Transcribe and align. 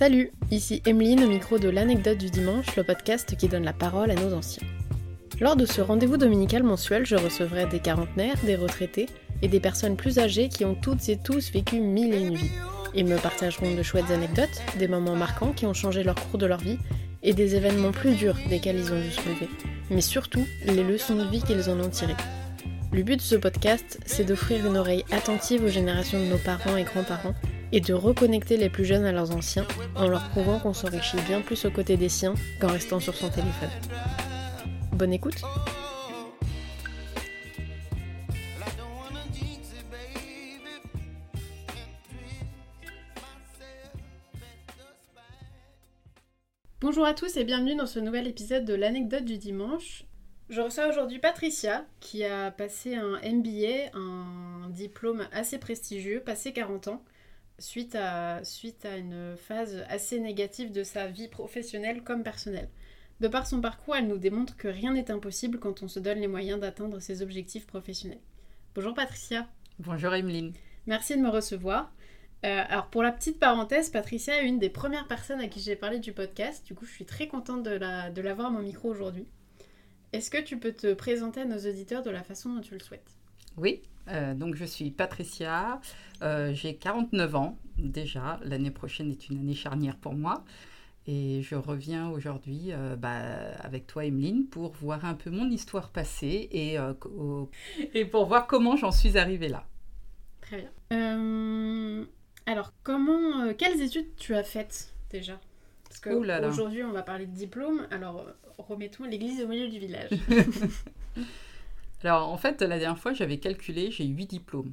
Salut, 0.00 0.32
ici 0.50 0.80
Emeline 0.86 1.24
au 1.24 1.28
micro 1.28 1.58
de 1.58 1.68
l'anecdote 1.68 2.16
du 2.16 2.30
dimanche, 2.30 2.74
le 2.74 2.84
podcast 2.84 3.36
qui 3.36 3.48
donne 3.48 3.64
la 3.64 3.74
parole 3.74 4.10
à 4.10 4.14
nos 4.14 4.32
anciens. 4.32 4.66
Lors 5.42 5.56
de 5.56 5.66
ce 5.66 5.82
rendez-vous 5.82 6.16
dominical 6.16 6.62
mensuel, 6.62 7.04
je 7.04 7.16
recevrai 7.16 7.66
des 7.66 7.80
quarantenaires, 7.80 8.38
des 8.46 8.56
retraités 8.56 9.10
et 9.42 9.48
des 9.48 9.60
personnes 9.60 9.96
plus 9.96 10.18
âgées 10.18 10.48
qui 10.48 10.64
ont 10.64 10.74
toutes 10.74 11.06
et 11.10 11.18
tous 11.18 11.52
vécu 11.52 11.80
mille 11.80 12.14
et 12.14 12.22
une 12.22 12.36
vies. 12.36 12.50
Ils 12.94 13.04
me 13.04 13.18
partageront 13.18 13.74
de 13.74 13.82
chouettes 13.82 14.10
anecdotes, 14.10 14.62
des 14.78 14.88
moments 14.88 15.16
marquants 15.16 15.52
qui 15.52 15.66
ont 15.66 15.74
changé 15.74 16.02
leur 16.02 16.14
cours 16.14 16.38
de 16.38 16.46
leur 16.46 16.60
vie 16.60 16.78
et 17.22 17.34
des 17.34 17.54
événements 17.54 17.92
plus 17.92 18.14
durs 18.14 18.38
desquels 18.48 18.78
ils 18.78 18.94
ont 18.94 19.00
dû 19.02 19.10
se 19.10 19.28
lever, 19.28 19.50
mais 19.90 20.00
surtout 20.00 20.46
les 20.64 20.82
leçons 20.82 21.16
de 21.16 21.28
vie 21.28 21.42
qu'ils 21.42 21.68
en 21.68 21.78
ont 21.78 21.90
tirées. 21.90 22.16
Le 22.90 23.02
but 23.02 23.16
de 23.16 23.20
ce 23.20 23.36
podcast, 23.36 24.00
c'est 24.06 24.24
d'offrir 24.24 24.64
une 24.64 24.78
oreille 24.78 25.04
attentive 25.12 25.62
aux 25.62 25.68
générations 25.68 26.18
de 26.18 26.30
nos 26.30 26.38
parents 26.38 26.78
et 26.78 26.84
grands-parents 26.84 27.34
et 27.72 27.80
de 27.80 27.94
reconnecter 27.94 28.56
les 28.56 28.68
plus 28.68 28.84
jeunes 28.84 29.04
à 29.04 29.12
leurs 29.12 29.30
anciens 29.30 29.66
en 29.94 30.08
leur 30.08 30.28
prouvant 30.30 30.58
qu'on 30.58 30.74
s'enrichit 30.74 31.20
bien 31.26 31.40
plus 31.40 31.64
aux 31.64 31.70
côtés 31.70 31.96
des 31.96 32.08
siens 32.08 32.34
qu'en 32.60 32.68
restant 32.68 33.00
sur 33.00 33.14
son 33.14 33.28
téléphone. 33.28 33.70
Bonne 34.92 35.12
écoute 35.12 35.42
Bonjour 46.82 47.04
à 47.04 47.12
tous 47.12 47.36
et 47.36 47.44
bienvenue 47.44 47.76
dans 47.76 47.86
ce 47.86 47.98
nouvel 48.00 48.26
épisode 48.26 48.64
de 48.64 48.74
l'anecdote 48.74 49.24
du 49.24 49.36
dimanche. 49.36 50.04
Je 50.48 50.60
reçois 50.60 50.88
aujourd'hui 50.88 51.18
Patricia 51.18 51.84
qui 52.00 52.24
a 52.24 52.50
passé 52.50 52.96
un 52.96 53.20
MBA, 53.22 53.94
un 53.94 54.68
diplôme 54.70 55.28
assez 55.30 55.58
prestigieux, 55.58 56.20
passé 56.24 56.52
40 56.52 56.88
ans, 56.88 57.04
suite 57.60 57.94
à, 57.94 58.42
suite 58.42 58.84
à 58.84 58.96
une 58.96 59.36
phase 59.36 59.84
assez 59.88 60.18
négative 60.18 60.72
de 60.72 60.82
sa 60.82 61.06
vie 61.06 61.28
professionnelle 61.28 62.02
comme 62.02 62.22
personnelle. 62.22 62.68
De 63.20 63.28
par 63.28 63.46
son 63.46 63.60
parcours, 63.60 63.96
elle 63.96 64.08
nous 64.08 64.18
démontre 64.18 64.56
que 64.56 64.66
rien 64.66 64.94
n'est 64.94 65.10
impossible 65.10 65.58
quand 65.58 65.82
on 65.82 65.88
se 65.88 66.00
donne 66.00 66.18
les 66.18 66.26
moyens 66.26 66.58
d'atteindre 66.58 67.00
ses 67.00 67.22
objectifs 67.22 67.66
professionnels. 67.66 68.20
Bonjour 68.74 68.94
Patricia. 68.94 69.46
Bonjour 69.78 70.14
Emeline. 70.14 70.54
Merci 70.86 71.16
de 71.16 71.22
me 71.22 71.28
recevoir. 71.28 71.92
Euh, 72.46 72.64
alors 72.68 72.86
pour 72.86 73.02
la 73.02 73.12
petite 73.12 73.38
parenthèse, 73.38 73.90
Patricia 73.90 74.42
est 74.42 74.46
une 74.46 74.58
des 74.58 74.70
premières 74.70 75.06
personnes 75.06 75.40
à 75.40 75.48
qui 75.48 75.60
j'ai 75.60 75.76
parlé 75.76 75.98
du 75.98 76.12
podcast. 76.12 76.64
Du 76.66 76.74
coup, 76.74 76.86
je 76.86 76.92
suis 76.92 77.04
très 77.04 77.28
contente 77.28 77.62
de 77.62 77.70
l'avoir 77.70 78.06
la, 78.08 78.10
de 78.10 78.26
à 78.26 78.50
mon 78.50 78.62
micro 78.62 78.88
aujourd'hui. 78.88 79.26
Est-ce 80.14 80.30
que 80.30 80.40
tu 80.40 80.58
peux 80.58 80.72
te 80.72 80.94
présenter 80.94 81.42
à 81.42 81.44
nos 81.44 81.58
auditeurs 81.58 82.02
de 82.02 82.10
la 82.10 82.22
façon 82.22 82.54
dont 82.54 82.62
tu 82.62 82.72
le 82.72 82.80
souhaites? 82.80 83.16
Oui, 83.58 83.82
euh, 84.10 84.34
donc 84.34 84.54
je 84.54 84.64
suis 84.64 84.90
Patricia, 84.90 85.80
euh, 86.22 86.52
j'ai 86.54 86.74
49 86.74 87.36
ans 87.36 87.58
déjà, 87.78 88.40
l'année 88.44 88.70
prochaine 88.70 89.10
est 89.10 89.28
une 89.28 89.38
année 89.38 89.54
charnière 89.54 89.96
pour 89.96 90.14
moi. 90.14 90.44
Et 91.06 91.42
je 91.42 91.54
reviens 91.54 92.10
aujourd'hui 92.10 92.68
euh, 92.68 92.94
bah, 92.94 93.20
avec 93.62 93.86
toi, 93.86 94.04
Emeline, 94.04 94.46
pour 94.46 94.72
voir 94.72 95.04
un 95.04 95.14
peu 95.14 95.30
mon 95.30 95.48
histoire 95.50 95.90
passée 95.90 96.48
et, 96.52 96.76
et 97.94 98.04
pour 98.04 98.26
voir 98.26 98.46
comment 98.46 98.76
j'en 98.76 98.92
suis 98.92 99.16
arrivée 99.18 99.48
là. 99.48 99.64
Très 100.42 100.58
bien. 100.88 102.06
alors, 102.46 102.72
comment, 102.82 103.52
quelles 103.54 103.80
études 103.80 104.14
tu 104.16 104.34
as 104.34 104.42
faites 104.42 104.94
déjà? 105.10 105.40
Parce 105.84 106.00
qu'aujourd'hui, 106.00 106.84
on 106.84 106.92
va 106.92 107.02
parler 107.02 107.26
de 107.26 107.34
diplôme. 107.34 107.86
Alors, 107.90 108.26
remettons 108.58 109.04
l'église 109.04 109.42
au 109.42 109.48
milieu 109.48 109.68
du 109.68 109.78
village. 109.78 110.10
Alors, 112.02 112.28
en 112.28 112.36
fait, 112.36 112.62
la 112.62 112.78
dernière 112.78 112.98
fois, 112.98 113.12
j'avais 113.12 113.38
calculé, 113.38 113.90
j'ai 113.90 114.06
8 114.06 114.26
diplômes. 114.26 114.72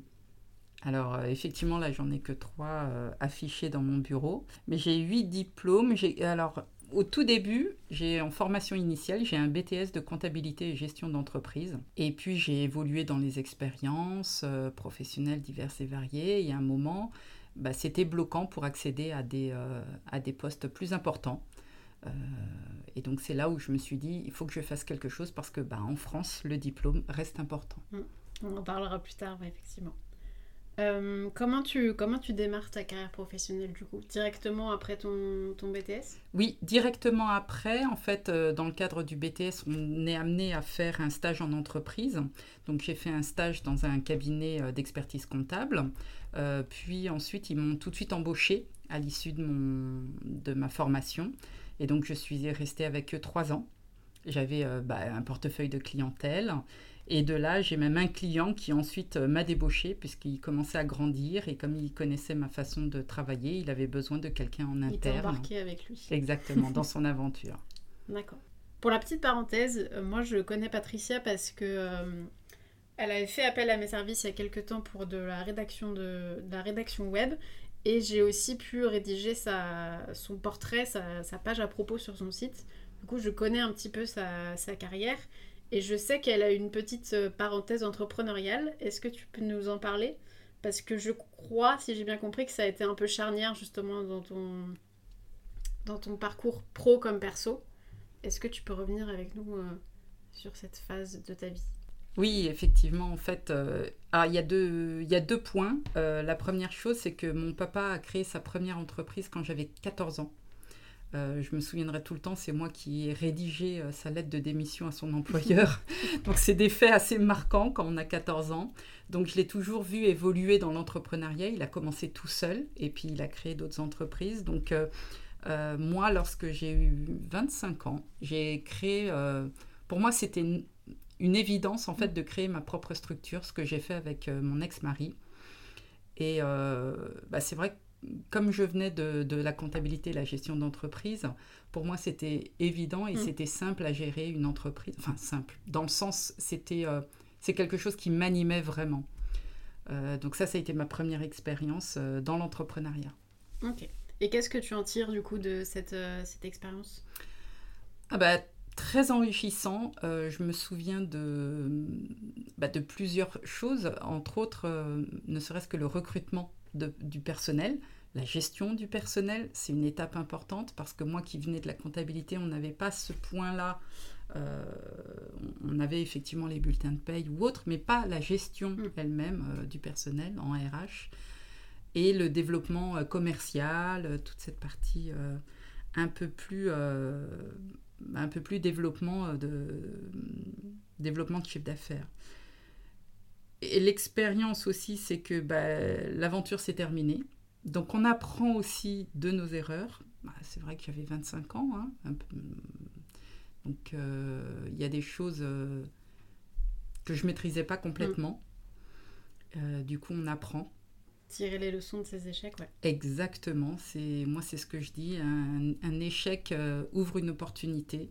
Alors, 0.83 1.15
euh, 1.15 1.26
effectivement, 1.26 1.77
là, 1.77 1.92
j'en 1.92 2.10
ai 2.11 2.20
que 2.20 2.32
3 2.32 2.65
euh, 2.65 3.11
affichés 3.20 3.70
dans 3.70 3.82
mon 3.82 3.98
bureau. 3.98 4.45
Mais 4.67 4.77
j'ai 4.77 4.98
8 4.98 5.26
diplômes. 5.26 5.95
Alors, 6.21 6.64
au 6.93 7.04
tout 7.04 7.26
début, 7.26 7.71
j'ai 7.92 8.21
en 8.21 8.32
formation 8.32 8.77
initiale, 8.77 9.26
j'ai 9.26 9.36
un 9.36 9.48
BTS 9.48 9.92
de 9.93 9.99
comptabilité 9.99 10.70
et 10.70 10.76
gestion 10.77 11.10
d'entreprise. 11.10 11.77
Et 11.98 12.14
puis, 12.14 12.37
j'ai 12.37 12.64
évolué 12.64 13.04
dans 13.04 13.17
les 13.17 13.39
expériences 13.39 14.42
euh, 14.45 14.70
professionnelles 14.70 15.42
diverses 15.42 15.82
et 15.82 15.86
variées. 15.86 16.48
Et 16.48 16.54
à 16.54 16.58
un 16.58 16.61
moment, 16.61 17.11
bah, 17.58 17.73
c'était 17.73 18.05
bloquant 18.05 18.45
pour 18.45 18.64
accéder 18.64 19.11
à 19.11 19.23
des, 19.23 19.54
à 20.11 20.20
des 20.20 20.32
postes 20.32 20.67
plus 20.67 20.93
importants. 20.93 21.42
Euh, 22.07 22.91
et 22.95 23.01
donc 23.01 23.21
c'est 23.21 23.33
là 23.33 23.49
où 23.49 23.59
je 23.59 23.71
me 23.71 23.77
suis 23.77 23.97
dit, 23.97 24.23
il 24.25 24.31
faut 24.31 24.45
que 24.45 24.53
je 24.53 24.61
fasse 24.61 24.83
quelque 24.83 25.09
chose 25.09 25.31
parce 25.31 25.49
que 25.49 25.61
bah, 25.61 25.79
en 25.81 25.95
France, 25.95 26.41
le 26.43 26.57
diplôme 26.57 27.03
reste 27.07 27.39
important. 27.39 27.81
Mm. 27.91 27.99
On 28.43 28.57
en 28.57 28.63
parlera 28.63 28.99
plus 28.99 29.15
tard, 29.15 29.39
effectivement. 29.43 29.93
Euh, 30.79 31.31
comment, 31.33 31.63
tu, 31.63 31.95
comment 31.95 32.19
tu 32.19 32.33
démarres 32.33 32.69
ta 32.69 32.83
carrière 32.83 33.09
professionnelle 33.09 33.73
du 33.73 33.83
coup? 33.83 33.99
Directement 34.09 34.69
après 34.69 34.95
ton, 34.95 35.55
ton 35.57 35.71
BTS 35.71 36.19
Oui, 36.35 36.59
directement 36.61 37.29
après. 37.29 37.83
En 37.85 37.95
fait, 37.95 38.29
euh, 38.29 38.53
dans 38.53 38.65
le 38.65 38.71
cadre 38.71 39.01
du 39.01 39.15
BTS, 39.15 39.63
on 39.65 40.05
est 40.05 40.15
amené 40.15 40.53
à 40.53 40.61
faire 40.61 41.01
un 41.01 41.09
stage 41.09 41.41
en 41.41 41.51
entreprise. 41.53 42.21
Donc 42.67 42.81
j'ai 42.81 42.93
fait 42.93 43.09
un 43.09 43.23
stage 43.23 43.63
dans 43.63 43.85
un 43.85 43.99
cabinet 43.99 44.71
d'expertise 44.71 45.25
comptable. 45.25 45.89
puis 46.69 47.09
ensuite, 47.09 47.49
ils 47.49 47.57
m'ont 47.57 47.75
tout 47.75 47.89
de 47.89 47.95
suite 47.95 48.13
embauché 48.13 48.67
à 48.89 48.99
l'issue 48.99 49.33
de, 49.33 49.43
mon, 49.43 50.03
de 50.23 50.53
ma 50.53 50.69
formation. 50.69 51.31
Et 51.80 51.88
donc, 51.88 52.05
je 52.05 52.14
suis 52.14 52.49
restée 52.52 52.86
avec 52.86 53.14
eux 53.14 53.20
trois 53.20 53.52
ans. 53.52 53.67
J'avais 54.26 54.64
euh, 54.64 54.82
bah, 54.82 54.99
un 55.14 55.21
portefeuille 55.21 55.70
de 55.70 55.77
clientèle. 55.77 56.54
Et 57.10 57.23
de 57.23 57.33
là, 57.33 57.61
j'ai 57.61 57.77
même 57.77 57.95
un 57.95 58.08
client 58.08 58.54
qui 58.54 58.73
ensuite 58.73 59.15
euh, 59.15 59.27
m'a 59.27 59.45
débauché 59.45 59.95
puisqu'il 59.95 60.42
commençait 60.42 60.77
à 60.77 60.83
grandir 60.83 61.48
et 61.48 61.55
comme 61.55 61.77
il 61.77 61.93
connaissait 61.93 62.36
ma 62.36 62.49
façon 62.49 62.82
de 62.82 63.02
travailler, 63.02 63.60
il 63.60 63.70
avait 63.70 63.87
besoin 63.87 64.17
de 64.17 64.27
quelqu'un 64.27 64.67
en 64.67 64.83
interne. 64.83 65.16
Il 65.23 65.27
embarqué 65.27 65.58
avec 65.58 65.86
lui. 65.86 66.05
Exactement, 66.11 66.70
dans 66.70 66.83
son 66.83 67.05
aventure. 67.05 67.58
D'accord. 68.10 68.39
Pour 68.82 68.92
la 68.92 68.99
petite 68.99 69.21
parenthèse, 69.21 69.89
euh, 69.93 70.04
moi 70.04 70.23
je 70.23 70.37
connais 70.39 70.67
Patricia 70.67 71.21
parce 71.21 71.52
que 71.52 71.87
elle 72.98 73.11
avait 73.11 73.27
fait 73.27 73.45
appel 73.45 73.70
à 73.70 73.77
mes 73.77 73.87
services 73.87 74.23
il 74.23 74.27
y 74.27 74.30
a 74.32 74.33
quelques 74.33 74.66
temps 74.66 74.82
pour 74.82 75.05
de 75.05 75.17
la 75.17 75.43
rédaction 75.43 75.93
de 75.93 76.43
la 76.52 76.61
rédaction 76.61 77.08
web 77.10 77.36
et 77.87 78.02
j'ai 78.02 78.21
aussi 78.21 78.58
pu 78.58 78.86
rédiger 78.86 79.33
son 79.33 80.37
portrait, 80.37 80.86
sa, 80.86 81.39
page 81.42 81.61
à 81.61 81.67
propos 81.70 81.98
sur 81.98 82.17
son 82.17 82.31
site. 82.31 82.65
Du 82.99 83.05
coup, 83.05 83.17
je 83.17 83.30
connais 83.30 83.61
un 83.61 83.71
petit 83.71 83.87
peu 83.87 84.05
sa, 84.05 84.58
sa 84.58 84.75
carrière. 84.75 85.17
Et 85.71 85.80
je 85.80 85.95
sais 85.95 86.20
qu'elle 86.20 86.43
a 86.43 86.52
une 86.52 86.70
petite 86.70 87.14
euh, 87.14 87.30
parenthèse 87.30 87.86
entrepreneuriale. 87.86 88.75
Est-ce 88.81 88.99
que 88.99 89.08
tu 89.08 89.25
peux 89.27 89.42
nous 89.42 89.70
en 89.70 89.80
parler? 89.80 90.17
Parce 90.61 90.81
que 90.81 90.98
je 90.98 91.11
crois, 91.11 91.77
si 91.80 91.95
j'ai 91.95 92.03
bien 92.03 92.17
compris, 92.17 92.45
que 92.45 92.52
ça 92.52 92.64
a 92.64 92.65
été 92.65 92.83
un 92.83 92.93
peu 92.93 93.08
charnière 93.08 93.55
justement 93.55 94.04
dans 94.04 94.21
ton, 94.21 94.73
dans 95.86 95.98
ton 95.98 96.17
parcours 96.17 96.64
pro 96.73 96.99
comme 96.99 97.21
perso. 97.21 97.64
Est-ce 98.21 98.42
que 98.42 98.49
tu 98.49 98.64
peux 98.64 98.73
revenir 98.73 99.08
avec 99.08 99.33
nous 99.33 99.55
euh, 99.55 99.64
sur 100.33 100.58
cette 100.58 100.75
phase 100.75 101.23
de 101.23 101.33
ta 101.33 101.48
vie? 101.48 101.64
Oui, 102.17 102.48
effectivement, 102.48 103.11
en 103.11 103.17
fait, 103.17 103.52
euh, 103.52 103.88
ah, 104.11 104.26
il, 104.26 104.33
y 104.33 104.39
a 104.39 104.42
deux, 104.42 105.02
il 105.04 105.10
y 105.10 105.16
a 105.16 105.20
deux 105.20 105.39
points. 105.39 105.78
Euh, 105.95 106.23
la 106.23 106.33
première 106.33 106.72
chose, 106.72 106.98
c'est 106.98 107.14
que 107.14 107.28
mon 107.28 107.54
papa 107.54 107.92
a 107.92 108.00
créé 108.00 108.23
sa 108.23 108.39
première 108.39 108.80
entreprise 108.80 109.30
quand 109.30 109.44
j'avais 109.44 109.70
14 109.83 110.20
ans. 110.20 110.33
Euh, 111.14 111.42
je 111.44 111.55
me 111.55 111.61
souviendrai 111.61 112.02
tout 112.02 112.16
le 112.16 112.20
temps, 112.20 112.36
c'est 112.36 112.52
moi 112.52 112.70
qui 112.70 113.08
ai 113.08 113.14
rédigé 113.14 113.82
sa 113.92 114.10
lettre 114.10 114.30
de 114.32 114.39
démission 114.39 114.88
à 114.88 114.92
son 114.92 115.14
employeur. 115.14 115.82
Donc 116.26 116.38
c'est 116.39 116.55
des 116.55 116.70
faits 116.70 116.92
assez 116.92 117.20
marquants 117.20 117.70
quand 117.70 117.86
on 117.88 117.98
a 117.98 118.04
14 118.04 118.52
ans. 118.52 118.73
Donc 119.11 119.28
je 119.28 119.36
l'ai 119.36 119.45
toujours 119.45 119.84
vu 119.84 120.05
évoluer 120.05 120.58
dans 120.58 120.73
l'entrepreneuriat. 120.73 121.49
Il 121.49 121.61
a 121.61 121.67
commencé 121.67 122.10
tout 122.10 122.28
seul 122.28 122.66
et 122.78 122.89
puis 122.89 123.10
il 123.10 123.22
a 123.22 123.28
créé 123.28 123.54
d'autres 123.54 123.80
entreprises. 123.80 124.44
Donc 124.44 124.73
moi, 125.78 126.11
lorsque 126.11 126.52
j'ai 126.52 126.73
eu 126.73 126.92
25 127.30 127.88
ans, 127.88 128.04
j'ai 128.22 128.63
créé... 128.63 129.10
pour 129.88 130.00
moi, 130.00 130.12
c'était 130.12 130.66
une 131.19 131.36
évidence 131.36 131.88
en 131.88 131.96
fait 131.96 132.14
de 132.14 132.22
créer 132.22 132.48
ma 132.48 132.62
propre 132.62 132.94
structure, 132.94 133.46
ce 133.46 133.54
que 133.54 133.66
j'ai 133.66 133.80
fait 133.80 133.94
avec 133.94 134.28
euh, 134.28 134.42
mon 134.42 134.62
ex-mari. 134.62 135.16
Et 136.18 136.38
euh, 136.42 136.96
bah, 137.30 137.40
c'est 137.40 137.56
vrai 137.56 137.72
que 137.72 137.75
comme 138.30 138.52
je 138.52 138.64
venais 138.64 138.92
de, 138.92 139.24
de 139.24 139.36
la 139.36 139.54
comptabilité, 139.54 140.14
la 140.14 140.24
gestion 140.24 140.56
d'entreprise, 140.56 141.24
pour 141.72 141.84
moi 141.84 141.98
c'était 141.98 142.52
évident 142.60 143.08
et 143.08 143.14
mm. 143.14 143.18
c'était 143.18 143.46
simple 143.48 143.86
à 143.86 143.94
gérer 143.94 144.30
une 144.30 144.46
entreprise. 144.46 144.96
Enfin 145.00 145.16
simple, 145.18 145.58
dans 145.68 145.81
le 145.81 145.88
sens 145.88 146.34
c'était 146.38 146.86
euh, 146.86 147.02
c'est 147.40 147.54
quelque 147.54 147.78
chose 147.78 147.96
qui 147.96 148.10
m'animait 148.10 148.62
vraiment. 148.62 149.04
donc 150.22 150.36
ça, 150.36 150.46
ça 150.48 150.58
a 150.58 150.62
été 150.62 150.74
ma 150.74 150.86
première 150.86 151.22
expérience 151.22 151.98
dans 151.98 152.38
l'entrepreneuriat. 152.38 153.13
Ok. 153.63 153.88
Et 154.20 154.30
qu'est-ce 154.30 154.50
que 154.50 154.58
tu 154.58 154.74
en 154.74 154.84
tires 154.84 155.12
du 155.12 155.22
coup 155.22 155.38
de 155.38 155.63
cette, 155.63 155.96
cette 156.25 156.44
expérience? 156.46 157.06
Ah 158.10 158.18
bah, 158.18 158.40
très 158.77 159.12
enrichissant. 159.12 159.91
Euh, 160.06 160.29
je 160.29 160.44
me 160.44 160.53
souviens 160.53 161.01
de, 161.01 161.85
bah, 162.57 162.69
de 162.69 162.79
plusieurs 162.79 163.38
choses, 163.44 163.91
entre 164.01 164.38
autres, 164.38 164.65
euh, 164.65 165.03
ne 165.27 165.39
serait-ce 165.41 165.68
que 165.68 165.75
le 165.75 165.88
recrutement 165.88 166.53
du 166.74 167.19
personnel. 167.19 167.79
La 168.15 168.24
gestion 168.24 168.74
du 168.74 168.88
personnel, 168.88 169.50
c'est 169.51 169.74
une 169.74 169.83
étape 169.83 170.15
importante 170.15 170.74
parce 170.75 170.94
que 170.94 171.03
moi 171.03 171.21
qui 171.21 171.39
venais 171.39 171.59
de 171.59 171.68
la 171.68 171.74
comptabilité, 171.74 172.38
on 172.38 172.45
n'avait 172.45 172.71
pas 172.71 172.91
ce 172.91 173.13
point-là. 173.13 173.79
Euh, 174.35 174.63
on 175.65 175.79
avait 175.79 176.01
effectivement 176.01 176.47
les 176.47 176.59
bulletins 176.59 176.91
de 176.91 177.00
paye 177.00 177.27
ou 177.29 177.44
autres, 177.44 177.63
mais 177.65 177.77
pas 177.77 178.06
la 178.06 178.21
gestion 178.21 178.69
mm. 178.69 178.91
elle-même 178.95 179.65
du 179.69 179.79
personnel 179.79 180.33
en 180.39 180.51
RH. 180.51 181.09
et 181.95 182.13
le 182.13 182.29
développement 182.29 183.03
commercial, 183.06 184.21
toute 184.24 184.39
cette 184.39 184.59
partie 184.59 185.12
un 185.95 186.07
peu 186.07 186.27
plus 186.27 186.69
un 188.16 188.28
peu 188.28 188.42
plus 188.42 188.60
développement 188.60 189.34
de 189.34 189.82
développement 191.00 191.40
de 191.40 191.46
chiffre 191.46 191.66
d'affaires. 191.66 192.08
Et 193.62 193.80
l'expérience 193.80 194.68
aussi, 194.68 194.98
c'est 194.98 195.20
que 195.20 195.40
bah, 195.40 195.78
l'aventure 196.12 196.60
s'est 196.60 196.74
terminée. 196.74 197.24
Donc 197.66 197.94
on 197.94 198.06
apprend 198.06 198.56
aussi 198.56 199.08
de 199.16 199.32
nos 199.32 199.48
erreurs. 199.48 200.02
Bah, 200.24 200.34
c'est 200.42 200.62
vrai 200.62 200.76
que 200.76 200.84
j'avais 200.84 201.04
25 201.04 201.56
ans. 201.56 201.72
Hein, 201.76 202.14
donc 203.66 203.94
euh, 203.94 204.68
il 204.72 204.78
y 204.80 204.84
a 204.84 204.90
des 204.90 205.02
choses 205.02 205.40
euh, 205.42 205.84
que 207.04 207.14
je 207.14 207.26
maîtrisais 207.26 207.64
pas 207.64 207.78
complètement. 207.78 208.42
Mm. 209.56 209.60
Euh, 209.60 209.84
du 209.84 210.00
coup, 210.00 210.14
on 210.14 210.28
apprend. 210.28 210.72
Tirer 211.29 211.57
les 211.57 211.71
leçons 211.71 212.00
de 212.00 212.03
ces 212.03 212.27
échecs, 212.27 212.56
ouais. 212.59 212.69
Exactement. 212.83 213.75
C'est 213.79 214.25
moi, 214.25 214.41
c'est 214.41 214.57
ce 214.57 214.65
que 214.65 214.79
je 214.79 214.91
dis. 214.91 215.18
Un, 215.18 215.74
un 215.83 216.00
échec 216.00 216.53
ouvre 216.94 217.18
une 217.18 217.29
opportunité. 217.29 218.09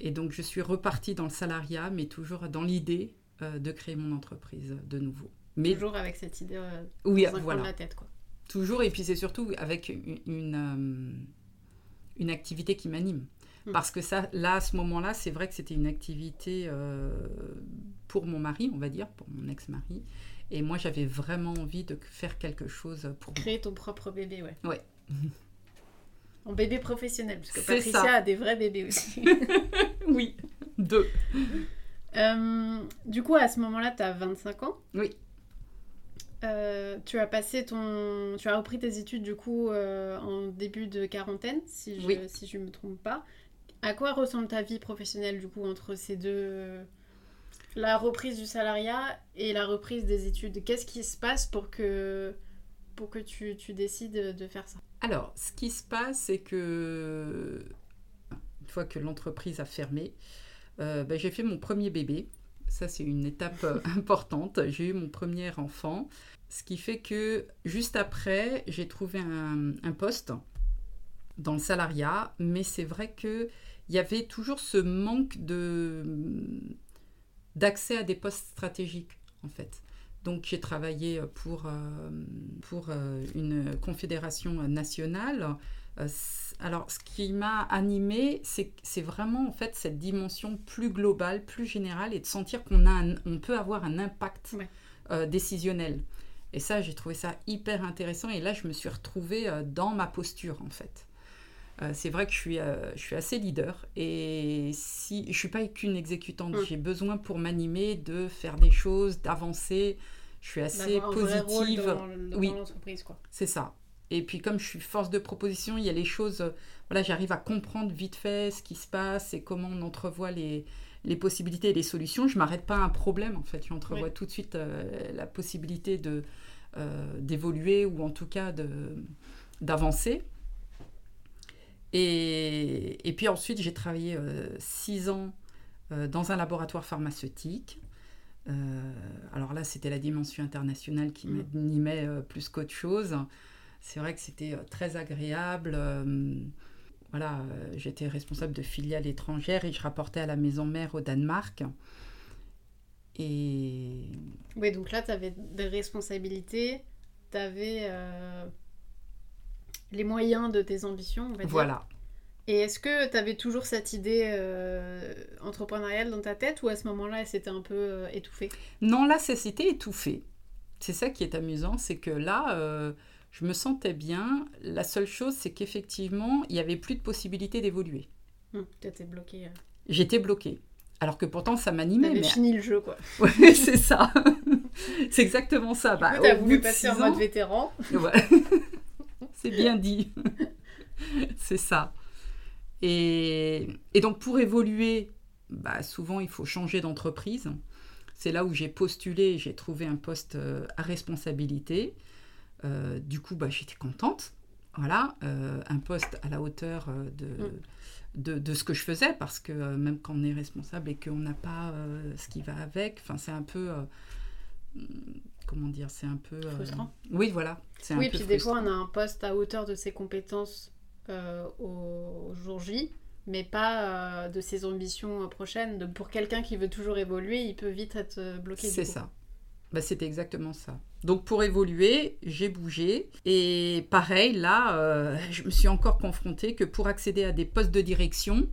Et 0.00 0.10
donc, 0.10 0.32
je 0.32 0.42
suis 0.42 0.62
repartie 0.62 1.14
dans 1.14 1.24
le 1.24 1.30
salariat, 1.30 1.90
mais 1.90 2.06
toujours 2.06 2.48
dans 2.48 2.64
l'idée 2.64 3.14
de 3.40 3.72
créer 3.72 3.96
mon 3.96 4.14
entreprise 4.14 4.76
de 4.84 4.98
nouveau. 4.98 5.30
Mais 5.56 5.74
toujours 5.74 5.96
avec 5.96 6.16
cette 6.16 6.40
idée 6.40 6.60
oui, 7.04 7.24
dans 7.24 7.40
voilà. 7.40 7.60
de 7.60 7.66
la 7.66 7.72
tête, 7.72 7.94
quoi. 7.94 8.08
Toujours, 8.48 8.82
et 8.82 8.90
puis 8.90 9.04
c'est 9.04 9.16
surtout 9.16 9.50
avec 9.56 9.88
une, 9.88 11.26
une, 12.18 12.30
activité 12.30 12.76
qui 12.76 12.88
m'anime. 12.88 13.24
Hmm. 13.66 13.72
Parce 13.72 13.90
que 13.90 14.00
ça, 14.00 14.28
là, 14.32 14.56
à 14.56 14.60
ce 14.60 14.76
moment-là, 14.76 15.14
c'est 15.14 15.30
vrai 15.30 15.48
que 15.48 15.54
c'était 15.54 15.74
une 15.74 15.86
activité 15.86 16.64
euh, 16.66 17.10
pour 18.08 18.26
mon 18.26 18.38
mari, 18.38 18.70
on 18.74 18.78
va 18.78 18.88
dire, 18.88 19.08
pour 19.08 19.26
mon 19.30 19.48
ex-mari. 19.48 20.02
Et 20.54 20.60
moi, 20.60 20.76
j'avais 20.76 21.06
vraiment 21.06 21.54
envie 21.54 21.82
de 21.82 21.98
faire 22.02 22.36
quelque 22.36 22.68
chose 22.68 23.14
pour 23.20 23.32
Créer 23.32 23.58
ton 23.58 23.72
propre 23.72 24.10
bébé, 24.10 24.42
ouais. 24.42 24.56
Ouais. 24.64 24.80
En 26.44 26.54
bébé 26.54 26.80
professionnel, 26.80 27.38
parce 27.38 27.52
que 27.52 27.60
Patricia 27.60 28.14
a 28.14 28.20
des 28.20 28.34
vrais 28.34 28.56
bébés 28.56 28.84
aussi. 28.84 29.24
oui, 30.08 30.36
deux. 30.76 31.06
Euh, 32.16 32.78
du 33.06 33.22
coup, 33.22 33.36
à 33.36 33.46
ce 33.46 33.60
moment-là, 33.60 33.94
tu 33.96 34.02
as 34.02 34.10
25 34.10 34.64
ans. 34.64 34.76
Oui. 34.92 35.10
Euh, 36.42 36.98
tu 37.06 37.20
as 37.20 37.28
passé 37.28 37.64
ton, 37.64 38.34
tu 38.38 38.48
as 38.48 38.56
repris 38.56 38.80
tes 38.80 38.98
études 38.98 39.22
du 39.22 39.36
coup 39.36 39.70
en 39.70 40.48
début 40.48 40.88
de 40.88 41.06
quarantaine, 41.06 41.60
si 41.66 42.00
je, 42.00 42.08
ne 42.08 42.26
si 42.26 42.48
je 42.48 42.58
me 42.58 42.70
trompe 42.70 43.00
pas. 43.00 43.24
À 43.82 43.94
quoi 43.94 44.12
ressemble 44.12 44.48
ta 44.48 44.62
vie 44.62 44.80
professionnelle 44.80 45.38
du 45.38 45.46
coup 45.46 45.64
entre 45.64 45.94
ces 45.94 46.16
deux 46.16 46.80
La 47.74 47.96
reprise 47.96 48.38
du 48.38 48.46
salariat 48.46 49.18
et 49.34 49.52
la 49.52 49.66
reprise 49.66 50.04
des 50.04 50.26
études. 50.26 50.62
Qu'est-ce 50.64 50.86
qui 50.86 51.02
se 51.02 51.16
passe 51.16 51.46
pour 51.46 51.70
que, 51.70 52.34
pour 52.96 53.08
que 53.08 53.18
tu, 53.18 53.56
tu 53.56 53.72
décides 53.72 54.36
de 54.36 54.46
faire 54.46 54.68
ça? 54.68 54.78
Alors, 55.00 55.32
ce 55.36 55.52
qui 55.52 55.70
se 55.70 55.82
passe, 55.82 56.20
c'est 56.20 56.38
que 56.38 57.64
une 58.60 58.68
fois 58.68 58.84
que 58.84 58.98
l'entreprise 58.98 59.58
a 59.60 59.64
fermé, 59.64 60.14
euh, 60.80 61.04
ben, 61.04 61.18
j'ai 61.18 61.30
fait 61.30 61.42
mon 61.42 61.58
premier 61.58 61.90
bébé. 61.90 62.28
Ça, 62.68 62.88
c'est 62.88 63.02
une 63.02 63.26
étape 63.26 63.64
euh, 63.64 63.80
importante. 63.96 64.60
J'ai 64.68 64.88
eu 64.88 64.92
mon 64.92 65.08
premier 65.08 65.50
enfant. 65.58 66.08
Ce 66.48 66.62
qui 66.62 66.76
fait 66.76 66.98
que 66.98 67.46
juste 67.64 67.96
après, 67.96 68.64
j'ai 68.66 68.86
trouvé 68.86 69.18
un, 69.18 69.72
un, 69.82 69.92
poste 69.92 70.32
dans 71.38 71.54
le 71.54 71.58
salariat. 71.58 72.34
Mais 72.38 72.62
c'est 72.62 72.84
vrai 72.84 73.12
que 73.12 73.48
il 73.88 73.94
y 73.94 73.98
avait 73.98 74.24
toujours 74.24 74.60
ce 74.60 74.78
manque 74.78 75.38
de 75.38 76.04
d'accès 77.56 77.98
à 77.98 78.02
des 78.02 78.14
postes 78.14 78.46
stratégiques 78.48 79.18
en 79.44 79.48
fait. 79.48 79.82
Donc 80.24 80.44
j'ai 80.46 80.60
travaillé 80.60 81.20
pour, 81.34 81.66
euh, 81.66 82.10
pour 82.62 82.86
euh, 82.90 83.24
une 83.34 83.76
confédération 83.80 84.52
nationale. 84.68 85.56
Euh, 85.98 86.08
alors 86.60 86.90
ce 86.90 86.98
qui 87.00 87.32
m'a 87.32 87.62
animé, 87.62 88.40
c'est 88.44 89.02
vraiment 89.02 89.48
en 89.48 89.52
fait 89.52 89.74
cette 89.74 89.98
dimension 89.98 90.56
plus 90.56 90.90
globale, 90.90 91.44
plus 91.44 91.66
générale 91.66 92.14
et 92.14 92.20
de 92.20 92.26
sentir 92.26 92.62
qu'on 92.64 92.84
on 93.26 93.38
peut 93.38 93.58
avoir 93.58 93.84
un 93.84 93.98
impact 93.98 94.56
décisionnel. 95.28 96.00
Et 96.54 96.60
ça, 96.60 96.80
j'ai 96.80 96.94
trouvé 96.94 97.14
ça 97.14 97.34
hyper 97.46 97.84
intéressant 97.84 98.28
et 98.28 98.40
là, 98.40 98.52
je 98.52 98.66
me 98.68 98.72
suis 98.72 98.88
retrouvée 98.88 99.50
dans 99.66 99.90
ma 99.90 100.06
posture 100.06 100.62
en 100.62 100.70
fait. 100.70 101.06
Euh, 101.82 101.90
c'est 101.94 102.10
vrai 102.10 102.26
que 102.26 102.32
je 102.32 102.38
suis, 102.38 102.58
euh, 102.58 102.94
je 102.94 103.00
suis 103.00 103.16
assez 103.16 103.38
leader 103.38 103.86
et 103.96 104.70
si 104.72 105.32
je 105.32 105.38
suis 105.38 105.48
pas 105.48 105.66
qu'une 105.66 105.96
exécutante, 105.96 106.54
mm. 106.54 106.64
j'ai 106.68 106.76
besoin 106.76 107.16
pour 107.16 107.38
m'animer 107.38 107.96
de 107.96 108.28
faire 108.28 108.56
des 108.56 108.70
choses, 108.70 109.20
d'avancer. 109.20 109.96
Je 110.40 110.50
suis 110.50 110.60
assez 110.60 111.00
positive. 111.00 111.84
dans, 111.86 112.38
oui, 112.38 112.52
c'est 113.30 113.46
ça. 113.46 113.74
Et 114.10 114.22
puis 114.22 114.40
comme 114.40 114.58
je 114.58 114.66
suis 114.66 114.80
force 114.80 115.10
de 115.10 115.18
proposition, 115.18 115.78
il 115.78 115.84
y 115.84 115.88
a 115.88 115.92
les 115.92 116.04
choses. 116.04 116.52
Voilà, 116.90 117.02
j'arrive 117.02 117.32
à 117.32 117.36
comprendre 117.36 117.90
vite 117.90 118.16
fait 118.16 118.50
ce 118.50 118.62
qui 118.62 118.74
se 118.74 118.86
passe 118.86 119.34
et 119.34 119.42
comment 119.42 119.68
on 119.72 119.82
entrevoit 119.82 120.30
les, 120.30 120.64
les 121.04 121.16
possibilités 121.16 121.70
et 121.70 121.72
les 121.72 121.82
solutions. 121.82 122.28
Je 122.28 122.38
m'arrête 122.38 122.66
pas 122.66 122.76
à 122.76 122.80
un 122.80 122.90
problème 122.90 123.36
en 123.36 123.42
fait. 123.42 123.66
Je 123.66 123.72
entrevois 123.72 124.10
tout 124.10 124.26
de 124.26 124.30
suite 124.30 124.54
euh, 124.54 124.84
la 125.14 125.26
possibilité 125.26 125.98
de 125.98 126.22
d'évoluer 127.18 127.84
ou 127.84 128.02
en 128.02 128.08
tout 128.08 128.24
cas 128.24 128.50
de 128.50 128.96
d'avancer. 129.60 130.22
Et, 131.92 133.14
puis 133.16 133.28
ensuite, 133.28 133.60
j'ai 133.60 133.74
travaillé 133.74 134.16
euh, 134.16 134.48
six 134.58 135.08
ans 135.08 135.32
euh, 135.90 136.08
dans 136.08 136.32
un 136.32 136.36
laboratoire 136.36 136.84
pharmaceutique. 136.84 137.80
Euh, 138.48 138.92
alors 139.32 139.52
là, 139.52 139.62
c'était 139.62 139.90
la 139.90 139.98
dimension 139.98 140.42
internationale 140.42 141.12
qui 141.12 141.28
mmh. 141.28 141.44
m'animait 141.52 142.08
plus 142.28 142.48
qu'autre 142.48 142.72
chose. 142.72 143.16
C'est 143.80 144.00
vrai 144.00 144.14
que 144.14 144.20
c'était 144.20 144.56
très 144.70 144.96
agréable. 144.96 145.76
voilà, 147.10 147.44
j'étais 147.76 148.08
responsable 148.08 148.52
de 148.52 148.62
filiales 148.62 149.06
étrangères 149.06 149.64
et 149.64 149.72
je 149.72 149.80
rapportais 149.80 150.20
à 150.20 150.26
la 150.26 150.36
maison 150.36 150.64
mère 150.64 150.94
au 150.94 151.00
Danemark. 151.00 151.62
Et... 153.18 154.08
Oui, 154.56 154.72
donc 154.72 154.90
là, 154.90 155.02
tu 155.02 155.10
avais 155.10 155.34
des 155.36 155.68
responsabilités, 155.68 156.84
tu 157.30 157.36
avais 157.36 157.90
les 159.92 160.04
moyens 160.04 160.50
de 160.50 160.62
tes 160.62 160.84
ambitions, 160.84 161.26
on 161.26 161.32
va 161.32 161.38
dire. 161.38 161.48
Voilà. 161.48 161.86
Et 162.48 162.56
est-ce 162.56 162.80
que 162.80 163.08
tu 163.08 163.16
avais 163.16 163.36
toujours 163.36 163.66
cette 163.66 163.92
idée 163.92 164.30
euh, 164.32 165.14
entrepreneuriale 165.42 166.10
dans 166.10 166.20
ta 166.20 166.34
tête 166.34 166.62
ou 166.62 166.68
à 166.68 166.76
ce 166.76 166.88
moment-là, 166.88 167.20
elle 167.20 167.26
s'était 167.26 167.50
un 167.50 167.60
peu 167.60 167.74
euh, 167.74 168.08
étouffée? 168.12 168.48
Non, 168.80 169.06
là, 169.06 169.18
ça 169.18 169.36
s'était 169.36 169.68
étouffé. 169.68 170.24
C'est 170.80 170.92
ça 170.92 171.10
qui 171.10 171.22
est 171.22 171.36
amusant, 171.36 171.78
c'est 171.78 171.98
que 171.98 172.10
là, 172.10 172.56
euh, 172.56 172.92
je 173.30 173.44
me 173.44 173.52
sentais 173.52 173.92
bien. 173.92 174.46
La 174.60 174.82
seule 174.82 175.06
chose, 175.06 175.34
c'est 175.38 175.52
qu'effectivement, 175.52 176.42
il 176.48 176.54
n'y 176.54 176.60
avait 176.60 176.76
plus 176.76 176.96
de 176.96 177.00
possibilité 177.00 177.60
d'évoluer. 177.60 178.08
Hum, 178.54 178.66
tu 178.80 178.88
étais 178.88 179.04
bloquée. 179.04 179.48
J'étais 179.88 180.18
bloquée. 180.18 180.60
Alors 180.98 181.18
que 181.18 181.26
pourtant, 181.26 181.56
ça 181.56 181.70
m'animait. 181.70 182.10
Tu 182.10 182.14
mais... 182.16 182.22
fini 182.22 182.52
le 182.52 182.60
jeu, 182.60 182.80
quoi. 182.80 182.96
Oui, 183.20 183.54
c'est 183.54 183.76
ça. 183.76 184.12
c'est 185.10 185.22
exactement 185.22 185.74
ça. 185.74 185.94
Bah, 185.96 186.18
tu 186.20 186.26
as 186.26 186.34
voulu 186.34 186.60
passer 186.60 186.88
en 186.88 186.98
mode 186.98 187.16
vétéran. 187.16 187.72
Ouais. 187.92 188.28
c'est 189.42 189.50
bien 189.50 189.76
dit. 189.76 190.12
c'est 191.36 191.56
ça. 191.56 191.92
Et, 192.80 193.68
donc 194.00 194.20
pour 194.20 194.38
évoluer, 194.38 195.10
bah, 195.50 195.82
souvent 195.82 196.20
il 196.20 196.28
faut 196.28 196.44
changer 196.44 196.80
d'entreprise. 196.80 197.50
C'est 198.14 198.30
là 198.30 198.44
où 198.44 198.54
j'ai 198.54 198.68
postulé, 198.68 199.38
j'ai 199.38 199.54
trouvé 199.54 199.84
un 199.84 199.96
poste 199.96 200.36
euh, 200.36 200.64
à 200.76 200.82
responsabilité. 200.82 201.94
Euh, 202.64 203.00
du 203.00 203.18
coup, 203.18 203.34
bah, 203.34 203.50
j'étais 203.50 203.74
contente. 203.74 204.32
Voilà, 204.76 205.16
euh, 205.22 205.60
un 205.68 205.78
poste 205.78 206.18
à 206.22 206.28
la 206.28 206.40
hauteur 206.40 206.86
de, 207.18 207.26
mm. 207.26 207.50
de, 208.14 208.38
de, 208.38 208.54
ce 208.54 208.64
que 208.64 208.72
je 208.72 208.82
faisais, 208.82 209.12
parce 209.12 209.40
que 209.40 209.52
même 209.52 209.98
quand 209.98 210.14
on 210.14 210.22
est 210.22 210.32
responsable 210.32 210.88
et 210.90 210.96
qu'on 210.96 211.16
n'a 211.16 211.34
pas 211.34 211.74
ce 212.16 212.28
qui 212.28 212.40
va 212.40 212.56
avec, 212.56 213.02
c'est 213.18 213.32
un 213.32 213.42
peu 213.42 213.70
comment 215.52 215.68
dire, 215.68 215.90
c'est 215.90 216.06
un 216.06 216.18
peu... 216.30 216.40
Frustrant. 216.40 216.92
Oui, 217.10 217.30
voilà. 217.30 217.60
Oui, 217.90 218.08
puis 218.08 218.24
des 218.24 218.38
fois, 218.38 218.60
on 218.62 218.66
a 218.66 218.70
un 218.70 218.86
poste 218.86 219.24
à 219.24 219.34
hauteur 219.36 219.64
de 219.64 219.74
ses 219.74 219.92
compétences 219.92 220.72
euh, 221.08 221.46
au 221.58 222.32
jour 222.34 222.60
J, 222.60 222.92
mais 223.26 223.42
pas 223.42 224.24
euh, 224.24 224.28
de 224.28 224.40
ses 224.40 224.64
ambitions 224.64 225.28
prochaines. 225.28 225.78
Donc 225.78 225.94
pour 225.94 226.10
quelqu'un 226.10 226.42
qui 226.42 226.56
veut 226.56 226.68
toujours 226.68 226.96
évoluer, 226.96 227.42
il 227.42 227.56
peut 227.56 227.68
vite 227.68 227.96
être 227.96 228.18
euh, 228.18 228.38
bloqué. 228.38 228.68
C'est 228.68 228.84
ça. 228.84 229.10
Bah, 229.72 229.80
C'était 229.80 230.06
exactement 230.06 230.52
ça. 230.52 230.78
Donc 231.02 231.24
pour 231.24 231.42
évoluer, 231.42 232.18
j'ai 232.22 232.48
bougé. 232.48 233.10
Et 233.24 233.86
pareil, 233.90 234.34
là, 234.34 235.18
je 235.30 235.42
me 235.42 235.50
suis 235.50 235.66
encore 235.66 235.98
confrontée 235.98 236.54
que 236.54 236.64
pour 236.64 236.86
accéder 236.86 237.24
à 237.24 237.32
des 237.32 237.46
postes 237.46 237.72
de 237.72 237.80
direction, 237.80 238.46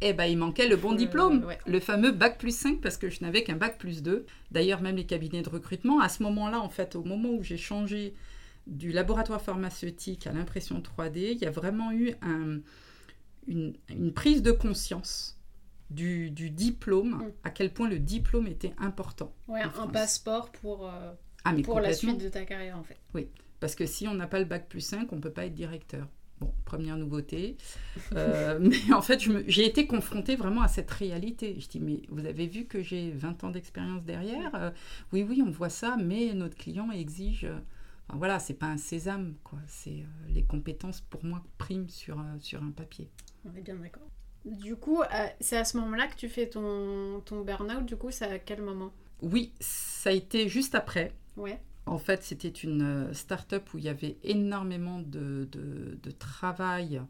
eh 0.00 0.12
ben, 0.12 0.24
il 0.24 0.36
manquait 0.36 0.68
le 0.68 0.76
bon 0.76 0.92
diplôme, 0.92 1.46
le 1.66 1.80
fameux 1.80 2.12
bac 2.12 2.38
plus 2.38 2.56
5, 2.56 2.80
parce 2.80 2.96
que 2.96 3.08
je 3.08 3.22
n'avais 3.22 3.42
qu'un 3.42 3.56
bac 3.56 3.78
plus 3.78 4.02
2. 4.02 4.26
D'ailleurs, 4.50 4.82
même 4.82 4.96
les 4.96 5.06
cabinets 5.06 5.42
de 5.42 5.48
recrutement, 5.48 6.00
à 6.00 6.08
ce 6.08 6.22
moment-là, 6.24 6.60
en 6.60 6.68
fait, 6.68 6.96
au 6.96 7.04
moment 7.04 7.30
où 7.30 7.42
j'ai 7.42 7.56
changé 7.56 8.14
du 8.66 8.92
laboratoire 8.92 9.40
pharmaceutique 9.40 10.26
à 10.26 10.32
l'impression 10.32 10.80
3D, 10.80 11.32
il 11.32 11.38
y 11.38 11.46
a 11.46 11.50
vraiment 11.50 11.92
eu 11.92 12.14
une, 13.46 13.72
prise 14.14 14.42
de 14.42 14.52
conscience 14.52 15.38
du, 15.90 16.30
diplôme, 16.30 17.10
mm. 17.10 17.32
à 17.44 17.50
quel 17.50 17.72
point 17.72 17.88
le 17.88 17.98
diplôme 17.98 18.46
était 18.46 18.74
important. 18.78 19.32
Ouais, 19.48 19.62
un 19.62 19.86
passeport 19.86 20.50
pour. 20.50 20.88
Euh, 20.88 21.12
Ah, 21.44 21.54
Pour 21.62 21.80
la 21.80 21.92
suite 21.92 22.20
de 22.20 22.28
ta 22.28 22.44
carrière, 22.44 22.78
en 22.78 22.82
fait. 22.82 22.98
Parce 23.60 23.74
que 23.74 23.86
si 23.86 24.08
on 24.08 24.14
n'a 24.14 24.26
pas 24.26 24.38
le 24.38 24.44
bac 24.44 24.68
plus 24.68 24.80
5, 24.80 25.12
on 25.12 25.16
ne 25.16 25.20
peut 25.20 25.30
pas 25.30 25.46
être 25.46 25.54
directeur. 25.54 26.06
Bon, 26.40 26.52
première 26.64 26.96
nouveauté. 26.96 27.56
Euh, 28.12 28.58
mais 28.62 28.92
en 28.92 29.02
fait, 29.02 29.20
j'ai 29.48 29.66
été 29.66 29.86
confrontée 29.86 30.36
vraiment 30.36 30.62
à 30.62 30.68
cette 30.68 30.90
réalité. 30.90 31.58
Je 31.60 31.68
dis, 31.68 31.80
mais 31.80 32.02
vous 32.08 32.26
avez 32.26 32.46
vu 32.46 32.66
que 32.66 32.82
j'ai 32.82 33.10
20 33.12 33.44
ans 33.44 33.50
d'expérience 33.50 34.04
derrière? 34.04 34.54
Euh, 34.54 34.70
Oui, 35.12 35.22
oui, 35.22 35.42
on 35.46 35.50
voit 35.50 35.68
ça, 35.70 35.96
mais 35.96 36.32
notre 36.34 36.56
client 36.56 36.90
exige... 36.90 37.44
euh, 37.44 37.58
Enfin, 38.08 38.18
voilà, 38.18 38.38
c'est 38.38 38.54
pas 38.54 38.66
un 38.66 38.76
sésame, 38.76 39.34
quoi. 39.44 39.58
C'est 39.66 40.00
euh, 40.02 40.28
les 40.28 40.44
compétences, 40.44 41.00
pour 41.00 41.24
moi, 41.24 41.42
priment 41.56 41.88
sur, 41.88 42.22
sur 42.38 42.62
un 42.62 42.70
papier. 42.70 43.08
On 43.46 43.54
est 43.56 43.62
bien 43.62 43.76
d'accord. 43.76 44.02
Du 44.44 44.76
coup, 44.76 45.00
c'est 45.40 45.56
à 45.56 45.64
ce 45.64 45.78
moment-là 45.78 46.06
que 46.08 46.16
tu 46.16 46.28
fais 46.28 46.48
ton, 46.50 47.22
ton 47.24 47.40
burn-out. 47.42 47.86
Du 47.86 47.96
coup, 47.96 48.10
c'est 48.10 48.26
à 48.26 48.38
quel 48.38 48.60
moment? 48.60 48.92
Oui, 49.22 49.52
ça 49.60 50.10
a 50.10 50.12
été 50.12 50.48
juste 50.48 50.74
après. 50.74 51.12
Ouais. 51.36 51.60
En 51.86 51.98
fait, 51.98 52.22
c'était 52.22 52.48
une 52.48 52.82
euh, 52.82 53.12
start-up 53.12 53.72
où 53.74 53.78
il 53.78 53.84
y 53.84 53.88
avait 53.88 54.16
énormément 54.24 55.00
de, 55.00 55.48
de- 55.52 55.98
de 56.02 56.10
travail 56.10 57.02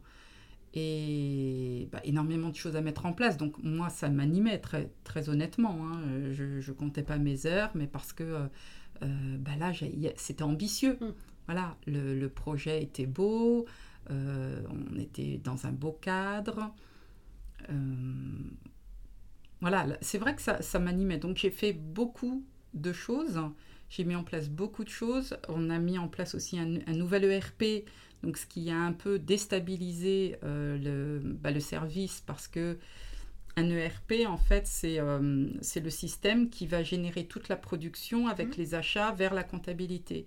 et 0.73 1.89
bah, 1.91 2.01
énormément 2.03 2.49
de 2.49 2.55
choses 2.55 2.75
à 2.75 2.81
mettre 2.81 3.05
en 3.05 3.13
place. 3.13 3.37
Donc 3.37 3.55
moi, 3.63 3.89
ça 3.89 4.09
m'animait 4.09 4.59
très, 4.59 4.91
très 5.05 5.29
honnêtement. 5.29 5.77
hein. 5.87 6.01
Je 6.33 6.43
ne 6.67 6.73
comptais 6.75 7.03
pas 7.03 7.17
mes 7.17 7.45
heures, 7.47 7.71
mais 7.75 7.87
parce 7.87 8.13
que 8.13 8.23
euh, 8.23 8.47
euh, 9.03 9.37
bah 9.39 9.55
là, 9.59 9.71
c'était 10.17 10.43
ambitieux. 10.43 10.97
Mm. 11.01 11.07
Voilà, 11.47 11.77
le, 11.87 12.19
le 12.19 12.29
projet 12.29 12.83
était 12.83 13.05
beau, 13.07 13.65
euh, 14.11 14.61
on 14.69 14.97
était 14.99 15.39
dans 15.43 15.65
un 15.67 15.71
beau 15.71 15.93
cadre. 16.01 16.73
Euh, 17.69 17.73
voilà, 19.61 19.85
là, 19.85 19.97
c'est 20.01 20.17
vrai 20.17 20.35
que 20.35 20.41
ça, 20.41 20.61
ça 20.61 20.79
m'animait. 20.79 21.17
Donc 21.17 21.37
j'ai 21.37 21.51
fait 21.51 21.73
beaucoup 21.73 22.43
de 22.73 22.91
choses. 22.93 23.39
J'ai 23.89 24.03
mis 24.03 24.15
en 24.15 24.23
place 24.23 24.49
beaucoup 24.49 24.83
de 24.83 24.89
choses. 24.89 25.37
On 25.49 25.69
a 25.69 25.79
mis 25.79 25.97
en 25.97 26.07
place 26.07 26.35
aussi 26.35 26.59
un, 26.59 26.75
un 26.87 26.93
nouvel 26.93 27.25
ERP, 27.25 27.85
donc 28.23 28.37
ce 28.37 28.45
qui 28.45 28.69
a 28.71 28.77
un 28.77 28.93
peu 28.93 29.19
déstabilisé 29.19 30.37
euh, 30.43 30.77
le, 30.77 31.19
bah, 31.33 31.51
le 31.51 31.59
service 31.59 32.23
parce 32.25 32.47
que 32.47 32.77
un 33.57 33.69
ERP, 33.69 34.13
en 34.27 34.37
fait, 34.37 34.67
c'est 34.67 34.99
euh, 34.99 35.47
c'est 35.61 35.79
le 35.81 35.89
système 35.89 36.49
qui 36.49 36.67
va 36.67 36.83
générer 36.83 37.25
toute 37.25 37.49
la 37.49 37.55
production 37.55 38.27
avec 38.27 38.47
Mhm. 38.47 38.57
les 38.57 38.75
achats 38.75 39.11
vers 39.13 39.33
la 39.33 39.43
comptabilité. 39.43 40.25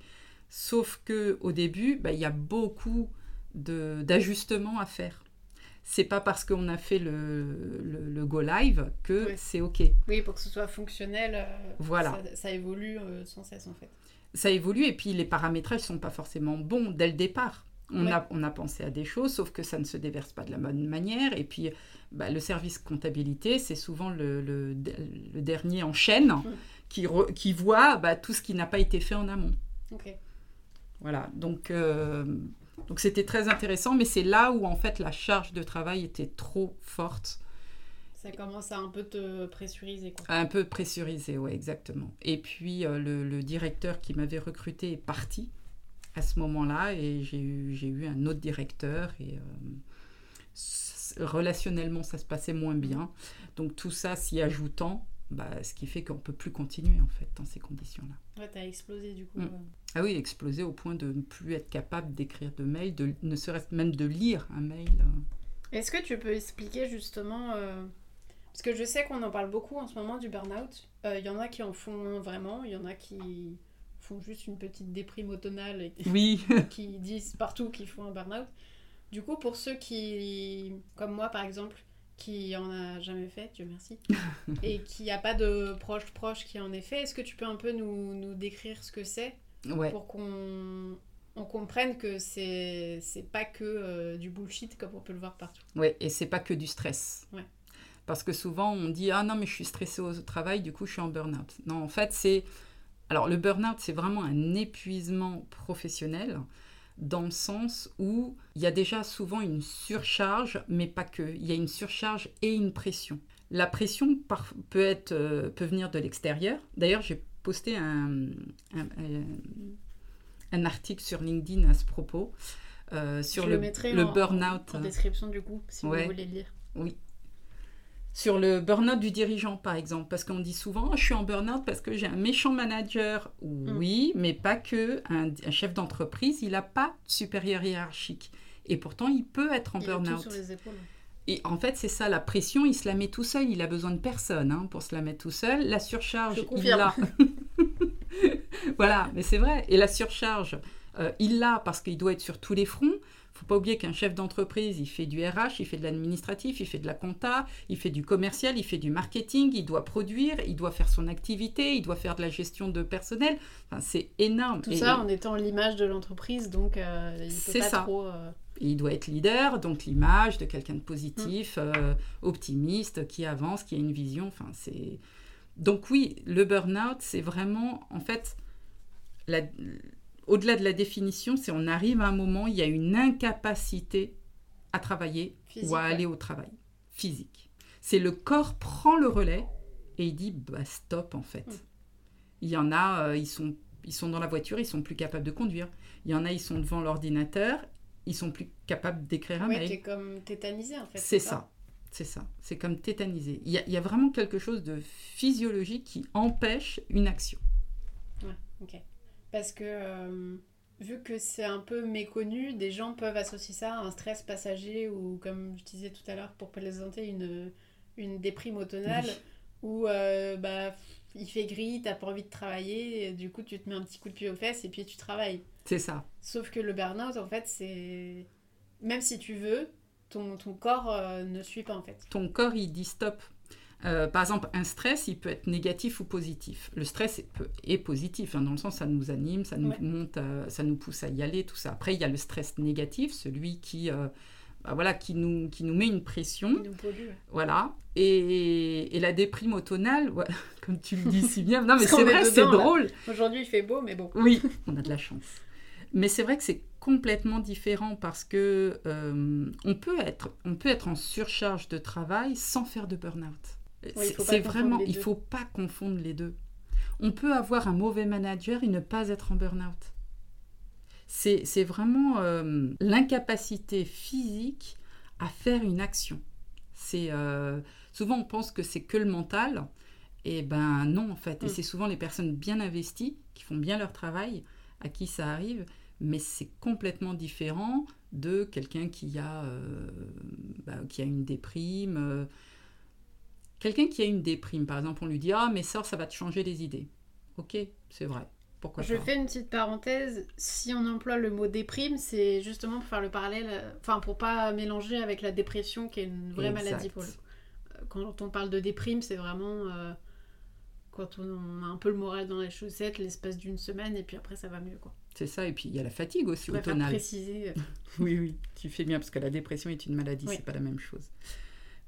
Sauf 0.50 1.00
que 1.05 1.38
au 1.43 1.53
début, 1.53 1.97
bah, 1.97 2.12
il 2.12 2.19
y 2.21 2.25
a 2.25 2.31
beaucoup 2.31 3.11
d'ajustements 3.55 4.79
à 4.81 4.87
faire. 4.87 5.23
C'est 5.90 6.04
pas 6.04 6.21
parce 6.21 6.45
qu'on 6.45 6.68
a 6.68 6.76
fait 6.76 6.99
le, 6.99 7.80
le- 7.83 8.04
le 8.11 8.26
go 8.26 8.42
live 8.42 8.90
que 9.02 9.28
c'est 9.37 9.62
OK. 9.62 9.83
Oui, 10.07 10.21
pour 10.21 10.35
que 10.35 10.40
ce 10.40 10.50
soit 10.50 10.68
fonctionnel, 10.68 11.33
euh, 11.35 11.73
Voilà. 11.78 12.11
ça, 12.26 12.37
ça 12.37 12.50
évolue 12.50 12.99
euh, 12.99 13.25
sans 13.25 13.42
cesse, 13.42 13.66
en 13.66 13.73
fait. 13.73 13.88
ça 14.35 14.50
évolue 14.50 14.85
et 14.85 14.92
puis 14.92 15.14
les 15.14 15.25
paramétrages 15.25 15.80
sont 15.80 15.99
pas 15.99 16.11
forcément 16.11 16.59
bons 16.59 16.90
dès 16.90 17.07
le 17.07 17.14
départ. 17.14 17.64
On, 17.90 18.04
Ouais. 18.04 18.12
a, 18.12 18.26
on 18.30 18.42
a 18.42 18.50
pensé 18.50 18.85
à 18.85 18.90
des 18.90 19.07
choses, 19.07 19.33
sauf 19.33 19.50
que 19.50 19.62
ça 19.62 19.78
ne 19.78 19.85
se 19.85 19.97
déverse 19.97 20.30
pas 20.35 20.45
de 20.45 20.50
la 20.50 20.59
bonne 20.59 20.87
manière. 20.87 21.33
Et 21.38 21.45
puis, 21.45 21.71
bah, 22.12 22.28
le 22.28 22.38
service 22.38 22.76
comptabilité, 22.76 23.59
c'est 23.59 23.75
souvent 23.75 24.11
le, 24.11 24.42
le- 24.42 24.75
le 25.35 25.40
dernier 25.40 25.85
en 25.85 25.95
chaîne 25.95 26.35
qui, 26.90 27.07
re- 27.07 27.33
qui 27.33 27.54
voit 27.54 27.97
bah, 27.97 28.14
tout 28.14 28.35
ce 28.35 28.42
qui 28.42 28.52
n'a 28.52 28.66
pas 28.66 28.78
été 28.78 29.00
fait 29.00 29.14
en 29.14 29.26
amont. 29.26 29.54
Ok. 29.90 30.14
Voilà, 31.00 31.30
donc 31.33 31.71
euh, 31.71 32.26
donc 32.87 33.00
c'était 33.00 33.25
très 33.25 33.49
intéressant, 33.49 33.94
mais 33.94 34.04
c'est 34.04 34.23
là 34.23 34.52
où 34.52 34.64
en 34.64 34.76
fait 34.76 34.99
la 34.99 35.11
charge 35.12 35.52
de 35.52 35.62
travail 35.62 36.04
était 36.04 36.26
trop 36.37 36.76
forte, 36.80 37.40
Ça 38.14 38.30
commence 38.32 38.73
à 38.73 38.78
un 38.78 38.88
peu 38.88 39.04
te 39.04 39.47
pressuriser, 39.47 40.12
quoi. 40.12 40.25
un 40.35 40.47
peu 40.47 40.64
pressurisée, 40.64 41.38
ouais, 41.38 41.54
exactement. 41.54 42.11
Et 42.23 42.38
puis 42.38 42.85
euh, 42.87 42.99
le, 42.99 43.28
le 43.28 43.42
directeur 43.42 44.00
qui 44.00 44.14
m'avait 44.14 44.38
recruté 44.38 44.92
est 44.92 44.97
parti 44.97 45.50
à 46.14 46.23
ce 46.23 46.38
moment-là, 46.40 46.94
et 46.94 47.23
j'ai 47.23 47.40
eu 47.40 47.75
j'ai 47.75 47.88
eu 47.88 48.06
un 48.06 48.26
autre 48.26 48.40
directeur 48.40 49.12
et 49.20 49.38
euh, 49.38 51.25
relationnellement 51.25 52.02
ça 52.02 52.18
se 52.18 52.25
passait 52.25 52.52
moins 52.52 52.75
bien. 52.75 53.11
Donc 53.56 53.76
tout 53.76 53.90
ça 53.90 54.16
s'y 54.16 54.40
ajoutant, 54.42 55.06
bah, 55.30 55.62
ce 55.62 55.75
qui 55.75 55.87
fait 55.87 56.02
qu'on 56.04 56.16
peut 56.18 56.32
plus 56.32 56.50
continuer 56.50 57.00
en 57.00 57.06
fait 57.08 57.28
dans 57.37 57.44
ces 57.44 57.61
conditions-là. 57.61 58.42
Ouais, 58.42 58.50
t'as 58.52 58.64
explosé, 58.64 59.12
du 59.12 59.26
coup. 59.26 59.40
Mm. 59.40 59.44
euh. 59.44 59.58
Ah 59.94 60.02
oui, 60.02 60.12
explosé 60.16 60.62
au 60.62 60.73
point 60.73 60.94
de 60.94 61.12
ne 61.12 61.23
plus 61.23 61.54
être 61.54 61.68
capable 61.68 62.14
d'écrire 62.14 62.52
de 62.56 62.64
mails, 62.64 62.94
de, 62.94 63.14
ne 63.23 63.37
serait-ce 63.37 63.75
même 63.75 63.94
de 63.94 64.04
lire 64.06 64.47
un 64.56 64.61
mail. 64.61 64.88
euh. 65.00 65.76
Est-ce 65.76 65.90
que 65.90 66.02
tu 66.02 66.18
peux 66.18 66.32
expliquer 66.35 66.88
justement 66.88 67.52
euh, 67.56 67.85
Parce 68.52 68.62
que 68.62 68.75
je 68.75 68.85
sais 68.85 69.04
qu'on 69.04 69.23
en 69.23 69.30
parle 69.30 69.50
beaucoup 69.50 69.76
en 69.76 69.87
ce 69.87 69.94
moment 69.94 70.16
du 70.18 70.28
burn-out. 70.30 70.88
Euh, 71.04 71.18
Il 71.18 71.25
y 71.26 71.28
en 71.28 71.38
a 71.38 71.49
qui 71.49 71.62
en 71.62 71.73
font 71.75 72.20
vraiment, 72.20 72.64
il 72.64 72.70
y 72.73 72.76
en 72.76 72.87
a 72.87 72.94
qui 72.94 73.58
font 74.00 74.20
juste 74.23 74.47
une 74.47 74.56
petite 74.56 74.92
déprime 74.94 75.28
automnale 75.28 75.82
et 75.82 75.92
Oui, 76.06 76.40
qui 76.70 76.99
disent 76.99 77.35
partout 77.37 77.68
qu'ils 77.70 77.88
font 77.88 78.04
un 78.04 78.11
burn-out. 78.12 78.47
Du 79.12 79.23
coup, 79.23 79.37
pour 79.37 79.56
ceux 79.56 79.75
qui, 79.76 80.73
comme 80.94 81.12
moi 81.12 81.28
par 81.28 81.44
exemple, 81.44 81.76
qui 82.18 82.54
en 82.56 82.70
a 82.70 83.00
jamais 83.00 83.28
fait, 83.28 83.50
Dieu 83.54 83.66
merci, 83.68 83.98
et 84.62 84.80
qui 84.80 85.04
n'a 85.04 85.18
pas 85.18 85.34
de 85.34 85.75
proche 85.80 86.04
proche 86.12 86.44
qui 86.44 86.60
en 86.60 86.72
ait 86.72 86.82
fait, 86.82 87.02
est-ce 87.02 87.14
que 87.14 87.22
tu 87.22 87.37
peux 87.37 87.46
un 87.46 87.56
peu 87.56 87.72
nous, 87.72 88.14
nous 88.14 88.34
décrire 88.34 88.82
ce 88.84 88.92
que 88.92 89.04
c'est 89.04 89.34
ouais. 89.66 89.90
pour 89.90 90.06
qu'on 90.06 90.98
on 91.37 91.44
comprenne 91.44 91.96
que 91.96 92.18
c'est 92.18 92.98
c'est 93.00 93.22
pas 93.22 93.44
que 93.44 93.64
euh, 93.64 94.16
du 94.16 94.28
bullshit 94.28 94.76
comme 94.76 94.90
on 94.94 95.00
peut 95.00 95.12
le 95.12 95.20
voir 95.20 95.37
partout. 95.37 95.62
Ouais, 95.76 95.96
et 96.00 96.08
c'est 96.08 96.26
pas 96.26 96.40
que 96.40 96.52
du 96.52 96.66
stress. 96.66 97.26
Ouais. 97.32 97.44
Parce 98.06 98.22
que 98.22 98.32
souvent 98.32 98.72
on 98.72 98.88
dit 98.88 99.10
ah 99.10 99.22
non 99.22 99.37
mais 99.37 99.46
je 99.46 99.54
suis 99.54 99.64
stressé 99.64 100.00
au 100.00 100.12
travail, 100.14 100.60
du 100.60 100.72
coup 100.72 100.87
je 100.87 100.92
suis 100.92 101.00
en 101.00 101.08
burn-out. 101.08 101.54
Non, 101.66 101.82
en 101.82 101.88
fait 101.88 102.12
c'est 102.12 102.44
alors 103.08 103.28
le 103.28 103.37
burn-out 103.37 103.76
c'est 103.78 103.92
vraiment 103.92 104.25
un 104.25 104.54
épuisement 104.54 105.46
professionnel 105.50 106.40
dans 106.99 107.23
le 107.23 107.31
sens 107.31 107.90
où 107.99 108.37
il 108.57 108.62
y 108.62 108.67
a 108.67 108.71
déjà 108.71 109.02
souvent 109.05 109.40
une 109.40 109.62
surcharge, 109.62 110.62
mais 110.69 110.87
pas 110.87 111.05
que. 111.05 111.23
Il 111.35 111.47
y 111.47 111.52
a 111.52 111.55
une 111.55 111.69
surcharge 111.69 112.28
et 112.43 112.52
une 112.55 112.73
pression. 112.73 113.19
La 113.50 113.67
pression 113.67 114.17
par- 114.28 114.52
peut 114.71 114.81
être 114.85 115.12
euh, 115.12 115.49
peut 115.50 115.64
venir 115.64 115.90
de 115.90 115.99
l'extérieur. 115.99 116.59
D'ailleurs 116.76 117.02
j'ai 117.02 117.23
posté 117.43 117.76
un, 117.76 118.26
un, 118.75 118.88
un- 120.52 120.64
article 120.64 121.02
sur 121.02 121.23
LinkedIn 121.23 121.69
à 121.69 121.75
ce 121.75 121.85
propos 121.85 122.33
euh, 122.93 123.23
sur 123.23 123.45
Je 123.45 123.50
le, 123.50 123.57
le 123.57 123.93
le 123.95 124.05
burn-out. 124.12 124.75
En 124.75 124.81
description 124.81 125.28
du 125.28 125.40
coup, 125.43 125.62
si 125.69 125.87
Ouais. 125.87 126.02
vous 126.05 126.11
voulez 126.11 126.25
le 126.26 126.33
lire. 126.33 126.47
Sur 128.12 128.38
le 128.41 128.61
burn-out 128.61 128.99
du 128.99 129.12
dirigeant, 129.12 129.57
par 129.57 129.77
exemple, 129.77 130.07
parce 130.11 130.25
qu'on 130.25 130.41
dit 130.41 130.53
souvent, 130.53 130.97
je 130.97 131.05
suis 131.05 131.15
en 131.15 131.23
burn-out 131.23 131.65
parce 131.65 131.81
que 131.81 131.93
j'ai 131.93 132.07
un 132.07 132.17
méchant 132.17 132.53
manager. 132.53 133.31
Oui, 133.41 134.12
mais 134.17 134.33
pas 134.33 134.57
que. 134.57 135.03
Un, 135.09 135.31
un 135.47 135.50
chef 135.50 135.73
d'entreprise, 135.73 136.43
il 136.43 136.50
n'a 136.50 136.62
pas 136.62 136.95
de 137.07 137.11
supérieur 137.12 137.62
hiérarchique. 137.62 138.33
Et 138.67 138.77
pourtant, 138.77 139.09
il 139.09 139.25
peut 139.25 139.53
être 139.53 139.77
en 139.77 139.79
burn-out. 139.79 140.21
sur 140.21 140.33
les 140.33 140.53
épaules. 140.53 140.75
Et 141.29 141.43
en 141.45 141.59
fait, 141.59 141.77
c'est 141.77 141.88
ça, 141.88 142.09
la 142.09 142.21
pression, 142.21 142.65
il 142.65 142.75
se 142.75 142.88
la 142.88 142.95
met 142.95 143.09
tout 143.09 143.23
seul. 143.23 143.50
Il 143.50 143.61
a 143.61 143.67
besoin 143.67 143.91
de 143.91 143.99
personne 143.99 144.50
hein, 144.50 144.67
pour 144.71 144.83
se 144.83 144.95
la 144.95 145.03
mettre 145.03 145.19
tout 145.19 145.31
seul. 145.31 145.69
La 145.69 145.79
surcharge, 145.79 146.37
Je 146.37 146.43
il 146.57 146.65
l'a. 146.71 146.97
voilà, 148.79 149.11
mais 149.15 149.21
c'est 149.21 149.37
vrai. 149.37 149.67
Et 149.69 149.77
la 149.77 149.88
surcharge, 149.88 150.59
euh, 150.99 151.12
il 151.19 151.38
l'a 151.38 151.61
parce 151.65 151.83
qu'il 151.83 151.99
doit 151.99 152.12
être 152.12 152.23
sur 152.23 152.41
tous 152.41 152.55
les 152.55 152.65
fronts. 152.65 152.95
Faut 153.38 153.47
pas 153.47 153.57
oublier 153.57 153.76
qu'un 153.78 153.92
chef 153.92 154.14
d'entreprise, 154.14 154.80
il 154.80 154.87
fait 154.87 155.07
du 155.07 155.25
RH, 155.25 155.61
il 155.61 155.66
fait 155.66 155.76
de 155.76 155.85
l'administratif, 155.85 156.59
il 156.61 156.66
fait 156.66 156.78
de 156.80 156.87
la 156.87 156.95
compta, 156.95 157.47
il 157.68 157.76
fait 157.76 157.90
du 157.90 158.04
commercial, 158.04 158.59
il 158.59 158.64
fait 158.64 158.78
du 158.78 158.90
marketing, 158.90 159.52
il 159.54 159.64
doit 159.64 159.85
produire, 159.85 160.35
il 160.47 160.57
doit 160.57 160.73
faire 160.73 160.88
son 160.88 161.07
activité, 161.09 161.75
il 161.76 161.83
doit 161.83 161.95
faire 161.97 162.16
de 162.16 162.23
la 162.23 162.30
gestion 162.30 162.68
de 162.68 162.83
personnel. 162.83 163.38
Enfin, 163.71 163.80
c'est 163.80 164.09
énorme. 164.18 164.62
Tout 164.62 164.73
Et- 164.73 164.76
ça 164.76 164.99
en 164.99 165.07
étant 165.07 165.37
l'image 165.37 165.76
de 165.76 165.85
l'entreprise, 165.85 166.50
donc 166.50 166.76
euh, 166.76 167.16
il 167.21 167.28
peut 167.28 167.35
C'est 167.52 167.59
pas 167.61 167.68
ça. 167.68 167.78
trop. 167.83 168.07
euh, 168.07 168.30
il 168.61 168.76
doit 168.76 168.92
être 168.92 169.07
leader, 169.07 169.61
donc 169.61 169.85
l'image 169.85 170.37
de 170.38 170.45
quelqu'un 170.45 170.75
de 170.75 170.80
positif, 170.80 171.59
Mm. 171.59 171.61
euh, 171.76 171.95
optimiste, 172.23 173.07
qui 173.07 173.25
avance, 173.25 173.62
qui 173.62 173.76
a 173.76 173.78
une 173.78 173.92
vision. 173.92 174.26
Enfin, 174.26 174.47
c'est 174.52 174.99
donc 175.57 175.90
oui, 175.90 176.16
le 176.26 176.45
burn-out, 176.45 176.97
c'est 177.00 177.21
vraiment 177.21 177.80
en 177.90 178.00
fait 178.00 178.37
la- 179.28 179.42
au-delà 180.28 180.56
de 180.56 180.64
la 180.64 180.73
définition, 180.73 181.37
c'est 181.37 181.50
on 181.52 181.66
arrive 181.66 182.00
à 182.00 182.08
un 182.08 182.12
moment, 182.16 182.47
il 182.47 182.54
y 182.54 182.62
a 182.62 182.66
une 182.66 182.94
incapacité 182.97 184.14
à 184.73 184.78
travailler 184.78 185.37
Physique, 185.49 185.70
ou 185.70 185.76
à 185.76 185.82
ouais. 185.82 185.92
aller 185.92 186.06
au 186.06 186.16
travail 186.16 186.50
physique. 186.90 187.50
C'est 187.80 187.99
le 187.99 188.11
corps 188.12 188.54
prend 188.58 188.97
le 188.97 189.08
relais 189.08 189.44
et 189.99 190.06
il 190.06 190.14
dit 190.14 190.30
bah 190.32 190.64
stop 190.64 191.14
en 191.14 191.23
fait. 191.23 191.47
Mm. 191.47 191.61
Il 192.42 192.49
y 192.50 192.56
en 192.56 192.73
a, 192.73 193.08
euh, 193.08 193.16
ils 193.16 193.26
sont 193.26 193.54
ils 193.85 193.92
sont 193.92 194.08
dans 194.08 194.18
la 194.18 194.26
voiture, 194.26 194.58
ils 194.58 194.66
sont 194.66 194.82
plus 194.82 194.97
capables 194.97 195.25
de 195.25 195.30
conduire. 195.30 195.68
Il 196.04 196.11
y 196.11 196.14
en 196.14 196.25
a, 196.25 196.32
ils 196.32 196.40
sont 196.40 196.58
devant 196.58 196.80
l'ordinateur, 196.80 197.61
ils 198.06 198.14
sont 198.14 198.30
plus 198.30 198.50
capables 198.66 199.06
d'écrire 199.06 199.42
un 199.42 199.49
Ouais, 199.49 199.58
mail. 199.58 199.68
t'es 199.68 199.80
comme 199.80 200.20
tétanisé 200.23 200.76
en 200.78 200.87
fait. 200.87 200.99
C'est 200.99 201.18
ça. 201.18 201.50
C'est 201.90 202.04
ça. 202.04 202.26
C'est 202.40 202.58
comme 202.58 202.78
tétanisé. 202.78 203.40
Il 203.47 203.52
y, 203.52 203.58
a, 203.58 203.66
il 203.66 203.73
y 203.73 203.76
a 203.76 203.80
vraiment 203.80 204.11
quelque 204.11 204.38
chose 204.38 204.62
de 204.62 204.78
physiologique 204.80 205.85
qui 205.85 206.04
empêche 206.12 206.80
une 206.90 207.06
action. 207.06 207.38
Ok. 208.61 208.75
Parce 209.32 209.52
que 209.52 209.64
euh, 209.64 210.37
vu 210.80 211.02
que 211.02 211.18
c'est 211.18 211.44
un 211.44 211.61
peu 211.61 211.85
méconnu, 211.85 212.54
des 212.54 212.70
gens 212.70 212.94
peuvent 212.94 213.16
associer 213.16 213.54
ça 213.54 213.75
à 213.75 213.78
un 213.78 213.90
stress 213.90 214.23
passager 214.23 214.88
ou, 214.88 215.18
comme 215.23 215.56
je 215.58 215.64
disais 215.64 215.90
tout 215.90 216.08
à 216.11 216.14
l'heure, 216.14 216.32
pour 216.32 216.50
plaisanter, 216.50 217.06
une, 217.06 217.52
une 217.97 218.20
déprime 218.20 218.56
automnale. 218.56 219.06
où 219.62 219.87
euh, 219.87 220.37
bah, 220.37 220.75
il 221.14 221.28
fait 221.28 221.47
gris, 221.47 221.82
t'as 221.82 221.94
pas 221.94 222.06
envie 222.06 222.23
de 222.23 222.28
travailler, 222.28 223.08
et 223.08 223.12
du 223.12 223.30
coup 223.30 223.42
tu 223.42 223.58
te 223.58 223.68
mets 223.68 223.75
un 223.75 223.82
petit 223.82 223.99
coup 223.99 224.08
de 224.08 224.14
pied 224.14 224.30
aux 224.30 224.37
fesses 224.37 224.64
et 224.64 224.68
puis 224.68 224.85
tu 224.87 224.97
travailles. 224.97 225.42
C'est 225.64 225.78
ça. 225.78 226.04
Sauf 226.20 226.50
que 226.50 226.61
le 226.61 226.73
burn-out, 226.73 227.16
en 227.16 227.28
fait, 227.28 227.47
c'est. 227.47 228.26
Même 228.80 229.00
si 229.00 229.18
tu 229.18 229.35
veux, 229.35 229.68
ton, 230.08 230.37
ton 230.37 230.54
corps 230.54 230.92
euh, 230.92 231.25
ne 231.25 231.42
suit 231.42 231.64
pas 231.64 231.75
en 231.75 231.82
fait. 231.82 231.99
Ton 232.11 232.28
corps, 232.28 232.54
il 232.54 232.73
dit 232.73 232.85
stop. 232.85 233.20
Euh, 233.85 234.08
par 234.08 234.23
exemple, 234.23 234.49
un 234.54 234.64
stress, 234.64 235.06
il 235.06 235.16
peut 235.18 235.28
être 235.28 235.47
négatif 235.47 236.00
ou 236.00 236.04
positif. 236.04 236.70
Le 236.75 236.85
stress 236.85 237.20
est, 237.20 237.28
peut- 237.32 237.49
est 237.62 237.78
positif, 237.78 238.35
hein, 238.35 238.40
dans 238.40 238.50
le 238.50 238.56
sens 238.56 238.76
ça 238.78 238.87
nous 238.87 239.11
anime, 239.12 239.44
ça 239.44 239.56
nous 239.56 239.70
Ouais. 239.70 239.76
monte, 239.80 240.16
à- 240.16 240.49
ça 240.50 240.64
nous 240.64 240.75
pousse 240.75 241.04
à 241.04 241.08
y 241.08 241.23
aller, 241.23 241.44
tout 241.44 241.54
ça. 241.54 241.70
Après, 241.73 241.94
il 241.94 242.00
y 242.00 242.04
a 242.04 242.08
le 242.08 242.16
stress 242.16 242.58
négatif, 242.58 243.12
celui 243.12 243.61
qui, 243.61 243.88
euh, 243.90 244.08
bah 244.64 244.75
voilà, 244.75 244.94
qui, 244.94 245.14
nous, 245.14 245.49
qui 245.49 245.62
nous 245.62 245.75
met 245.75 245.87
une 245.87 246.02
pression. 246.02 246.50
Nous. 246.50 246.64
Voilà. 247.30 247.73
Et, 247.94 248.97
et 248.97 249.00
la 249.00 249.12
déprime 249.12 249.52
automnale, 249.52 250.12
comme 250.61 250.80
tu 250.80 250.97
le 250.97 251.08
dis 251.08 251.23
si 251.23 251.42
bien. 251.42 251.62
Non, 251.62 251.76
mais 251.78 251.87
c'est 251.87 252.02
vrai, 252.02 252.25
c'est 252.25 252.42
drôle. 252.42 252.88
Aujourd'hui, 253.08 253.42
il 253.42 253.47
fait 253.47 253.62
beau, 253.62 253.80
mais 253.80 253.94
bon. 253.94 254.11
Oui, 254.16 254.42
on 254.66 254.76
a 254.76 254.82
de 254.82 254.88
la 254.88 254.99
chance. 254.99 255.23
Mais 255.94 256.08
c'est 256.08 256.23
vrai 256.25 256.37
que 256.37 256.42
c'est 256.42 256.62
complètement 256.80 257.38
différent 257.38 257.94
parce 257.97 258.25
que 258.25 258.80
euh, 258.87 259.47
on, 259.64 259.75
peut 259.75 259.99
être, 260.00 260.30
on 260.44 260.54
peut 260.56 260.68
être 260.68 260.88
en 260.88 260.94
surcharge 260.97 261.68
de 261.68 261.78
travail 261.78 262.35
sans 262.37 262.64
faire 262.64 262.87
de 262.88 262.97
burn-out. 262.97 263.58
Il 263.85 263.92
C'est- 263.94 264.14
faut 264.14 264.25
pas 264.25 264.30
c'est 264.32 264.42
confondre 264.42 264.52
vraiment, 264.52 264.78
les 264.78 264.87
il 264.87 264.94
deux. 264.94 265.00
faut 265.00 265.14
pas 265.14 265.44
confondre 265.52 265.99
les 266.00 266.14
deux. 266.14 266.35
On 267.00 267.12
peut 267.12 267.32
avoir 267.35 267.68
un 267.68 267.73
mauvais 267.73 268.06
manager 268.06 268.62
et 268.64 268.68
ne 268.68 268.80
pas 268.80 269.08
être 269.08 269.32
en 269.32 269.37
burn-out. 269.37 269.92
C'est 271.06 271.64
vraiment 271.64 272.18
euh, 272.18 272.70
l'incapacité 272.80 273.85
physique 273.85 274.76
à 275.18 275.26
faire 275.28 275.62
une 275.62 275.80
action. 275.80 276.20
C'est 276.75 277.08
euh, 277.11 277.61
souvent 277.92 278.18
on 278.18 278.25
pense 278.25 278.52
que 278.52 278.62
c'est 278.62 278.82
que 278.82 278.97
le 278.99 279.06
mental, 279.06 279.66
et 280.25 280.42
ben 280.42 280.85
non 280.85 281.11
en 281.11 281.16
fait. 281.16 281.42
Et 281.42 281.47
Mm. 281.47 281.49
c'est 281.49 281.62
souvent 281.62 281.87
les 281.87 281.97
personnes 281.97 282.35
bien 282.37 282.61
investies 282.61 283.16
qui 283.35 283.42
font 283.44 283.56
bien 283.56 283.78
leur 283.78 283.92
travail 283.92 284.44
à 284.80 284.88
qui 284.88 285.06
ça 285.06 285.28
arrive, 285.32 285.64
mais 286.00 286.18
c'est 286.18 286.50
complètement 286.61 287.14
différent 287.14 287.87
de 288.12 288.44
quelqu'un 288.44 288.88
qui 288.88 289.18
a 289.18 289.44
euh, 289.44 289.88
bah, 290.66 290.76
qui 290.88 291.00
a 291.02 291.04
une 291.04 291.25
déprime. 291.25 292.28
Quelqu'un 293.59 293.88
qui 293.88 294.03
a 294.03 294.05
une 294.05 294.23
déprime, 294.23 294.67
par 294.67 294.79
exemple, 294.79 295.03
on 295.05 295.07
lui 295.07 295.19
dit 295.19 295.33
Ah, 295.33 295.50
mais 295.53 295.62
ça, 295.62 295.83
ça 295.83 295.97
va 295.97 296.07
te 296.07 296.15
changer 296.15 296.43
les 296.43 296.62
idées. 296.62 296.88
Ok, 297.37 297.57
c'est 297.91 298.05
vrai. 298.07 298.27
Pourquoi 298.61 298.83
Je 298.83 298.95
pas? 298.97 299.00
fais 299.05 299.17
une 299.17 299.27
petite 299.27 299.50
parenthèse. 299.50 300.27
Si 300.37 300.73
on 300.75 300.85
emploie 300.87 301.17
le 301.17 301.31
mot 301.31 301.47
déprime, 301.47 301.97
c'est 301.97 302.41
justement 302.43 302.81
pour 302.81 302.88
faire 302.88 303.00
le 303.00 303.11
parallèle, 303.11 303.65
enfin 303.81 304.00
pour 304.00 304.19
pas 304.19 304.53
mélanger 304.53 304.97
avec 304.97 305.23
la 305.23 305.31
dépression 305.31 305.88
qui 305.88 306.00
est 306.00 306.05
une 306.05 306.33
vraie 306.33 306.49
Exact. 306.49 306.65
maladie 306.65 306.88
pour 306.88 307.03
le 307.03 307.09
coup. 307.09 307.15
Euh, 307.77 307.85
Quand 307.88 308.21
on 308.23 308.31
parle 308.31 308.50
de 308.50 308.59
déprime, 308.59 309.00
c'est 309.00 309.15
vraiment 309.15 309.67
euh, 309.69 309.93
quand 310.91 311.21
on 311.21 311.62
a 311.62 311.67
un 311.67 311.77
peu 311.77 311.91
le 311.91 311.97
moral 311.97 312.27
dans 312.27 312.41
les 312.41 312.50
chaussettes 312.50 312.99
l'espace 312.99 313.37
d'une 313.38 313.59
semaine 313.59 313.97
et 313.97 314.03
puis 314.03 314.17
après 314.17 314.35
ça 314.35 314.49
va 314.49 314.61
mieux 314.61 314.79
quoi. 314.81 314.93
C'est 315.15 315.27
ça, 315.29 315.47
et 315.47 315.53
puis 315.53 315.69
il 315.69 315.75
y 315.77 315.81
a 315.81 315.83
la 315.85 315.91
fatigue 315.91 316.29
aussi 316.29 316.50
automnale. 316.50 316.91
préciser. 316.91 317.50
euh, 317.50 317.53
Oui, 318.00 318.19
oui, 318.19 318.37
tu 318.57 318.69
fais 318.71 318.85
bien, 318.85 318.99
parce 318.99 319.11
que 319.11 319.19
la 319.21 319.31
dépression 319.31 319.71
est 319.71 319.87
une 319.87 319.95
maladie, 319.95 320.27
Oui. 320.29 320.35
c'est 320.37 320.45
pas 320.45 320.53
la 320.53 320.61
même 320.61 320.79
chose. 320.79 321.11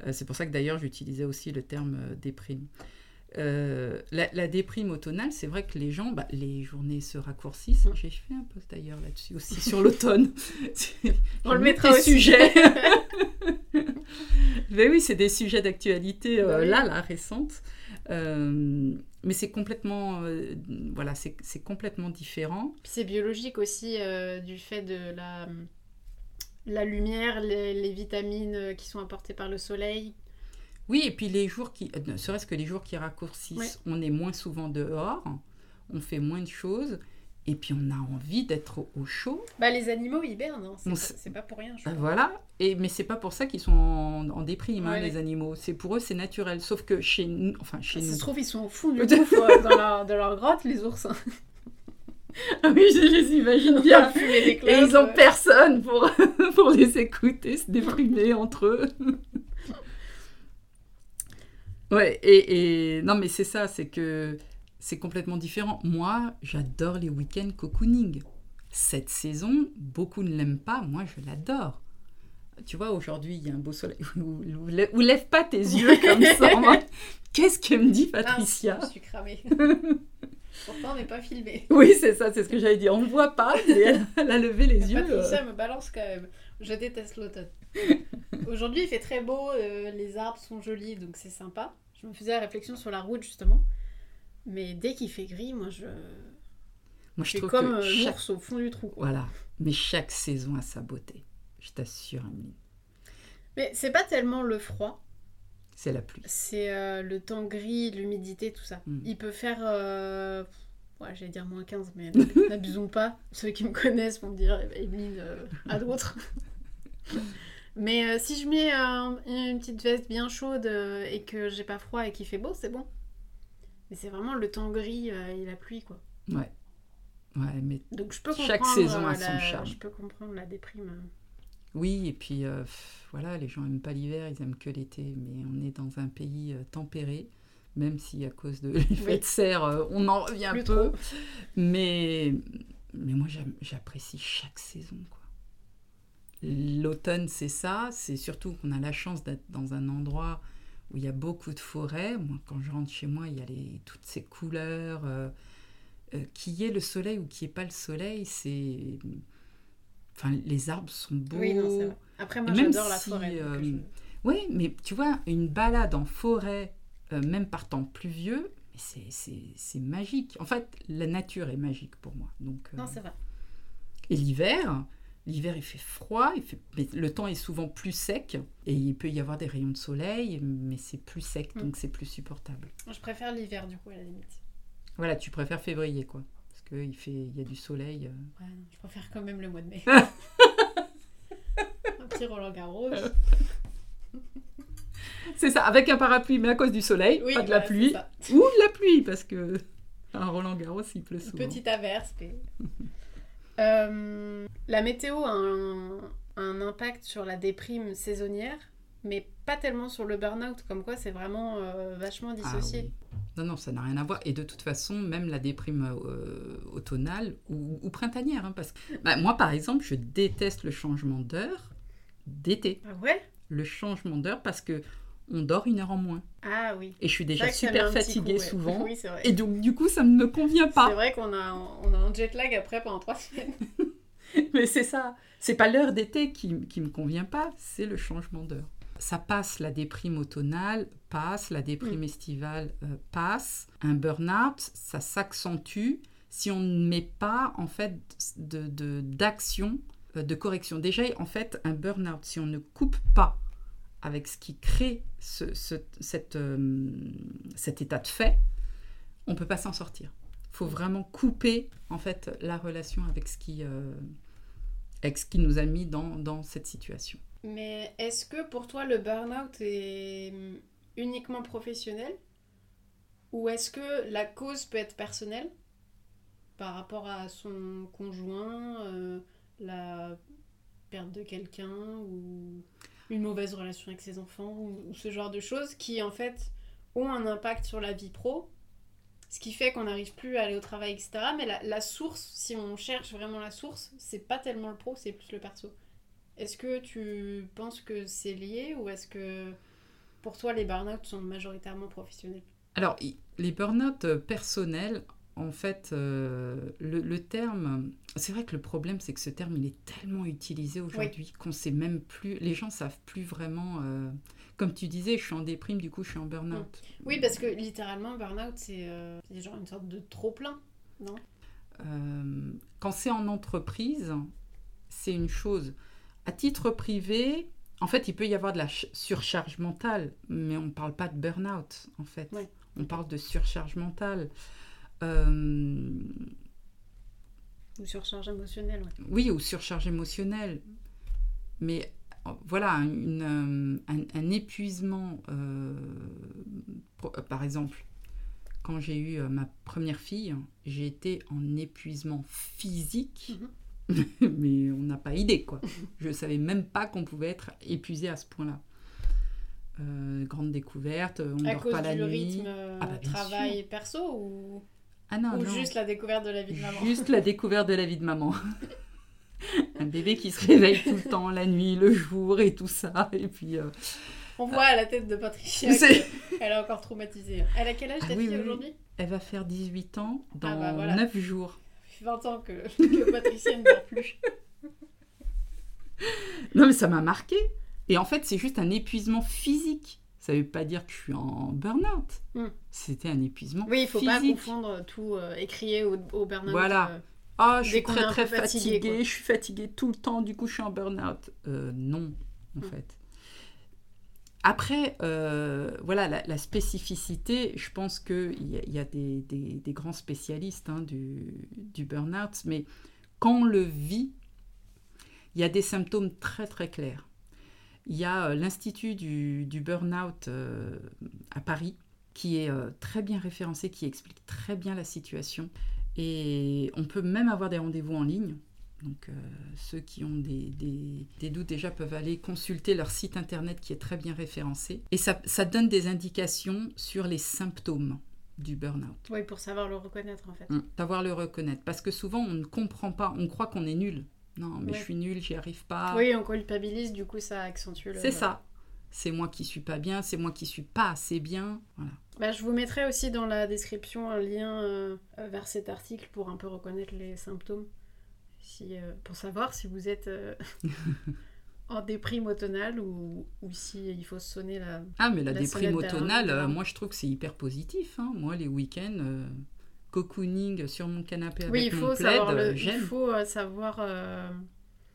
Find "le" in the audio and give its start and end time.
1.52-1.62, 11.54-11.60, 29.48-29.58, 104.42-104.58, 107.00-107.20, 124.34-124.50, 156.72-156.80, 157.64-157.70, 176.92-177.14, 189.40-189.48, 210.06-210.16, 220.64-220.70, 223.48-223.64, 237.86-237.96, 268.84-268.98, 294.70-294.76, 295.32-295.38, 306.78-307.00, 307.00-307.18, 308.56-308.62, 370.96-371.02, 371.76-371.92, 399.88-399.94, 413.44-413.60, 439.68-439.76, 441.02-441.12, 447.88-448.00, 472.52-472.56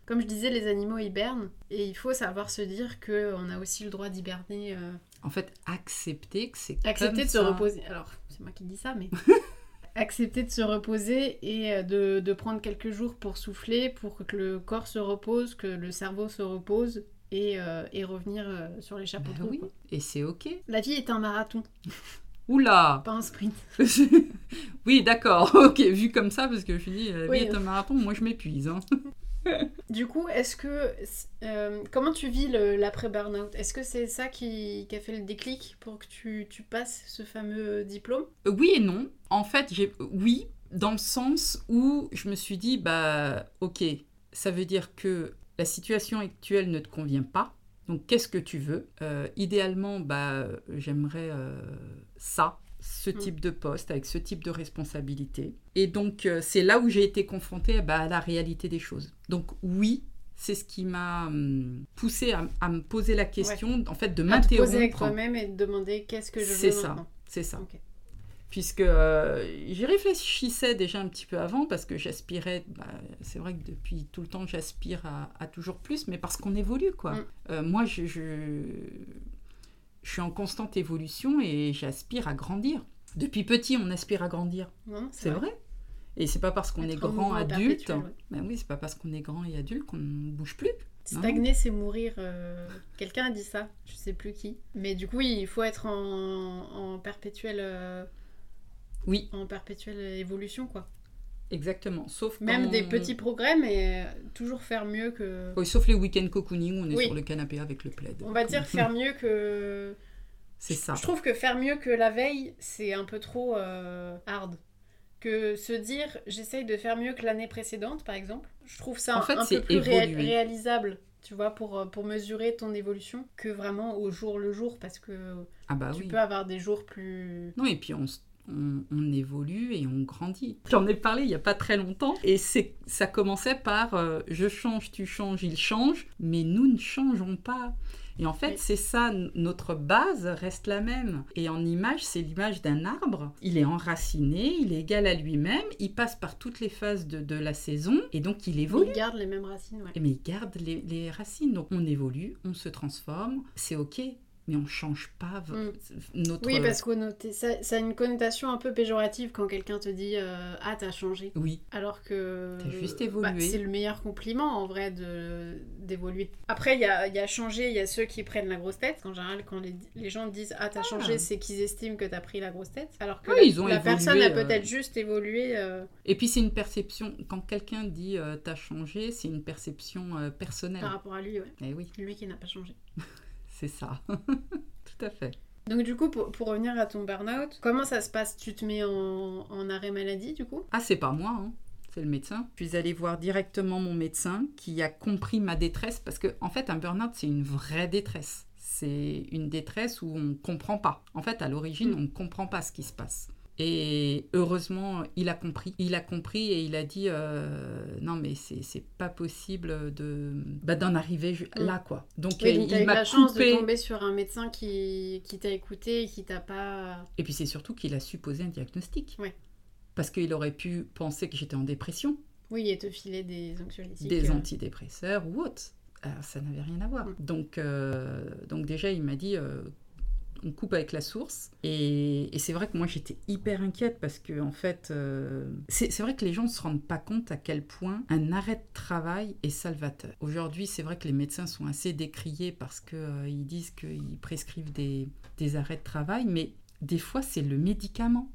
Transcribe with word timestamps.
Comme 0.06 0.22
je 0.22 0.28
disais, 0.28 0.50
les 0.50 0.68
animaux 0.68 0.98
hibernent 0.98 1.50
et 1.70 1.88
il 1.88 1.96
faut 1.96 2.14
savoir 2.14 2.50
se 2.50 2.62
dire 2.62 3.00
que 3.00 3.34
on 3.36 3.50
a 3.50 3.58
aussi 3.60 3.84
le 3.86 3.90
droit 3.90 4.10
d'hiberner. 4.10 4.76
euh, 4.76 4.92
En 5.24 5.30
fait, 5.30 5.54
accepter 5.66 6.50
que 6.52 6.58
c'est 6.58 6.78
Accepter 6.86 7.16
comme 7.16 7.26
de 7.26 7.30
se 7.30 7.38
reposer. 7.38 7.86
Alors, 7.86 8.12
c'est 8.30 8.42
moi 8.42 8.52
qui 8.52 8.66
dis 8.66 8.78
ça, 8.78 8.96
mais. 8.96 9.10
Accepter 9.96 10.44
de 10.44 10.52
se 10.52 10.62
reposer 10.62 11.40
et 11.42 11.74
euh, 11.74 11.82
de, 11.84 12.20
de 12.20 12.34
prendre 12.34 12.60
quelques 12.62 12.92
jours 12.92 13.16
pour 13.16 13.38
souffler, 13.38 13.90
pour 13.90 14.18
que 14.26 14.36
le 14.36 14.60
corps 14.60 14.88
se 14.88 15.00
repose, 15.00 15.56
que 15.56 15.68
le 15.68 15.92
cerveau 15.92 16.28
se 16.28 16.42
repose, 16.42 17.04
et, 17.32 17.60
euh, 17.60 17.86
et 17.94 18.04
revenir 18.04 18.46
euh, 18.48 18.68
sur 18.82 18.98
les 18.98 19.06
chapeaux 19.06 19.32
Bah 19.32 19.38
de 19.40 19.44
roue, 19.44 19.50
oui, 19.52 19.62
et 19.92 20.00
c'est 20.02 20.24
ok. 20.24 20.50
La 20.68 20.82
vie 20.82 20.94
est 20.94 21.10
un 21.10 21.20
marathon, 21.20 21.64
Oula 22.48 23.02
pas 23.06 23.12
un 23.14 23.22
sprint. 23.22 23.54
Oui, 24.86 25.02
d'accord, 25.02 25.52
ok, 25.56 25.80
vu 25.80 26.12
comme 26.12 26.30
ça, 26.30 26.48
parce 26.48 26.64
que 26.64 26.78
je 26.78 26.90
me 26.90 26.96
dis, 26.96 27.12
la 27.12 27.28
Oui. 27.28 27.40
vie 27.40 27.46
est 27.46 27.56
un 27.56 27.60
marathon, 27.60 27.94
moi 27.96 28.14
je 28.14 28.24
m'épuise. 28.24 28.68
hein. 28.68 28.80
Du 29.90 30.08
coup, 30.08 30.28
est-ce 30.30 30.56
que. 30.56 30.94
euh, 31.44 31.84
comment 31.92 32.12
tu 32.12 32.30
vis 32.30 32.48
le- 32.48 32.76
l'après-burnout? 32.76 33.54
Est-ce 33.56 33.74
que 33.74 33.84
c'est 33.84 34.08
ça 34.08 34.28
qui, 34.28 34.88
a 34.92 35.00
fait 35.00 35.14
le 35.18 35.24
déclic 35.24 35.78
pour 35.80 36.00
que 36.00 36.06
tu, 36.08 36.48
passes 36.70 37.04
ce 37.08 37.24
fameux 37.24 37.84
diplôme? 37.84 38.26
Oui 38.46 38.74
et 38.76 38.80
non. 38.80 39.10
En 39.30 39.44
fait, 39.44 39.68
j'ai 39.74 39.92
oui, 40.12 40.48
dans 40.72 40.92
le 40.92 40.98
sens 40.98 41.64
où 41.70 42.10
je 42.12 42.30
me 42.30 42.36
suis 42.36 42.58
dit, 42.58 42.78
bah, 42.78 43.46
ok, 43.62 43.84
ça 44.32 44.52
veut 44.52 44.66
dire 44.66 44.96
que 44.96 45.34
la 45.58 45.66
situation 45.66 46.20
actuelle 46.20 46.70
ne 46.72 46.80
te 46.80 46.88
convient 46.90 47.24
pas. 47.24 47.54
Donc, 47.88 48.08
qu'est-ce 48.08 48.28
que 48.28 48.40
tu 48.40 48.58
veux? 48.58 48.88
Euh, 49.04 49.28
Idéalement, 49.36 50.00
bah, 50.00 50.48
j'aimerais 50.78 51.30
euh, 51.32 51.62
ça, 52.18 52.58
ce 53.06 53.12
Mm. 53.12 53.18
type 53.18 53.40
de 53.40 53.52
poste, 53.52 53.92
avec 53.92 54.06
ce 54.06 54.18
type 54.18 54.44
de 54.44 54.52
responsabilité. 54.52 55.54
Et 55.76 55.88
donc, 55.88 56.26
euh, 56.26 56.40
c'est 56.42 56.64
là 56.64 56.80
où 56.80 56.90
j'ai 56.90 57.04
été 57.04 57.26
confrontée 57.26 57.82
bah, 57.82 58.00
à 58.02 58.08
la 58.08 58.20
réalité 58.20 58.68
des 58.70 58.80
choses. 58.80 59.14
Donc, 59.30 59.46
oui. 59.64 60.04
C'est 60.38 60.54
ce 60.56 60.66
qui 60.66 60.84
m'a 60.84 61.28
hum, 61.28 61.86
poussé 61.96 62.34
à, 62.34 62.50
à 62.60 62.68
me 62.68 62.82
poser 62.82 63.16
la 63.16 63.24
question, 63.24 63.86
en 63.88 63.96
fait, 63.96 64.10
de 64.10 64.22
te 64.22 64.56
poser 64.58 64.78
avec 64.78 64.96
toi-même 64.98 65.34
et 65.34 65.48
te 65.48 65.56
demander 65.56 66.04
qu'est-ce 66.04 66.30
que 66.30 66.42
je 66.42 66.46
veux 66.46 66.56
C'est 66.56 66.72
ça. 66.72 67.08
C'est 67.26 67.44
ça. 67.44 67.62
Puisque 68.50 68.82
euh, 68.82 69.48
j'y 69.68 69.86
réfléchissais 69.86 70.76
déjà 70.76 71.00
un 71.00 71.08
petit 71.08 71.26
peu 71.26 71.40
avant, 71.40 71.66
parce 71.66 71.86
que 71.86 71.98
j'aspirais, 71.98 72.66
bah, 72.68 72.86
c'est 73.22 73.40
vrai 73.40 73.54
que 73.56 73.64
depuis 73.64 74.08
tout 74.12 74.22
le 74.22 74.28
temps 74.28 74.46
j'aspire 74.46 75.06
à, 75.06 75.30
à 75.40 75.48
toujours 75.48 75.78
plus, 75.78 76.08
mais 76.10 76.18
parce 76.18 76.36
qu'on 76.38 76.56
évolue 76.56 76.92
quoi. 76.92 77.14
Mm. 77.14 77.26
Euh, 77.52 77.64
moi 77.64 77.86
je, 77.86 78.06
je, 78.06 78.62
je 80.04 80.12
suis 80.12 80.22
en 80.22 80.32
constante 80.32 80.78
évolution 80.78 81.40
et 81.42 81.72
j'aspire 81.74 82.28
à 82.28 82.34
grandir. 82.34 82.86
Depuis 83.16 83.44
petit 83.44 83.78
on 83.78 83.90
aspire 83.92 84.24
à 84.24 84.28
grandir, 84.28 84.72
c'est 85.12 85.30
vrai. 85.30 85.58
Et 86.18 86.28
c'est 86.28 86.40
pas 86.40 86.52
parce 86.52 86.72
qu'on 86.72 86.84
est 86.84 86.96
grand 86.96 87.34
adulte, 87.34 87.90
ouais. 87.90 87.96
ben 88.32 88.46
oui, 88.48 88.58
c'est 88.58 88.68
pas 88.68 88.78
parce 88.78 88.96
qu'on 88.96 89.12
est 89.12 89.20
grand 89.22 89.44
et 89.44 89.58
adulte 89.58 89.86
qu'on 89.86 89.98
ne 89.98 90.32
bouge 90.32 90.56
plus. 90.56 90.70
Non. 91.12 91.20
Stagner, 91.20 91.54
c'est 91.54 91.70
mourir. 91.72 92.14
euh, 92.18 92.68
Quelqu'un 92.98 93.26
a 93.26 93.30
dit 93.32 93.44
ça, 93.44 93.68
je 93.86 93.94
sais 93.96 94.14
plus 94.14 94.32
qui. 94.32 94.58
Mais 94.74 94.96
du 94.96 95.08
coup, 95.08 95.18
oui, 95.18 95.38
il 95.42 95.46
faut 95.48 95.62
être 95.62 95.86
en, 95.88 96.72
en 96.96 97.00
perpétuelle, 97.00 97.60
euh, 97.60 98.06
Oui, 99.06 99.30
en 99.34 99.46
perpétuelle 99.46 100.00
évolution, 100.00 100.68
quoi. 100.68 100.88
exactement. 101.52 102.08
Sauf 102.08 102.40
Même 102.42 102.70
des 102.70 102.84
petits 102.84 103.14
progrès, 103.16 103.56
mais 103.58 104.06
toujours 104.34 104.64
faire 104.64 104.86
mieux 104.86 105.12
que. 105.12 105.54
Oui, 105.58 105.66
sauf 105.66 105.86
les 105.88 105.94
week-ends 105.96 106.28
cocooning, 106.30 106.80
où 106.80 106.86
on 106.86 106.90
est 106.90 106.96
Oui. 106.96 107.06
sur 107.06 107.14
le 107.14 107.22
canapé 107.22 107.60
avec 107.60 107.84
le 107.84 107.92
plaid. 107.92 108.24
On 108.26 108.32
va 108.32 108.46
dire 108.46 108.66
faire 108.66 108.90
mieux 108.94 109.14
que. 109.14 109.96
C'est 110.60 110.74
ça. 110.74 110.96
Je 110.96 111.02
trouve 111.02 111.22
que 111.22 111.34
faire 111.34 111.58
mieux 111.58 111.76
que 111.78 111.90
la 111.90 112.10
veille, 112.10 112.56
c'est 112.60 112.94
un 112.94 113.06
peu 113.06 113.20
trop 113.20 113.56
euh, 113.58 114.18
hard. 114.26 114.58
Que 115.20 115.56
se 115.56 115.74
dire 115.74 116.18
j'essaye 116.28 116.66
de 116.66 116.78
faire 116.78 116.98
mieux 116.98 117.14
que 117.14 117.24
l'année 117.26 117.48
précédente, 117.48 118.04
par 118.04 118.16
exemple, 118.16 118.50
je 118.66 118.78
trouve 118.78 119.00
ça 119.00 119.16
En 119.16 119.20
un, 119.20 119.22
fait, 119.22 119.38
un 119.38 119.46
peu 119.46 119.62
plus 119.62 119.80
ré- 119.80 120.06
réalisable, 120.16 121.00
tu 121.24 121.34
vois, 121.34 121.52
pour, 121.56 121.80
euh, 121.80 121.86
pour 121.86 122.04
mesurer 122.04 122.56
ton 122.56 122.74
évolution 122.74 123.26
que 123.36 123.50
vraiment 123.50 123.98
au 123.98 124.12
jour 124.12 124.38
le 124.40 124.52
jour, 124.54 124.78
parce 124.80 125.00
que 125.00 125.36
Ah 125.68 125.76
bah 125.76 125.92
tu 125.94 126.04
oui. 126.04 126.08
peux 126.10 126.20
avoir 126.20 126.46
des 126.46 126.60
jours 126.60 126.86
plus. 126.86 127.54
Non, 127.58 127.66
et 127.66 127.76
puis 127.76 127.94
on, 127.96 128.06
on, 128.50 128.84
on 128.92 129.12
évolue 129.14 129.74
et 129.74 129.88
on 129.88 130.02
grandit. 130.04 130.60
J'en 130.70 130.86
ai 130.86 130.94
parlé 130.96 131.24
il 131.24 131.28
n'y 131.28 131.34
a 131.36 131.40
pas 131.40 131.56
très 131.56 131.78
longtemps 131.78 132.14
et 132.24 132.38
c'est 132.38 132.76
ça 132.86 133.08
commençait 133.08 133.56
par 133.56 133.96
euh, 133.96 134.20
je 134.28 134.48
change, 134.48 134.92
tu 134.92 135.06
changes, 135.08 135.42
il 135.44 135.58
change, 135.58 136.08
mais 136.20 136.44
nous 136.44 136.68
ne 136.72 136.78
changeons 136.78 137.36
pas. 137.38 137.74
Et 138.18 138.26
en 138.26 138.34
fait, 138.34 138.52
Oui. 138.52 138.54
c'est 138.58 138.76
ça, 138.76 139.12
notre 139.36 139.76
base 139.76 140.26
reste 140.26 140.68
la 140.68 140.80
même. 140.82 141.24
Et 141.36 141.50
en 141.50 141.66
image, 141.66 142.04
c'est 142.04 142.22
l'image 142.22 142.62
d'un 142.62 142.86
arbre. 142.86 143.34
Il 143.42 143.58
est 143.58 143.66
enraciné, 143.66 144.56
il 144.60 144.72
est 144.74 144.80
égal 144.80 145.06
à 145.08 145.14
lui-même, 145.14 145.66
il 145.80 145.94
passe 145.94 146.16
par 146.16 146.38
toutes 146.38 146.60
les 146.60 146.70
phases 146.70 147.08
de, 147.08 147.20
de 147.20 147.36
la 147.36 147.54
saison 147.54 148.00
et 148.14 148.20
donc 148.22 148.48
il 148.48 148.60
évolue. 148.60 148.90
Il 148.92 148.96
garde 148.96 149.16
les 149.18 149.26
mêmes 149.26 149.46
racines, 149.46 149.82
ouais. 149.82 149.92
Mais 150.00 150.10
il 150.12 150.22
garde 150.24 150.56
les, 150.56 150.82
les 150.82 151.12
racines. 151.12 151.54
Donc 151.54 151.68
on 151.72 151.86
évolue, 151.86 152.36
on 152.46 152.54
se 152.54 152.70
transforme, 152.70 153.44
c'est 153.56 153.76
ok, 153.76 154.02
mais 154.48 154.56
on 154.56 154.68
change 154.68 155.12
pas 155.20 155.44
Mm. 155.50 155.72
notre. 156.14 156.46
Oui, 156.48 156.60
parce 156.62 156.82
que 156.82 156.92
ça, 157.32 157.62
ça 157.64 157.76
a 157.78 157.80
une 157.80 157.96
connotation 157.96 158.50
un 158.50 158.58
peu 158.58 158.74
péjorative 158.74 159.32
quand 159.32 159.48
quelqu'un 159.48 159.80
te 159.80 159.90
dit 159.90 160.16
euh, 160.16 160.56
Ah, 160.62 160.76
t'as 160.80 160.92
changé. 160.92 161.32
Oui, 161.36 161.62
Alors 161.72 162.04
que. 162.04 162.58
T'as 162.60 162.70
juste 162.70 163.00
bah, 163.00 163.06
évolué. 163.06 163.42
c'est 163.42 163.58
le 163.58 163.68
meilleur 163.68 164.02
compliment 164.02 164.58
en 164.62 164.68
vrai 164.68 164.92
d'évoluer. 165.80 166.30
Après, 166.48 166.76
il 166.76 166.82
y 166.82 166.86
a, 166.86 167.08
y 167.08 167.20
a 167.20 167.28
changé, 167.28 167.70
il 167.70 167.76
y 167.76 167.80
a 167.80 167.88
ceux 167.88 168.06
qui 168.06 168.24
prennent 168.24 168.48
la 168.50 168.56
grosse 168.58 168.78
tête. 168.78 169.02
En 169.06 169.14
général, 169.14 169.44
quand 169.46 169.60
les, 169.60 169.76
les 169.96 170.10
gens 170.10 170.28
disent 170.28 170.56
Ah, 170.60 170.70
t'as 170.70 170.84
changé, 170.84 171.18
c'est 171.18 171.38
qu'ils 171.40 171.62
estiment 171.62 171.96
que 171.96 172.06
t'as 172.06 172.22
pris 172.22 172.40
la 172.40 172.52
grosse 172.52 172.72
tête. 172.72 172.90
Alors 173.00 173.22
que 173.22 173.32
Oui, 173.32 173.38
la, 173.38 173.44
ils 173.44 173.62
ont 173.62 173.68
la 173.68 173.76
évolué, 173.76 173.92
personne 173.96 174.22
a 174.22 174.30
euh. 174.30 174.44
peut-être 174.44 174.66
juste 174.66 174.98
évolué. 174.98 175.58
euh, 175.58 175.84
Et 176.06 176.16
puis 176.16 176.28
c'est 176.28 176.40
une 176.40 176.52
perception, 176.52 177.16
quand 177.28 177.42
quelqu'un 177.42 177.84
dit 177.84 178.18
euh, 178.18 178.36
t'as 178.38 178.56
changé, 178.56 179.12
c'est 179.12 179.28
une 179.28 179.44
perception 179.44 180.18
euh, 180.18 180.30
personnelle. 180.30 180.82
par 180.82 180.92
rapport 180.94 181.14
à 181.14 181.22
lui, 181.22 181.40
ouais. 181.40 181.52
Eh 181.62 181.74
oui, 181.74 181.92
Lui 181.98 182.16
qui 182.16 182.28
n'a 182.28 182.36
pas 182.36 182.48
changé. 182.48 182.76
c'est 183.60 183.68
ça. 183.68 184.02
Tout 184.08 185.06
à 185.06 185.10
fait. 185.10 185.32
Donc, 185.68 185.82
du 185.84 185.96
coup, 185.96 186.10
pour, 186.12 186.32
pour 186.32 186.48
revenir 186.48 186.78
à 186.80 186.86
ton 186.86 187.04
burn-out, 187.04 187.58
comment 187.62 187.86
ça 187.86 188.02
se 188.02 188.10
passe? 188.10 188.38
Tu 188.38 188.54
te 188.54 188.64
mets 188.66 188.84
en, 188.84 189.46
en 189.50 189.70
arrêt 189.70 189.92
maladie, 189.92 190.34
du 190.34 190.46
coup? 190.46 190.64
Ah, 190.72 190.80
c'est 190.80 190.96
pas 190.98 191.12
moi, 191.12 191.36
hein. 191.40 191.52
c'est 191.94 192.02
le 192.02 192.08
médecin. 192.10 192.48
Je 192.58 192.66
suis 192.66 192.78
allée 192.78 192.94
voir 192.94 193.18
directement 193.18 193.80
mon 193.80 193.94
médecin 193.94 194.46
qui 194.58 194.82
a 194.84 194.90
compris 194.90 195.40
ma 195.40 195.56
détresse 195.56 196.00
parce 196.00 196.20
que, 196.20 196.36
en 196.42 196.50
fait, 196.50 196.70
un 196.70 196.76
burn-out, 196.78 197.12
c'est 197.14 197.28
une 197.28 197.44
vraie 197.44 197.88
détresse. 197.88 198.46
C'est 198.58 199.26
une 199.32 199.50
détresse 199.50 200.02
où 200.02 200.08
on 200.14 200.20
ne 200.20 200.34
comprend 200.36 200.78
pas. 200.78 201.04
En 201.14 201.22
fait, 201.24 201.42
à 201.42 201.48
l'origine, 201.50 201.92
Mm. 201.92 201.98
on 201.98 202.02
ne 202.02 202.08
comprend 202.08 202.46
pas 202.48 202.62
ce 202.62 202.72
qui 202.72 202.84
se 202.84 202.94
passe. 202.94 203.30
Et 203.58 204.26
heureusement, 204.34 205.04
il 205.16 205.30
a 205.30 205.34
compris. 205.34 205.74
Il 205.78 205.96
a 205.96 206.02
compris 206.02 206.52
et 206.52 206.62
il 206.62 206.76
a 206.76 206.84
dit 206.84 207.06
euh, 207.08 207.86
non, 208.02 208.16
mais 208.16 208.34
c'est 208.36 208.84
pas 208.98 209.08
possible 209.08 209.94
de 209.94 210.34
bah, 210.64 210.76
d'en 210.76 210.94
arriver 210.96 211.32
Mm. 211.34 211.64
là, 211.64 211.80
quoi. 211.80 212.06
Donc, 212.18 212.34
Oui, 212.44 212.68
il 212.70 212.82
eu 212.82 212.86
m'a 212.86 212.96
la 212.96 213.06
chance 213.06 213.32
coupé. 213.32 213.54
de 213.54 213.58
tomber 213.60 213.78
sur 213.78 214.04
un 214.04 214.12
médecin 214.14 214.50
qui, 214.50 215.22
qui 215.24 215.40
t'a 215.40 215.50
écouté 215.50 216.04
et 216.04 216.06
qui 216.08 216.24
t'a 216.26 216.40
pas. 216.42 217.08
Et 217.18 217.24
puis 217.24 217.32
c'est 217.34 217.46
surtout 217.46 217.74
qu'il 217.74 217.94
a 217.94 218.00
supposé 218.02 218.44
un 218.44 218.48
diagnostic. 218.50 219.16
Ouais. 219.20 219.34
Parce 219.96 220.10
qu'il 220.10 220.34
aurait 220.34 220.52
pu 220.52 220.84
penser 220.94 221.30
que 221.30 221.38
j'étais 221.38 221.56
en 221.56 221.64
dépression, 221.64 222.18
Oui, 222.52 222.70
et 222.70 222.78
te 222.78 222.90
filer 222.90 223.24
des 223.24 223.56
anxiolytiques. 223.66 224.10
des 224.10 224.30
euh, 224.30 224.34
antidépresseurs 224.34 225.26
ou 225.28 225.40
autre. 225.42 225.62
Alors, 226.02 226.22
ça 226.24 226.42
n'avait 226.42 226.62
rien 226.62 226.82
à 226.82 226.88
voir. 226.88 227.08
Mm. 227.08 227.16
Donc, 227.20 227.58
euh, 227.58 228.26
donc 228.50 228.66
déjà, 228.66 228.92
il 228.92 229.02
m'a 229.02 229.16
dit, 229.16 229.38
on 230.44 230.52
coupe 230.52 230.74
avec 230.74 230.92
la 230.92 231.02
source. 231.02 231.52
Et, 231.64 232.36
et 232.36 232.40
c'est 232.40 232.54
vrai 232.54 232.68
que 232.68 232.78
moi, 232.78 232.88
j'étais 232.88 233.18
hyper 233.28 233.62
inquiète 233.62 234.00
parce 234.00 234.20
que, 234.20 234.40
en 234.40 234.52
fait, 234.52 234.90
euh, 234.92 235.50
c'est 235.70 236.00
vrai 236.02 236.16
que 236.16 236.26
les 236.26 236.34
gens 236.34 236.44
ne 236.44 236.48
se 236.50 236.62
rendent 236.62 236.84
pas 236.84 236.98
compte 236.98 237.32
à 237.32 237.38
quel 237.38 237.64
point 237.66 238.04
un 238.10 238.32
arrêt 238.32 238.56
de 238.56 238.74
travail 238.74 239.36
est 239.44 239.50
salvateur. 239.50 240.14
Aujourd'hui, 240.20 240.68
c'est 240.68 240.84
vrai 240.84 240.98
que 240.98 241.08
les 241.08 241.14
médecins 241.14 241.48
sont 241.48 241.66
assez 241.66 241.94
décriés 241.94 242.52
parce 242.52 242.80
qu'ils 242.80 243.46
disent 243.46 243.72
qu'ils 243.72 244.18
prescrivent 244.22 244.72
des, 244.72 245.10
des 245.38 245.56
arrêts 245.56 245.78
de 245.78 245.84
travail, 245.84 246.26
mais 246.26 246.54
des 246.82 247.00
fois, 247.00 247.22
c'est 247.22 247.42
le 247.42 247.58
médicament. 247.58 248.30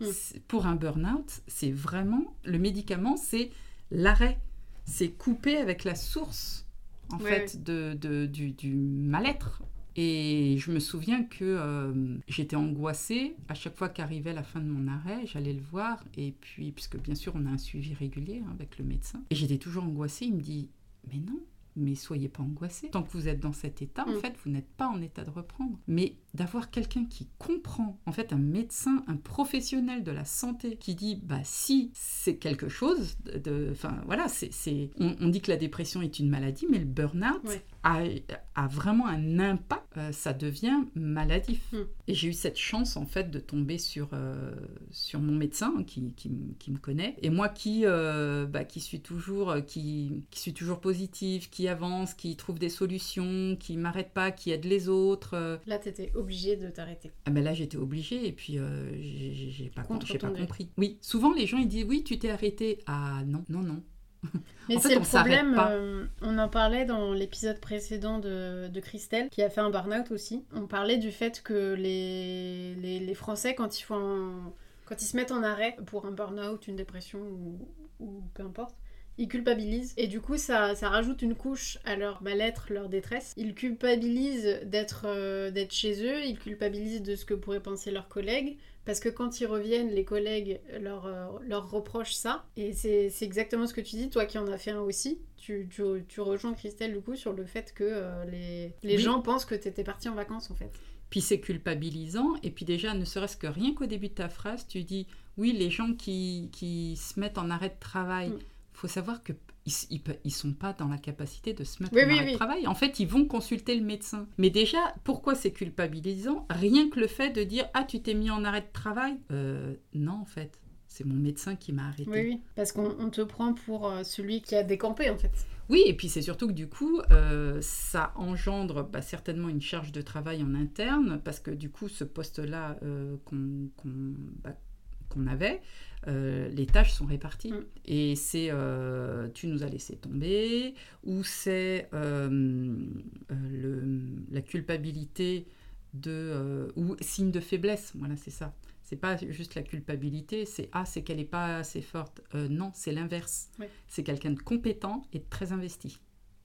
Mm. 0.00 0.06
Pour 0.48 0.66
un 0.66 0.74
burn-out, 0.76 1.40
c'est 1.46 1.72
vraiment 1.72 2.36
le 2.44 2.58
médicament, 2.58 3.16
c'est 3.16 3.50
l'arrêt. 3.90 4.38
C'est 4.84 5.08
couper 5.08 5.56
avec 5.56 5.82
la 5.84 5.94
source, 5.96 6.66
en 7.10 7.18
Ouais, 7.18 7.46
fait, 7.46 7.62
de, 7.64 7.94
de- 7.94 8.26
du, 8.26 8.52
du 8.52 8.74
mal-être. 8.76 9.62
Et 9.96 10.56
je 10.58 10.70
me 10.70 10.78
souviens 10.78 11.22
que 11.24 11.44
euh, 11.44 12.18
j'étais 12.28 12.56
angoissée. 12.56 13.34
À 13.48 13.54
chaque 13.54 13.76
fois 13.76 13.88
qu'arrivait 13.88 14.34
la 14.34 14.42
fin 14.42 14.60
de 14.60 14.66
mon 14.68 14.88
arrêt, 14.88 15.26
j'allais 15.26 15.54
le 15.54 15.62
voir. 15.62 16.04
Et 16.16 16.32
puis, 16.40 16.70
puisque 16.72 16.98
bien 17.00 17.14
sûr, 17.14 17.32
on 17.34 17.46
a 17.46 17.50
un 17.50 17.58
suivi 17.58 17.94
régulier 17.94 18.42
hein, 18.46 18.50
avec 18.52 18.78
le 18.78 18.84
médecin. 18.84 19.22
Et 19.30 19.34
j'étais 19.34 19.58
toujours 19.58 19.84
angoissée. 19.84 20.26
Il 20.26 20.34
me 20.34 20.40
dit 20.42 20.68
Mais 21.10 21.18
non, 21.18 21.40
mais 21.76 21.94
soyez 21.94 22.28
pas 22.28 22.42
angoissés. 22.42 22.88
Tant 22.90 23.02
que 23.02 23.10
vous 23.12 23.28
êtes 23.28 23.40
dans 23.40 23.52
cet 23.52 23.80
état, 23.82 24.06
en 24.06 24.12
Mm. 24.16 24.20
fait, 24.20 24.34
vous 24.44 24.50
n'êtes 24.50 24.68
pas 24.76 24.88
en 24.88 25.00
état 25.00 25.24
de 25.24 25.30
reprendre. 25.30 25.78
Mais 25.86 26.16
d'avoir 26.34 26.70
quelqu'un 26.70 27.04
qui 27.06 27.28
comprend, 27.38 27.98
en 28.06 28.12
fait, 28.12 28.32
un 28.34 28.38
médecin, 28.38 29.02
un 29.06 29.16
professionnel 29.16 30.02
de 30.04 30.10
la 30.10 30.24
santé, 30.26 30.76
qui 30.76 30.94
dit, 30.94 31.20
bah 31.22 31.40
si 31.44 31.90
c'est 31.94 32.36
quelque 32.36 32.68
chose, 32.68 33.16
de, 33.42 33.68
enfin 33.72 34.00
voilà, 34.06 34.28
c'est, 34.28 34.52
c'est- 34.52 34.90
on, 34.98 35.16
on 35.20 35.28
dit 35.28 35.40
que 35.40 35.50
la 35.50 35.56
dépression 35.56 36.02
est 36.02 36.18
une 36.18 36.28
maladie, 36.28 36.66
mais 36.70 36.78
le 36.78 36.84
burn-out 36.84 37.42
Ouais. 37.46 37.64
A, 37.86 38.02
a 38.54 38.66
vraiment 38.66 39.06
un 39.06 39.38
impact. 39.38 39.82
euh, 39.96 40.12
ça 40.12 40.32
devient 40.32 40.84
maladif. 40.94 41.72
Mm. 41.72 41.76
Et 42.08 42.14
j'ai 42.14 42.28
eu 42.28 42.32
cette 42.32 42.58
chance, 42.58 42.96
en 42.96 43.06
fait, 43.06 43.30
de 43.30 43.38
tomber 43.38 43.78
sur, 43.78 44.10
euh, 44.12 44.54
sur 44.90 45.20
mon 45.20 45.32
médecin 45.32 45.82
qui, 45.86 46.12
qui, 46.14 46.30
me 46.70 46.78
connaît. 46.78 47.16
Et 47.22 47.30
moi 47.30 47.48
qui, 47.48 47.82
euh, 47.84 48.46
bah, 48.46 48.64
qui 48.64 48.80
suis 48.80 49.00
toujours, 49.00 49.54
qui, 49.66 50.24
qui 50.30 50.40
suis 50.40 50.52
toujours 50.54 50.80
positive, 50.80 51.48
qui 51.50 51.68
avance, 51.68 52.14
qui 52.14 52.36
trouve 52.36 52.58
des 52.58 52.68
solutions, 52.68 53.56
qui 53.58 53.76
m'arrête 53.76 54.12
pas, 54.12 54.30
qui 54.30 54.50
aide 54.50 54.64
les 54.64 54.88
autres. 54.88 55.60
Là, 55.66 55.78
t'étais 55.78 56.12
obligé 56.14 56.56
de 56.56 56.68
t'arrêter. 56.68 57.12
ah 57.24 57.30
ben 57.30 57.42
là, 57.42 57.54
j'étais 57.54 57.76
obligée 57.76 58.26
et 58.26 58.32
puis 58.32 58.58
j'ai- 59.00 59.70
pas, 59.74 59.82
pas 59.82 60.30
compris. 60.30 60.70
Oui, 60.76 60.98
souvent 61.00 61.32
les 61.32 61.46
gens 61.46 61.58
ils 61.58 61.68
disent 61.68 61.86
oui, 61.88 62.02
tu 62.04 62.18
t'es 62.18 62.30
arrêté. 62.30 62.78
Ah 62.86 63.22
non, 63.26 63.44
non, 63.48 63.62
non. 63.62 63.82
Mais 64.68 64.78
c'est 64.78 64.96
le 64.96 65.02
problème, 65.02 65.54
pas. 65.54 65.70
euh, 65.70 66.06
on 66.22 66.38
en 66.38 66.48
parlait 66.48 66.84
dans 66.84 67.12
l'épisode 67.12 67.60
précédent 67.60 68.18
de, 68.18 68.68
de 68.68 68.80
Christelle, 68.80 69.30
qui 69.30 69.42
a 69.42 69.48
fait 69.50 69.60
un 69.60 69.70
burn-out 69.70 70.10
aussi. 70.10 70.44
On 70.52 70.66
parlait 70.66 70.98
du 70.98 71.12
fait 71.12 71.42
que 71.42 71.74
les, 71.74 72.74
les, 72.76 72.98
les 72.98 73.14
Français, 73.14 73.54
quand 73.54 73.78
ils, 73.78 73.82
font 73.84 73.94
un- 73.96 74.52
quand 74.84 75.00
ils 75.02 75.06
se 75.06 75.16
mettent 75.16 75.30
en 75.30 75.42
arrêt 75.44 75.76
pour 75.86 76.04
un 76.06 76.10
burn-out, 76.10 76.66
une 76.66 76.76
dépression 76.76 77.20
ou, 77.20 77.68
ou 78.00 78.22
peu 78.34 78.42
importe, 78.42 78.74
ils 79.18 79.28
culpabilisent. 79.28 79.94
Et 79.96 80.08
du 80.08 80.20
coup, 80.20 80.36
ça, 80.36 80.74
ça 80.74 80.88
rajoute 80.88 81.22
une 81.22 81.36
couche 81.36 81.78
à 81.84 81.94
leur 81.96 82.20
mal-être, 82.22 82.66
leur 82.72 82.88
détresse. 82.88 83.34
Ils 83.36 83.54
culpabilisent 83.54 84.60
d'être 84.64 85.04
euh, 85.06 85.50
d'être 85.52 85.72
chez 85.72 86.04
eux, 86.04 86.24
ils 86.24 86.38
culpabilisent 86.38 87.02
de 87.02 87.14
ce 87.14 87.24
que 87.24 87.34
pourraient 87.34 87.62
penser 87.62 87.92
leurs 87.92 88.08
collègues. 88.08 88.58
Parce 88.86 89.00
que 89.00 89.08
quand 89.10 89.40
ils 89.40 89.46
reviennent, 89.46 89.90
les 89.90 90.04
collègues 90.04 90.60
leur, 90.80 91.04
euh, 91.06 91.26
leur 91.46 91.68
reprochent 91.70 92.14
ça. 92.14 92.46
Et 92.56 92.72
c'est 92.72 93.10
c'est 93.10 93.24
exactement 93.26 93.66
ce 93.66 93.74
que 93.74 93.80
tu 93.82 93.96
dis, 93.96 94.08
toi 94.08 94.24
qui 94.24 94.38
en 94.38 94.46
as 94.46 94.56
fait 94.58 94.70
un 94.70 94.80
aussi. 94.80 95.18
Tu, 95.36 95.68
tu, 95.70 95.82
tu 96.08 96.20
rejoins 96.22 96.54
Christelle 96.54 96.94
du 96.94 97.00
coup 97.00 97.16
sur 97.16 97.32
le 97.34 97.44
fait 97.44 97.74
que 97.74 97.84
euh, 97.84 98.24
les, 98.24 98.72
les 98.82 98.96
Oui. 98.96 99.02
gens 99.02 99.20
pensent 99.20 99.44
que 99.44 99.54
tu 99.54 99.68
étais 99.68 99.84
partie 99.84 100.08
en 100.08 100.14
vacances 100.14 100.50
en 100.50 100.54
fait. 100.54 100.70
Puis 101.10 101.20
c'est 101.20 101.38
culpabilisant. 101.40 102.34
Et 102.42 102.50
puis 102.50 102.64
déjà, 102.64 102.94
ne 102.94 103.04
serait-ce 103.04 103.36
que 103.36 103.46
rien 103.46 103.74
qu'au 103.74 103.86
début 103.86 104.08
de 104.08 104.14
ta 104.14 104.28
phrase, 104.28 104.66
tu 104.66 104.82
dis 104.84 105.06
oui, 105.36 105.52
les 105.52 105.68
gens 105.70 105.92
qui, 105.92 106.48
qui 106.52 106.96
se 106.96 107.20
mettent 107.20 107.38
en 107.38 107.50
arrêt 107.50 107.68
de 107.68 107.78
travail, 107.80 108.30
Mm. 108.30 108.38
faut 108.72 108.88
savoir 108.88 109.22
que 109.22 109.32
ils, 109.66 110.00
ils 110.24 110.30
sont 110.30 110.52
pas 110.52 110.72
dans 110.72 110.88
la 110.88 110.98
capacité 110.98 111.52
de 111.52 111.64
se 111.64 111.82
mettre 111.82 111.94
Oui, 111.94 112.04
en 112.04 112.24
oui, 112.24 112.34
travail. 112.34 112.66
En 112.66 112.74
fait, 112.74 113.00
ils 113.00 113.06
vont 113.08 113.26
consulter 113.26 113.76
le 113.76 113.84
médecin. 113.84 114.26
Mais 114.38 114.50
déjà, 114.50 114.78
pourquoi 115.04 115.34
c'est 115.34 115.52
culpabilisant? 115.52 116.46
Rien 116.50 116.88
que 116.88 117.00
le 117.00 117.06
fait 117.06 117.30
de 117.30 117.42
dire 117.42 117.66
ah 117.74 117.84
tu 117.84 118.00
t'es 118.00 118.14
mis 118.14 118.30
en 118.30 118.44
arrêt 118.44 118.62
de 118.62 118.72
travail? 118.72 119.16
Euh, 119.32 119.74
non, 119.94 120.20
en 120.22 120.24
fait, 120.24 120.58
c'est 120.88 121.04
mon 121.04 121.14
médecin 121.14 121.56
qui 121.56 121.72
m'a 121.72 121.88
arrêté. 121.88 122.10
Oui, 122.10 122.20
oui. 122.20 122.40
Parce 122.54 122.72
qu'on 122.72 122.94
on 122.98 123.10
te 123.10 123.20
prend 123.20 123.52
pour 123.52 123.88
euh, 123.88 124.02
celui 124.02 124.40
qui 124.40 124.54
a 124.54 124.62
décampé 124.62 125.10
en 125.10 125.16
fait. 125.16 125.46
Oui, 125.68 125.82
et 125.84 125.94
puis 125.94 126.08
c'est 126.08 126.22
surtout 126.22 126.46
que 126.46 126.52
du 126.52 126.68
coup, 126.68 127.00
euh, 127.10 127.58
ça 127.60 128.12
engendre 128.14 128.84
bah, 128.84 129.02
certainement 129.02 129.48
une 129.48 129.60
charge 129.60 129.90
de 129.90 130.00
travail 130.00 130.42
en 130.42 130.54
interne, 130.54 131.20
parce 131.24 131.40
que 131.40 131.50
du 131.50 131.70
coup, 131.70 131.88
ce 131.88 132.04
poste-là 132.04 132.76
euh, 132.82 133.16
qu'on 133.24 133.68
bah, 134.44 134.54
qu'on 135.08 135.26
avait, 135.26 135.60
euh, 136.08 136.48
les 136.48 136.66
tâches 136.66 136.92
sont 136.92 137.06
réparties. 137.06 137.52
Mm. 137.52 137.64
Et 137.84 138.16
c'est 138.16 138.48
euh, 138.50 139.28
tu 139.34 139.46
nous 139.46 139.62
as 139.62 139.68
laissé 139.68 139.96
tomber, 139.96 140.74
ou 141.04 141.22
c'est 141.24 141.88
euh, 141.94 142.76
la 144.30 144.40
culpabilité 144.42 145.46
de, 145.94 146.72
ou 146.76 146.96
signe 147.00 147.30
de 147.30 147.40
faiblesse, 147.40 147.92
voilà, 147.94 148.16
c'est 148.16 148.30
ça. 148.30 148.54
C'est 148.82 148.96
pas 148.96 149.16
juste 149.16 149.56
la 149.56 149.62
culpabilité, 149.62 150.44
c'est 150.44 150.68
ah, 150.72 150.84
c'est 150.84 151.02
qu'elle 151.02 151.16
n'est 151.16 151.24
pas 151.24 151.56
assez 151.56 151.82
forte. 151.82 152.20
Non, 152.34 152.70
c'est 152.74 152.92
l'inverse. 152.92 153.50
C'est 153.88 154.04
quelqu'un 154.04 154.30
de 154.30 154.38
compétent 154.38 155.02
et 155.12 155.18
de 155.18 155.24
très 155.28 155.52
investi. 155.52 155.98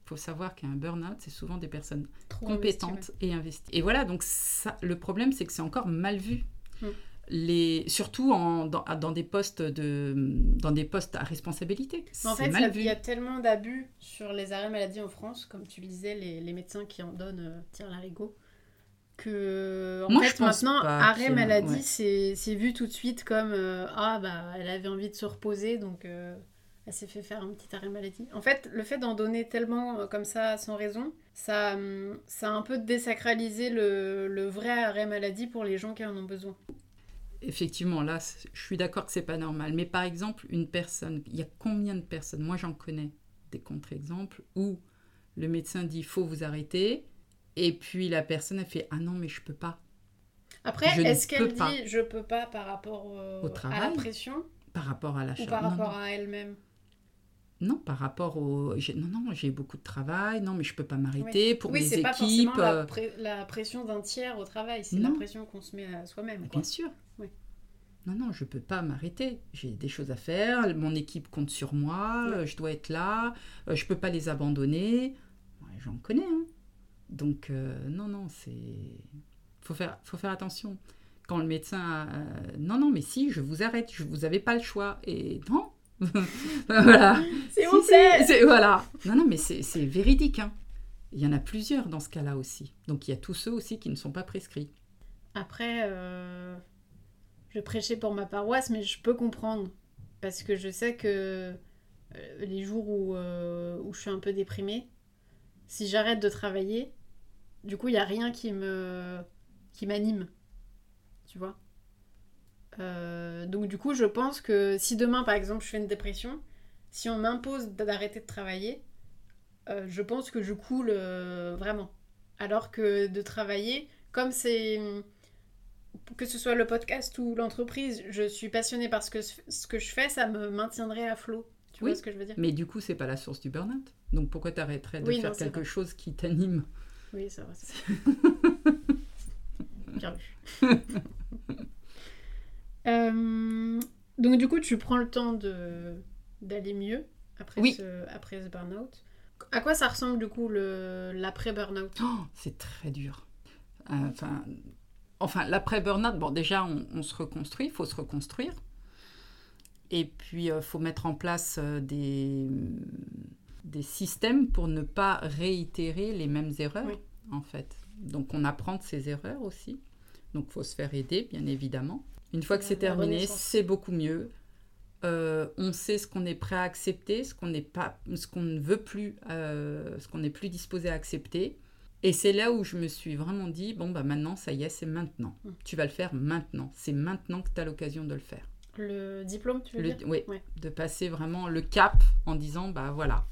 Il 0.04 0.08
faut 0.08 0.16
savoir 0.16 0.56
qu'un 0.56 0.74
burn-out, 0.74 1.16
c'est 1.20 1.30
souvent 1.30 1.56
des 1.56 1.68
personnes 1.68 2.08
Trop 2.28 2.46
compétentes 2.46 3.12
et 3.20 3.32
investies. 3.32 3.70
Et 3.72 3.80
voilà, 3.80 4.04
donc 4.04 4.24
ça, 4.24 4.76
le 4.82 4.98
problème, 4.98 5.30
c'est 5.30 5.44
que 5.44 5.52
c'est 5.52 5.62
encore 5.62 5.86
mal 5.86 6.16
vu. 6.16 6.44
Mm. 6.80 6.86
Les, 7.34 7.84
surtout 7.88 8.30
en, 8.30 8.66
dans, 8.66 8.84
dans 9.00 9.10
des 9.10 9.22
postes 9.22 9.62
de, 9.62 10.12
dans 10.16 10.70
des 10.70 10.84
postes 10.84 11.16
à 11.16 11.20
responsabilité. 11.22 12.04
En 12.26 12.36
fait, 12.36 12.52
il 12.74 12.82
y 12.82 12.90
a 12.90 12.94
tellement 12.96 13.38
d'abus 13.38 13.86
sur 13.98 14.34
les 14.34 14.52
arrêts 14.52 14.68
maladie 14.68 15.00
en 15.00 15.08
France, 15.08 15.46
comme 15.46 15.66
tu 15.66 15.80
le 15.80 15.86
disais, 15.86 16.14
les, 16.14 16.40
les 16.42 16.52
médecins 16.52 16.84
qui 16.84 17.02
en 17.02 17.10
donnent 17.12 17.40
euh, 17.40 17.60
tirent 17.72 17.88
l'arigot. 17.88 18.36
Que, 19.16 20.04
en 20.06 20.12
Moi, 20.12 20.24
fait, 20.24 20.40
maintenant, 20.40 20.78
arrêt 20.82 21.30
maladie, 21.30 21.82
ouais. 22.00 22.34
c'est 22.34 22.54
vu 22.54 22.74
tout 22.74 22.86
de 22.86 22.92
suite 22.92 23.24
comme 23.24 23.52
euh, 23.52 23.86
Ah, 23.96 24.18
bah, 24.20 24.52
elle 24.58 24.68
avait 24.68 24.88
envie 24.88 25.08
de 25.08 25.14
se 25.14 25.24
reposer, 25.24 25.78
donc 25.78 26.04
euh, 26.04 26.36
elle 26.86 26.92
s'est 26.92 27.06
fait 27.06 27.22
faire 27.22 27.42
un 27.42 27.48
petit 27.54 27.74
arrêt 27.74 27.88
maladie. 27.88 28.26
En 28.34 28.42
fait, 28.42 28.68
le 28.72 28.82
fait 28.82 28.98
d'en 28.98 29.14
donner 29.14 29.48
tellement 29.48 30.00
euh, 30.00 30.06
comme 30.06 30.24
ça 30.24 30.56
sans 30.58 30.76
raison, 30.76 31.12
ça, 31.32 31.74
hum, 31.76 32.18
ça 32.26 32.48
a 32.48 32.52
un 32.52 32.62
peu 32.62 32.78
désacralisé 32.78 33.70
le, 33.70 34.28
le 34.28 34.46
vrai 34.48 34.82
arrêt 34.82 35.06
maladie 35.06 35.46
pour 35.46 35.64
les 35.64 35.78
gens 35.78 35.94
qui 35.94 36.04
en 36.04 36.16
ont 36.16 36.24
besoin. 36.24 36.56
Effectivement, 37.42 38.02
là, 38.02 38.18
je 38.52 38.62
suis 38.64 38.76
d'accord 38.76 39.06
que 39.06 39.12
c'est 39.12 39.22
pas 39.22 39.36
normal. 39.36 39.72
Mais 39.74 39.86
par 39.86 40.02
exemple, 40.02 40.46
une 40.50 40.68
personne, 40.68 41.22
il 41.26 41.36
y 41.36 41.42
a 41.42 41.46
combien 41.58 41.94
de 41.94 42.00
personnes 42.00 42.42
Moi, 42.42 42.56
j'en 42.56 42.72
connais 42.72 43.10
des 43.50 43.60
contre-exemples 43.60 44.42
où 44.54 44.80
le 45.36 45.48
médecin 45.48 45.84
dit 45.84 46.02
faut 46.02 46.24
vous 46.24 46.44
arrêter, 46.44 47.06
et 47.56 47.72
puis 47.72 48.08
la 48.08 48.22
personne 48.22 48.58
a 48.58 48.64
fait 48.64 48.86
ah 48.90 48.96
non 48.98 49.12
mais 49.12 49.28
je 49.28 49.42
peux 49.42 49.54
pas 49.54 49.80
Après, 50.64 50.86
est-ce 51.04 51.26
qu'elle 51.26 51.52
dit 51.52 51.86
je 51.86 52.00
peux 52.00 52.22
pas 52.22 52.46
par 52.46 52.66
rapport 52.66 53.06
au- 53.06 53.42
Au 53.42 53.50
à 53.70 53.74
la 53.74 53.90
travail 53.90 53.92
pression 53.94 54.44
par 54.72 54.84
rapport 54.84 55.16
à 55.18 55.24
la 55.24 55.34
ou 55.36 55.36
charge. 55.36 55.48
par 55.48 55.62
non, 55.62 55.68
rapport 55.70 55.92
non. 55.92 55.98
à 55.98 56.10
elle-même? 56.10 56.56
Non, 57.62 57.76
par 57.78 57.96
rapport 57.98 58.36
au 58.38 58.74
non 58.96 59.06
non 59.06 59.32
j'ai 59.32 59.50
beaucoup 59.50 59.76
de 59.78 59.82
travail, 59.82 60.42
non 60.42 60.52
mais 60.52 60.64
je 60.64 60.74
peux 60.74 60.84
pas 60.84 60.96
m'arrêter 60.96 61.54
pour 61.54 61.70
Oui, 61.70 61.80
mes 61.80 61.86
c'est 61.86 62.02
pas 62.02 62.10
équipes. 62.10 62.50
forcément 62.50 62.56
la, 62.56 62.72
euh, 62.74 62.84
pré- 62.84 63.12
la 63.18 63.44
pression 63.44 63.84
d'un 63.84 64.00
tiers 64.00 64.36
au 64.38 64.44
travail, 64.44 64.84
c'est 64.84 64.98
la 64.98 65.10
pression 65.10 65.46
qu'on 65.46 65.60
se 65.62 65.74
met 65.76 65.86
à 65.94 66.04
soi-même. 66.04 66.42
Bien 66.50 66.62
sûr. 66.64 66.90
Oui. 67.18 67.28
Non, 68.04 68.14
non, 68.14 68.32
je 68.32 68.44
peux 68.44 68.58
pas 68.58 68.82
m'arrêter. 68.82 69.38
J'ai 69.52 69.70
des 69.70 69.86
choses 69.88 70.10
à 70.10 70.16
faire. 70.16 70.76
Mon 70.76 70.92
équipe 70.94 71.28
compte 71.30 71.50
sur 71.50 71.72
moi. 71.72 72.26
Euh, 72.34 72.46
Je 72.46 72.56
dois 72.56 72.72
être 72.72 72.88
là. 72.88 73.32
euh, 73.68 73.76
Je 73.76 73.86
peux 73.86 73.94
pas 73.96 74.10
les 74.10 74.28
abandonner. 74.28 75.14
Ouais, 75.62 75.68
J'en 75.84 75.96
connais. 75.98 76.24
hein. 76.24 76.44
Donc, 77.10 77.48
euh, 77.50 77.78
non, 77.88 78.08
non, 78.08 78.26
c'est. 78.28 78.50
Faut 79.60 79.74
faire, 79.74 79.98
faut 80.02 80.16
faire 80.16 80.32
attention. 80.32 80.76
Quand 81.28 81.38
le 81.38 81.46
médecin. 81.46 82.08
non, 82.58 82.76
non, 82.78 82.90
mais 82.90 83.02
si, 83.02 83.30
je 83.30 83.40
vous 83.40 83.62
arrête. 83.62 83.90
Je, 83.92 84.02
vous 84.02 84.24
avez 84.24 84.40
pas 84.40 84.54
le 84.56 84.62
choix. 84.62 84.98
Et 85.04 85.40
non. 85.48 85.70
voilà. 86.68 87.22
C'est 87.50 87.64
Si, 87.66 88.26
c'est- 88.26 88.44
Voilà. 88.44 88.84
Non, 89.04 89.16
non, 89.16 89.26
mais 89.26 89.36
c'est 89.36 89.62
c'est 89.62 89.84
véridique. 89.86 90.38
hein. 90.38 90.52
Il 91.12 91.20
y 91.20 91.26
en 91.26 91.32
a 91.32 91.38
plusieurs 91.38 91.88
dans 91.88 92.00
ce 92.00 92.08
cas-là 92.08 92.36
aussi. 92.36 92.72
Donc, 92.88 93.06
il 93.06 93.10
y 93.10 93.14
a 93.14 93.16
tous 93.18 93.34
ceux 93.34 93.52
aussi 93.52 93.78
qui 93.78 93.90
ne 93.90 93.96
sont 93.96 94.12
pas 94.12 94.22
prescrits. 94.22 94.70
Après, 95.34 95.82
euh, 95.84 96.56
je 97.50 97.60
prêchais 97.60 97.96
pour 97.96 98.14
ma 98.14 98.26
paroisse, 98.26 98.70
mais 98.70 98.82
je 98.82 99.00
peux 99.00 99.14
comprendre. 99.14 99.70
Parce 100.20 100.42
que 100.42 100.56
je 100.56 100.70
sais 100.70 100.96
que 100.96 101.54
euh, 102.14 102.44
les 102.44 102.64
jours 102.64 102.88
où, 102.88 103.14
euh, 103.16 103.78
où 103.82 103.92
je 103.92 104.00
suis 104.00 104.10
un 104.10 104.18
peu 104.20 104.32
déprimée, 104.32 104.88
si 105.66 105.88
j'arrête 105.88 106.20
de 106.20 106.28
travailler, 106.28 106.92
du 107.64 107.76
coup, 107.76 107.88
il 107.88 107.92
n'y 107.92 107.98
a 107.98 108.04
rien 108.04 108.30
qui 108.32 108.52
me 108.52 109.18
qui 109.72 109.86
m'anime. 109.86 110.28
Tu 111.26 111.38
vois? 111.38 111.58
Euh, 112.80 113.46
Donc, 113.46 113.66
du 113.68 113.78
coup, 113.78 113.94
je 113.94 114.04
pense 114.04 114.40
que 114.40 114.76
si 114.78 114.96
demain, 114.96 115.24
par 115.24 115.34
exemple, 115.34 115.64
je 115.64 115.70
fais 115.70 115.78
une 115.78 115.86
dépression, 115.86 116.40
si 116.90 117.08
on 117.10 117.18
m'impose 117.18 117.68
d'arrêter 117.70 118.20
de 118.20 118.26
travailler, 118.26 118.82
euh, 119.70 119.84
je 119.88 120.02
pense 120.02 120.30
que 120.30 120.42
je 120.42 120.52
coule 120.54 120.90
euh, 120.90 121.56
vraiment. 121.58 121.92
Alors 122.38 122.70
que 122.70 123.06
de 123.08 123.22
travailler, 123.22 123.88
comme 124.12 124.32
c'est 124.32 124.78
que 126.16 126.26
ce 126.26 126.38
soit 126.38 126.54
le 126.54 126.66
podcast 126.66 127.18
ou 127.18 127.34
l'entreprise, 127.34 128.02
je 128.08 128.26
suis 128.28 128.48
passionnée 128.48 128.88
par 128.88 129.02
ce 129.02 129.10
que, 129.10 129.20
ce 129.22 129.66
que 129.66 129.78
je 129.78 129.92
fais, 129.92 130.08
ça 130.08 130.26
me 130.26 130.50
maintiendrait 130.50 131.08
à 131.08 131.16
flot. 131.16 131.46
Tu 131.72 131.82
Oui. 131.82 131.90
vois 131.90 131.94
ce 131.94 132.02
que 132.02 132.12
je 132.12 132.18
veux 132.18 132.24
dire? 132.24 132.34
Mais 132.36 132.52
du 132.52 132.66
coup, 132.66 132.80
c'est 132.80 132.94
pas 132.94 133.06
la 133.06 133.16
source 133.16 133.40
du 133.40 133.50
burn-out. 133.50 133.94
Donc 134.12 134.30
pourquoi 134.30 134.52
t'arrêterais 134.52 135.00
de 135.00 135.06
Oui, 135.06 135.12
faire 135.12 135.30
non, 135.30 135.36
quelque 135.36 135.56
vrai. 135.56 135.64
chose 135.64 135.94
qui 135.94 136.14
t'anime? 136.14 136.64
Oui, 137.12 137.28
c'est 137.30 137.42
vrai. 137.42 137.54
c'est 139.98 140.06
vrai. 140.06 140.18
Euh, 142.86 143.80
donc 144.18 144.38
du 144.38 144.48
coup, 144.48 144.60
tu 144.60 144.78
prends 144.78 144.96
le 144.96 145.08
temps 145.10 145.32
de 145.32 145.94
d'aller 146.40 146.74
mieux 146.74 147.06
après 147.38 147.60
Oui. 147.60 147.74
ce 147.74 148.06
après 148.08 148.42
ce 148.42 148.48
burn-out. 148.48 149.04
À 149.52 149.60
quoi 149.60 149.74
ça 149.74 149.88
ressemble 149.88 150.18
du 150.18 150.28
coup 150.28 150.48
le 150.48 151.12
l'après 151.14 151.52
burn-out 151.52 151.92
Oh, 152.02 152.24
C'est 152.34 152.58
très 152.58 152.90
dur. 152.90 153.26
Euh, 153.90 153.94
Enfin, 154.10 154.44
enfin 155.20 155.44
l'après 155.48 155.80
burn-out, 155.80 156.18
bon, 156.18 156.30
déjà, 156.30 156.64
on, 156.64 156.86
on 156.94 157.02
se 157.02 157.14
reconstruit, 157.14 157.66
il 157.66 157.72
faut 157.72 157.84
se 157.84 157.94
reconstruire. 157.94 158.54
Et 159.90 160.06
puis, 160.06 160.46
il 160.46 160.62
faut 160.62 160.78
mettre 160.78 161.04
en 161.06 161.14
place 161.14 161.58
euh, 161.62 161.80
des, 161.80 162.48
des 163.64 163.82
systèmes 163.82 164.48
pour 164.48 164.66
ne 164.68 164.80
pas 164.82 165.16
réitérer 165.22 166.12
les 166.12 166.26
mêmes 166.28 166.52
erreurs, 166.58 166.86
Oui. 166.86 166.94
en 167.30 167.42
fait. 167.42 167.76
Donc, 167.98 168.32
on 168.32 168.44
apprend 168.44 168.76
de 168.76 168.82
ces 168.82 169.10
erreurs 169.10 169.42
aussi. 169.42 169.80
Donc, 170.32 170.46
il 170.48 170.52
faut 170.52 170.62
se 170.62 170.74
faire 170.74 170.94
aider, 170.94 171.28
bien 171.30 171.44
évidemment. 171.46 172.06
Une 172.32 172.42
fois 172.42 172.58
que 172.58 172.64
c'est 172.64 172.76
terminé, 172.76 173.26
c'est 173.26 173.62
beaucoup 173.62 173.92
mieux. 173.92 174.30
Euh, 175.04 175.48
on 175.58 175.72
sait 175.72 175.98
ce 175.98 176.06
qu'on 176.06 176.24
est 176.26 176.34
prêt 176.36 176.56
à 176.56 176.62
accepter, 176.62 177.24
ce 177.24 177.34
qu'on 177.34 177.48
n'est 177.48 177.60
pas, 177.60 177.98
ce 178.14 178.26
qu'on 178.28 178.42
ne 178.42 178.60
veut 178.60 178.76
plus, 178.76 179.16
euh, 179.30 179.98
ce 179.98 180.06
qu'on 180.08 180.18
n'est 180.18 180.30
plus 180.30 180.48
disposé 180.48 180.88
à 180.88 180.94
accepter. 180.94 181.58
Et 182.04 182.12
c'est 182.12 182.32
là 182.32 182.52
où 182.52 182.62
je 182.64 182.76
me 182.76 182.86
suis 182.88 183.16
vraiment 183.16 183.48
dit 183.48 183.74
bon 183.74 183.90
bah 183.90 184.02
maintenant 184.04 184.36
ça 184.36 184.52
y 184.52 184.62
est, 184.62 184.68
c'est 184.68 184.86
maintenant. 184.86 185.36
Mm. 185.44 185.50
Tu 185.64 185.76
vas 185.76 185.84
le 185.84 185.90
faire 185.90 186.14
maintenant. 186.14 186.70
C'est 186.74 186.92
maintenant 186.92 187.42
que 187.42 187.48
tu 187.54 187.60
as 187.60 187.64
l'occasion 187.64 188.04
de 188.04 188.14
le 188.14 188.20
faire. 188.20 188.48
Le 188.76 189.24
diplôme, 189.24 189.62
tu 189.62 189.76
veux 189.76 189.82
Le- 189.82 189.94
dire 189.94 190.08
oui, 190.08 190.22
Ouais. 190.28 190.42
de 190.60 190.68
passer 190.68 191.08
vraiment 191.08 191.48
le 191.48 191.60
cap 191.62 192.02
en 192.26 192.34
disant 192.36 192.68
bah 192.68 192.92
voilà. 192.92 193.26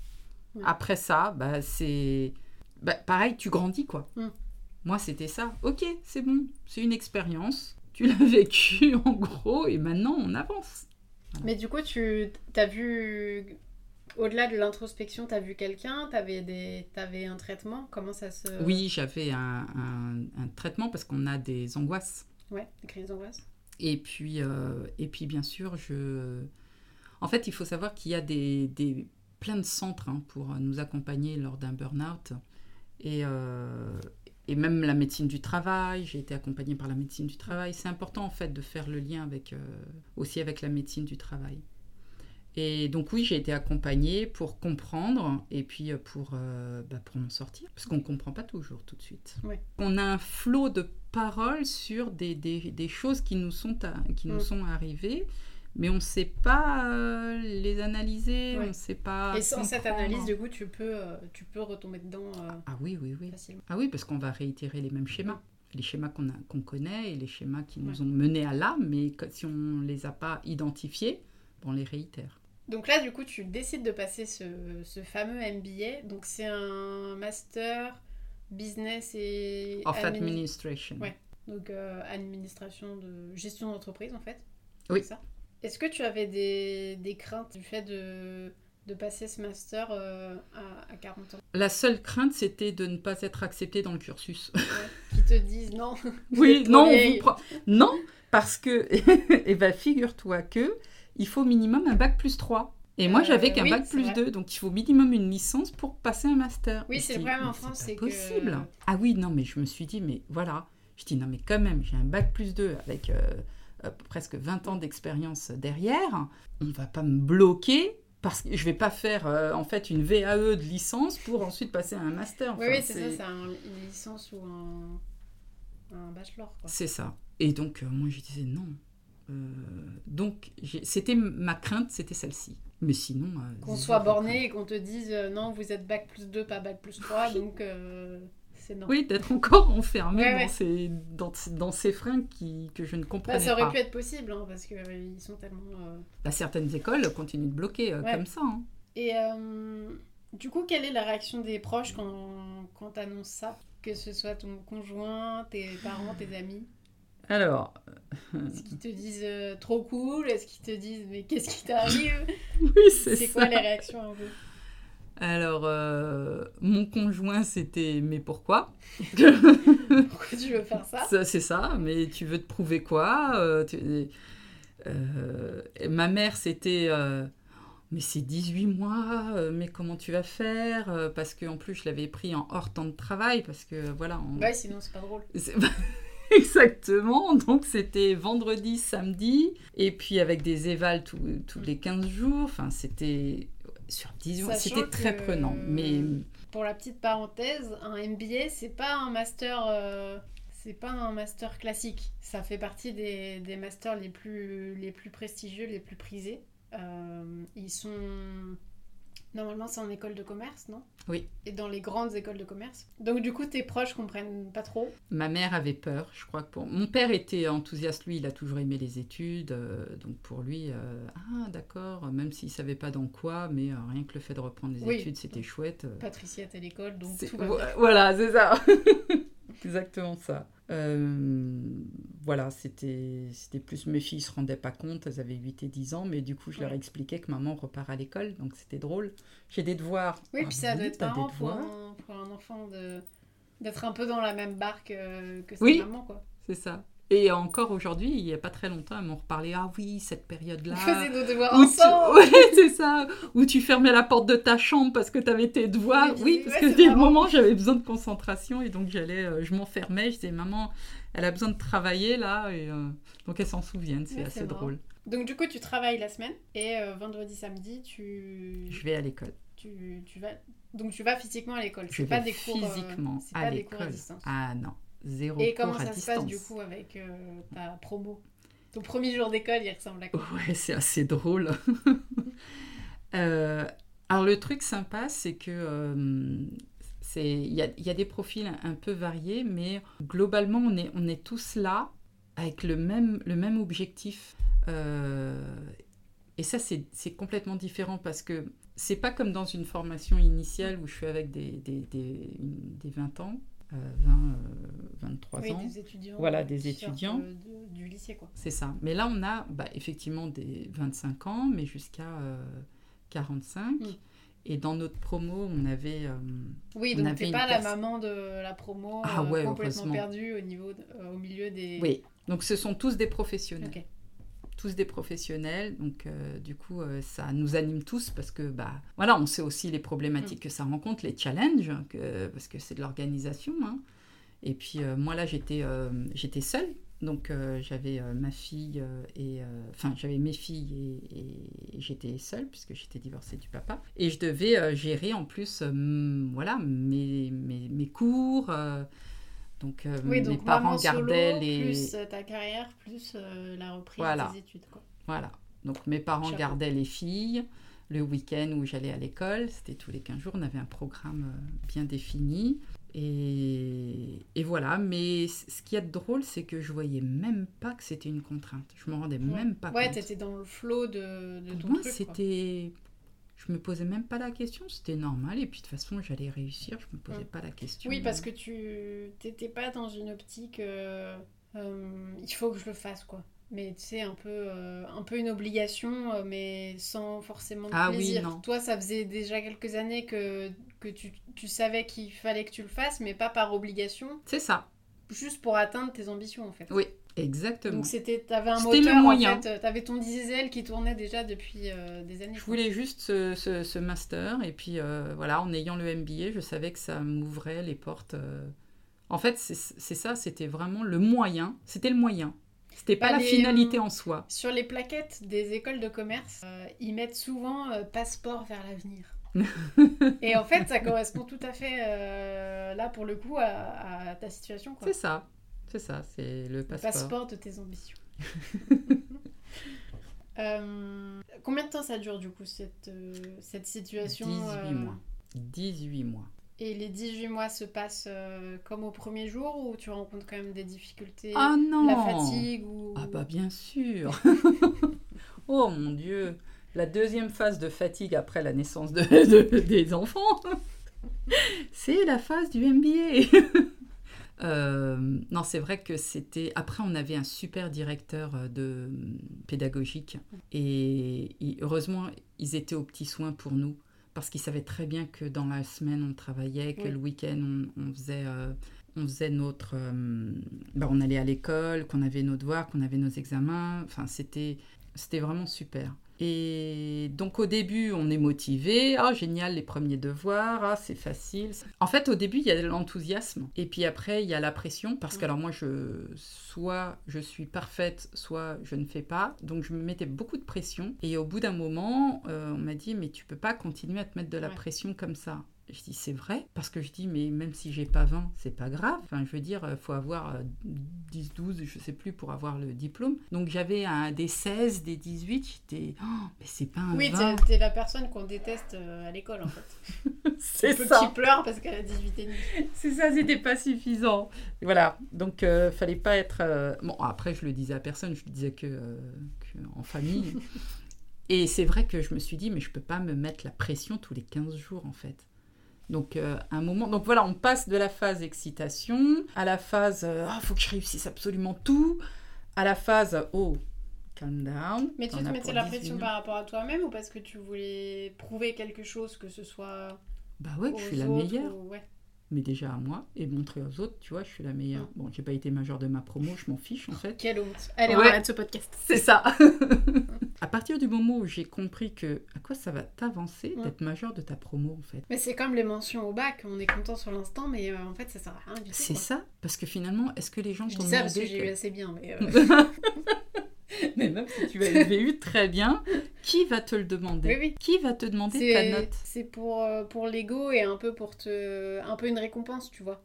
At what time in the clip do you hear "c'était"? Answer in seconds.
4.98-5.28, 92.32-92.72, 130.82-131.14, 131.90-132.14, 167.42-168.00, 176.36-176.88, 187.64-188.14, 192.70-193.48, 194.76-194.90, 225.16-225.42, 232.50-233.28, 233.32-233.58, 238.56-238.78, 359.50-359.74, 367.82-368.08, 371.82-372.70, 374.68-374.96, 397.86-398.20, 410.14-410.46, 411.64-411.90, 412.76-412.94, 455.96-456.52, 474.08-474.58, 474.96-475.20, 513.12-513.38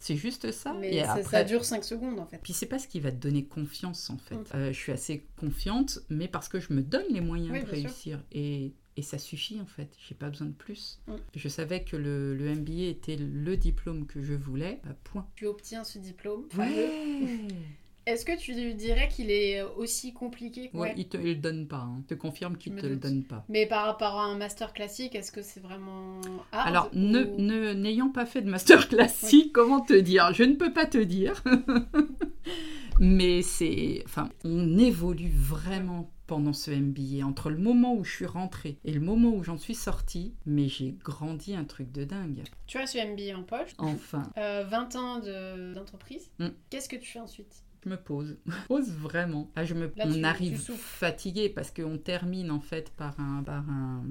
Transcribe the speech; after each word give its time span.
C'est 0.00 0.16
juste 0.16 0.52
ça. 0.52 0.74
Mais 0.74 0.94
et 0.94 1.02
ça, 1.02 1.12
après, 1.12 1.22
ça 1.24 1.44
dure 1.44 1.64
5 1.64 1.84
secondes 1.84 2.20
en 2.20 2.26
fait. 2.26 2.38
Puis 2.42 2.52
c'est 2.52 2.66
pas 2.66 2.78
ce 2.78 2.86
qui 2.86 3.00
va 3.00 3.10
te 3.10 3.16
donner 3.16 3.44
confiance 3.44 4.10
en 4.10 4.16
fait. 4.18 4.36
Mm. 4.36 4.44
Euh, 4.54 4.72
je 4.72 4.78
suis 4.78 4.92
assez 4.92 5.24
confiante, 5.36 5.98
mais 6.08 6.28
parce 6.28 6.48
que 6.48 6.60
je 6.60 6.72
me 6.72 6.82
donne 6.82 7.06
les 7.10 7.20
moyens 7.20 7.50
Oui, 7.52 7.60
de 7.60 7.66
sûr. 7.66 7.74
réussir. 7.74 8.22
Et, 8.30 8.72
et 8.96 9.02
ça 9.02 9.18
suffit 9.18 9.60
en 9.60 9.66
fait. 9.66 9.88
J'ai 10.08 10.14
pas 10.14 10.30
besoin 10.30 10.46
de 10.46 10.52
plus. 10.52 11.00
Mm. 11.08 11.14
Je 11.34 11.48
savais 11.48 11.82
que 11.82 11.96
le, 11.96 12.36
le 12.36 12.54
MBA 12.54 12.84
était 12.90 13.16
le 13.16 13.56
diplôme 13.56 14.06
que 14.06 14.22
je 14.22 14.34
voulais. 14.34 14.80
Bah, 14.84 14.94
point. 15.02 15.26
Tu 15.34 15.46
obtiens 15.46 15.82
ce 15.82 15.98
diplôme. 15.98 16.46
Ouais. 16.56 16.90
Est-ce 18.08 18.24
que 18.24 18.36
tu 18.38 18.74
dirais 18.74 19.08
qu'il 19.08 19.30
est 19.30 19.60
aussi 19.62 20.12
compliqué 20.14 20.70
Ouais, 20.72 20.94
il 20.96 21.08
te 21.08 21.16
il 21.18 21.24
le 21.24 21.34
donne 21.36 21.66
pas. 21.68 21.76
hein. 21.80 21.98
Je 22.08 22.14
te 22.14 22.18
confirme 22.18 22.56
qu'il 22.56 22.74
te 22.74 22.86
le 22.86 22.96
donne 22.96 23.22
pas. 23.24 23.44
Mais 23.48 23.66
par 23.66 23.84
rapport 23.86 24.18
à 24.18 24.24
un 24.24 24.36
master 24.36 24.72
classique, 24.72 25.14
est-ce 25.14 25.30
que 25.32 25.42
c'est 25.42 25.60
vraiment. 25.60 26.20
hard 26.52 26.68
Alors, 26.68 26.90
ou- 26.94 26.98
ne- 26.98 27.72
n'ayant 27.74 28.08
pas 28.10 28.24
fait 28.26 28.40
de 28.42 28.48
master 28.50 28.88
classique, 28.88 29.52
comment 29.52 29.80
te 29.80 29.92
dire? 29.92 30.32
Je 30.32 30.44
ne 30.44 30.54
peux 30.54 30.72
pas 30.72 30.86
te 30.86 30.98
dire. 30.98 31.42
Mais 33.00 33.42
c'est. 33.42 34.02
Enfin, 34.06 34.28
on 34.44 34.76
évolue 34.78 35.30
vraiment 35.32 36.10
pendant 36.26 36.52
ce 36.52 36.70
MBA. 36.72 37.24
Entre 37.24 37.48
le 37.50 37.58
moment 37.58 37.94
où 37.94 38.04
je 38.04 38.10
suis 38.12 38.26
rentrée 38.26 38.78
et 38.84 38.92
le 38.92 39.00
moment 39.00 39.30
où 39.30 39.44
j'en 39.44 39.56
suis 39.56 39.74
sortie, 39.76 40.34
mais 40.46 40.68
j'ai 40.68 40.96
grandi 41.04 41.54
un 41.54 41.64
truc 41.64 41.92
de 41.92 42.04
dingue. 42.04 42.42
Tu 42.66 42.76
as 42.78 42.86
ce 42.86 42.98
MBA 42.98 43.38
en 43.38 43.44
poche. 43.44 43.70
Enfin. 43.78 44.30
Euh, 44.36 44.64
20 44.68 44.96
ans 44.96 45.18
de- 45.20 45.74
d'entreprise. 45.74 46.28
Mm. 46.40 46.48
Qu'est-ce 46.70 46.88
que 46.88 46.96
tu 46.96 47.08
fais 47.08 47.20
ensuite? 47.20 47.62
Je 47.84 47.88
me 47.90 47.96
pose. 47.96 48.36
Je 48.46 48.50
me 48.52 48.66
pose 48.66 48.90
vraiment. 48.90 49.50
Là, 49.56 49.64
je 49.64 49.74
me... 49.74 49.86
Là, 49.96 50.04
on 50.06 50.12
tu- 50.12 50.24
arrive 50.24 50.62
tu 50.64 50.72
fatigué 50.72 51.48
parce 51.48 51.70
qu'on 51.70 51.96
termine 51.98 52.50
en 52.50 52.60
fait 52.60 52.90
par, 52.90 53.18
un, 53.20 53.42
par 53.42 53.68
un- 53.70 54.04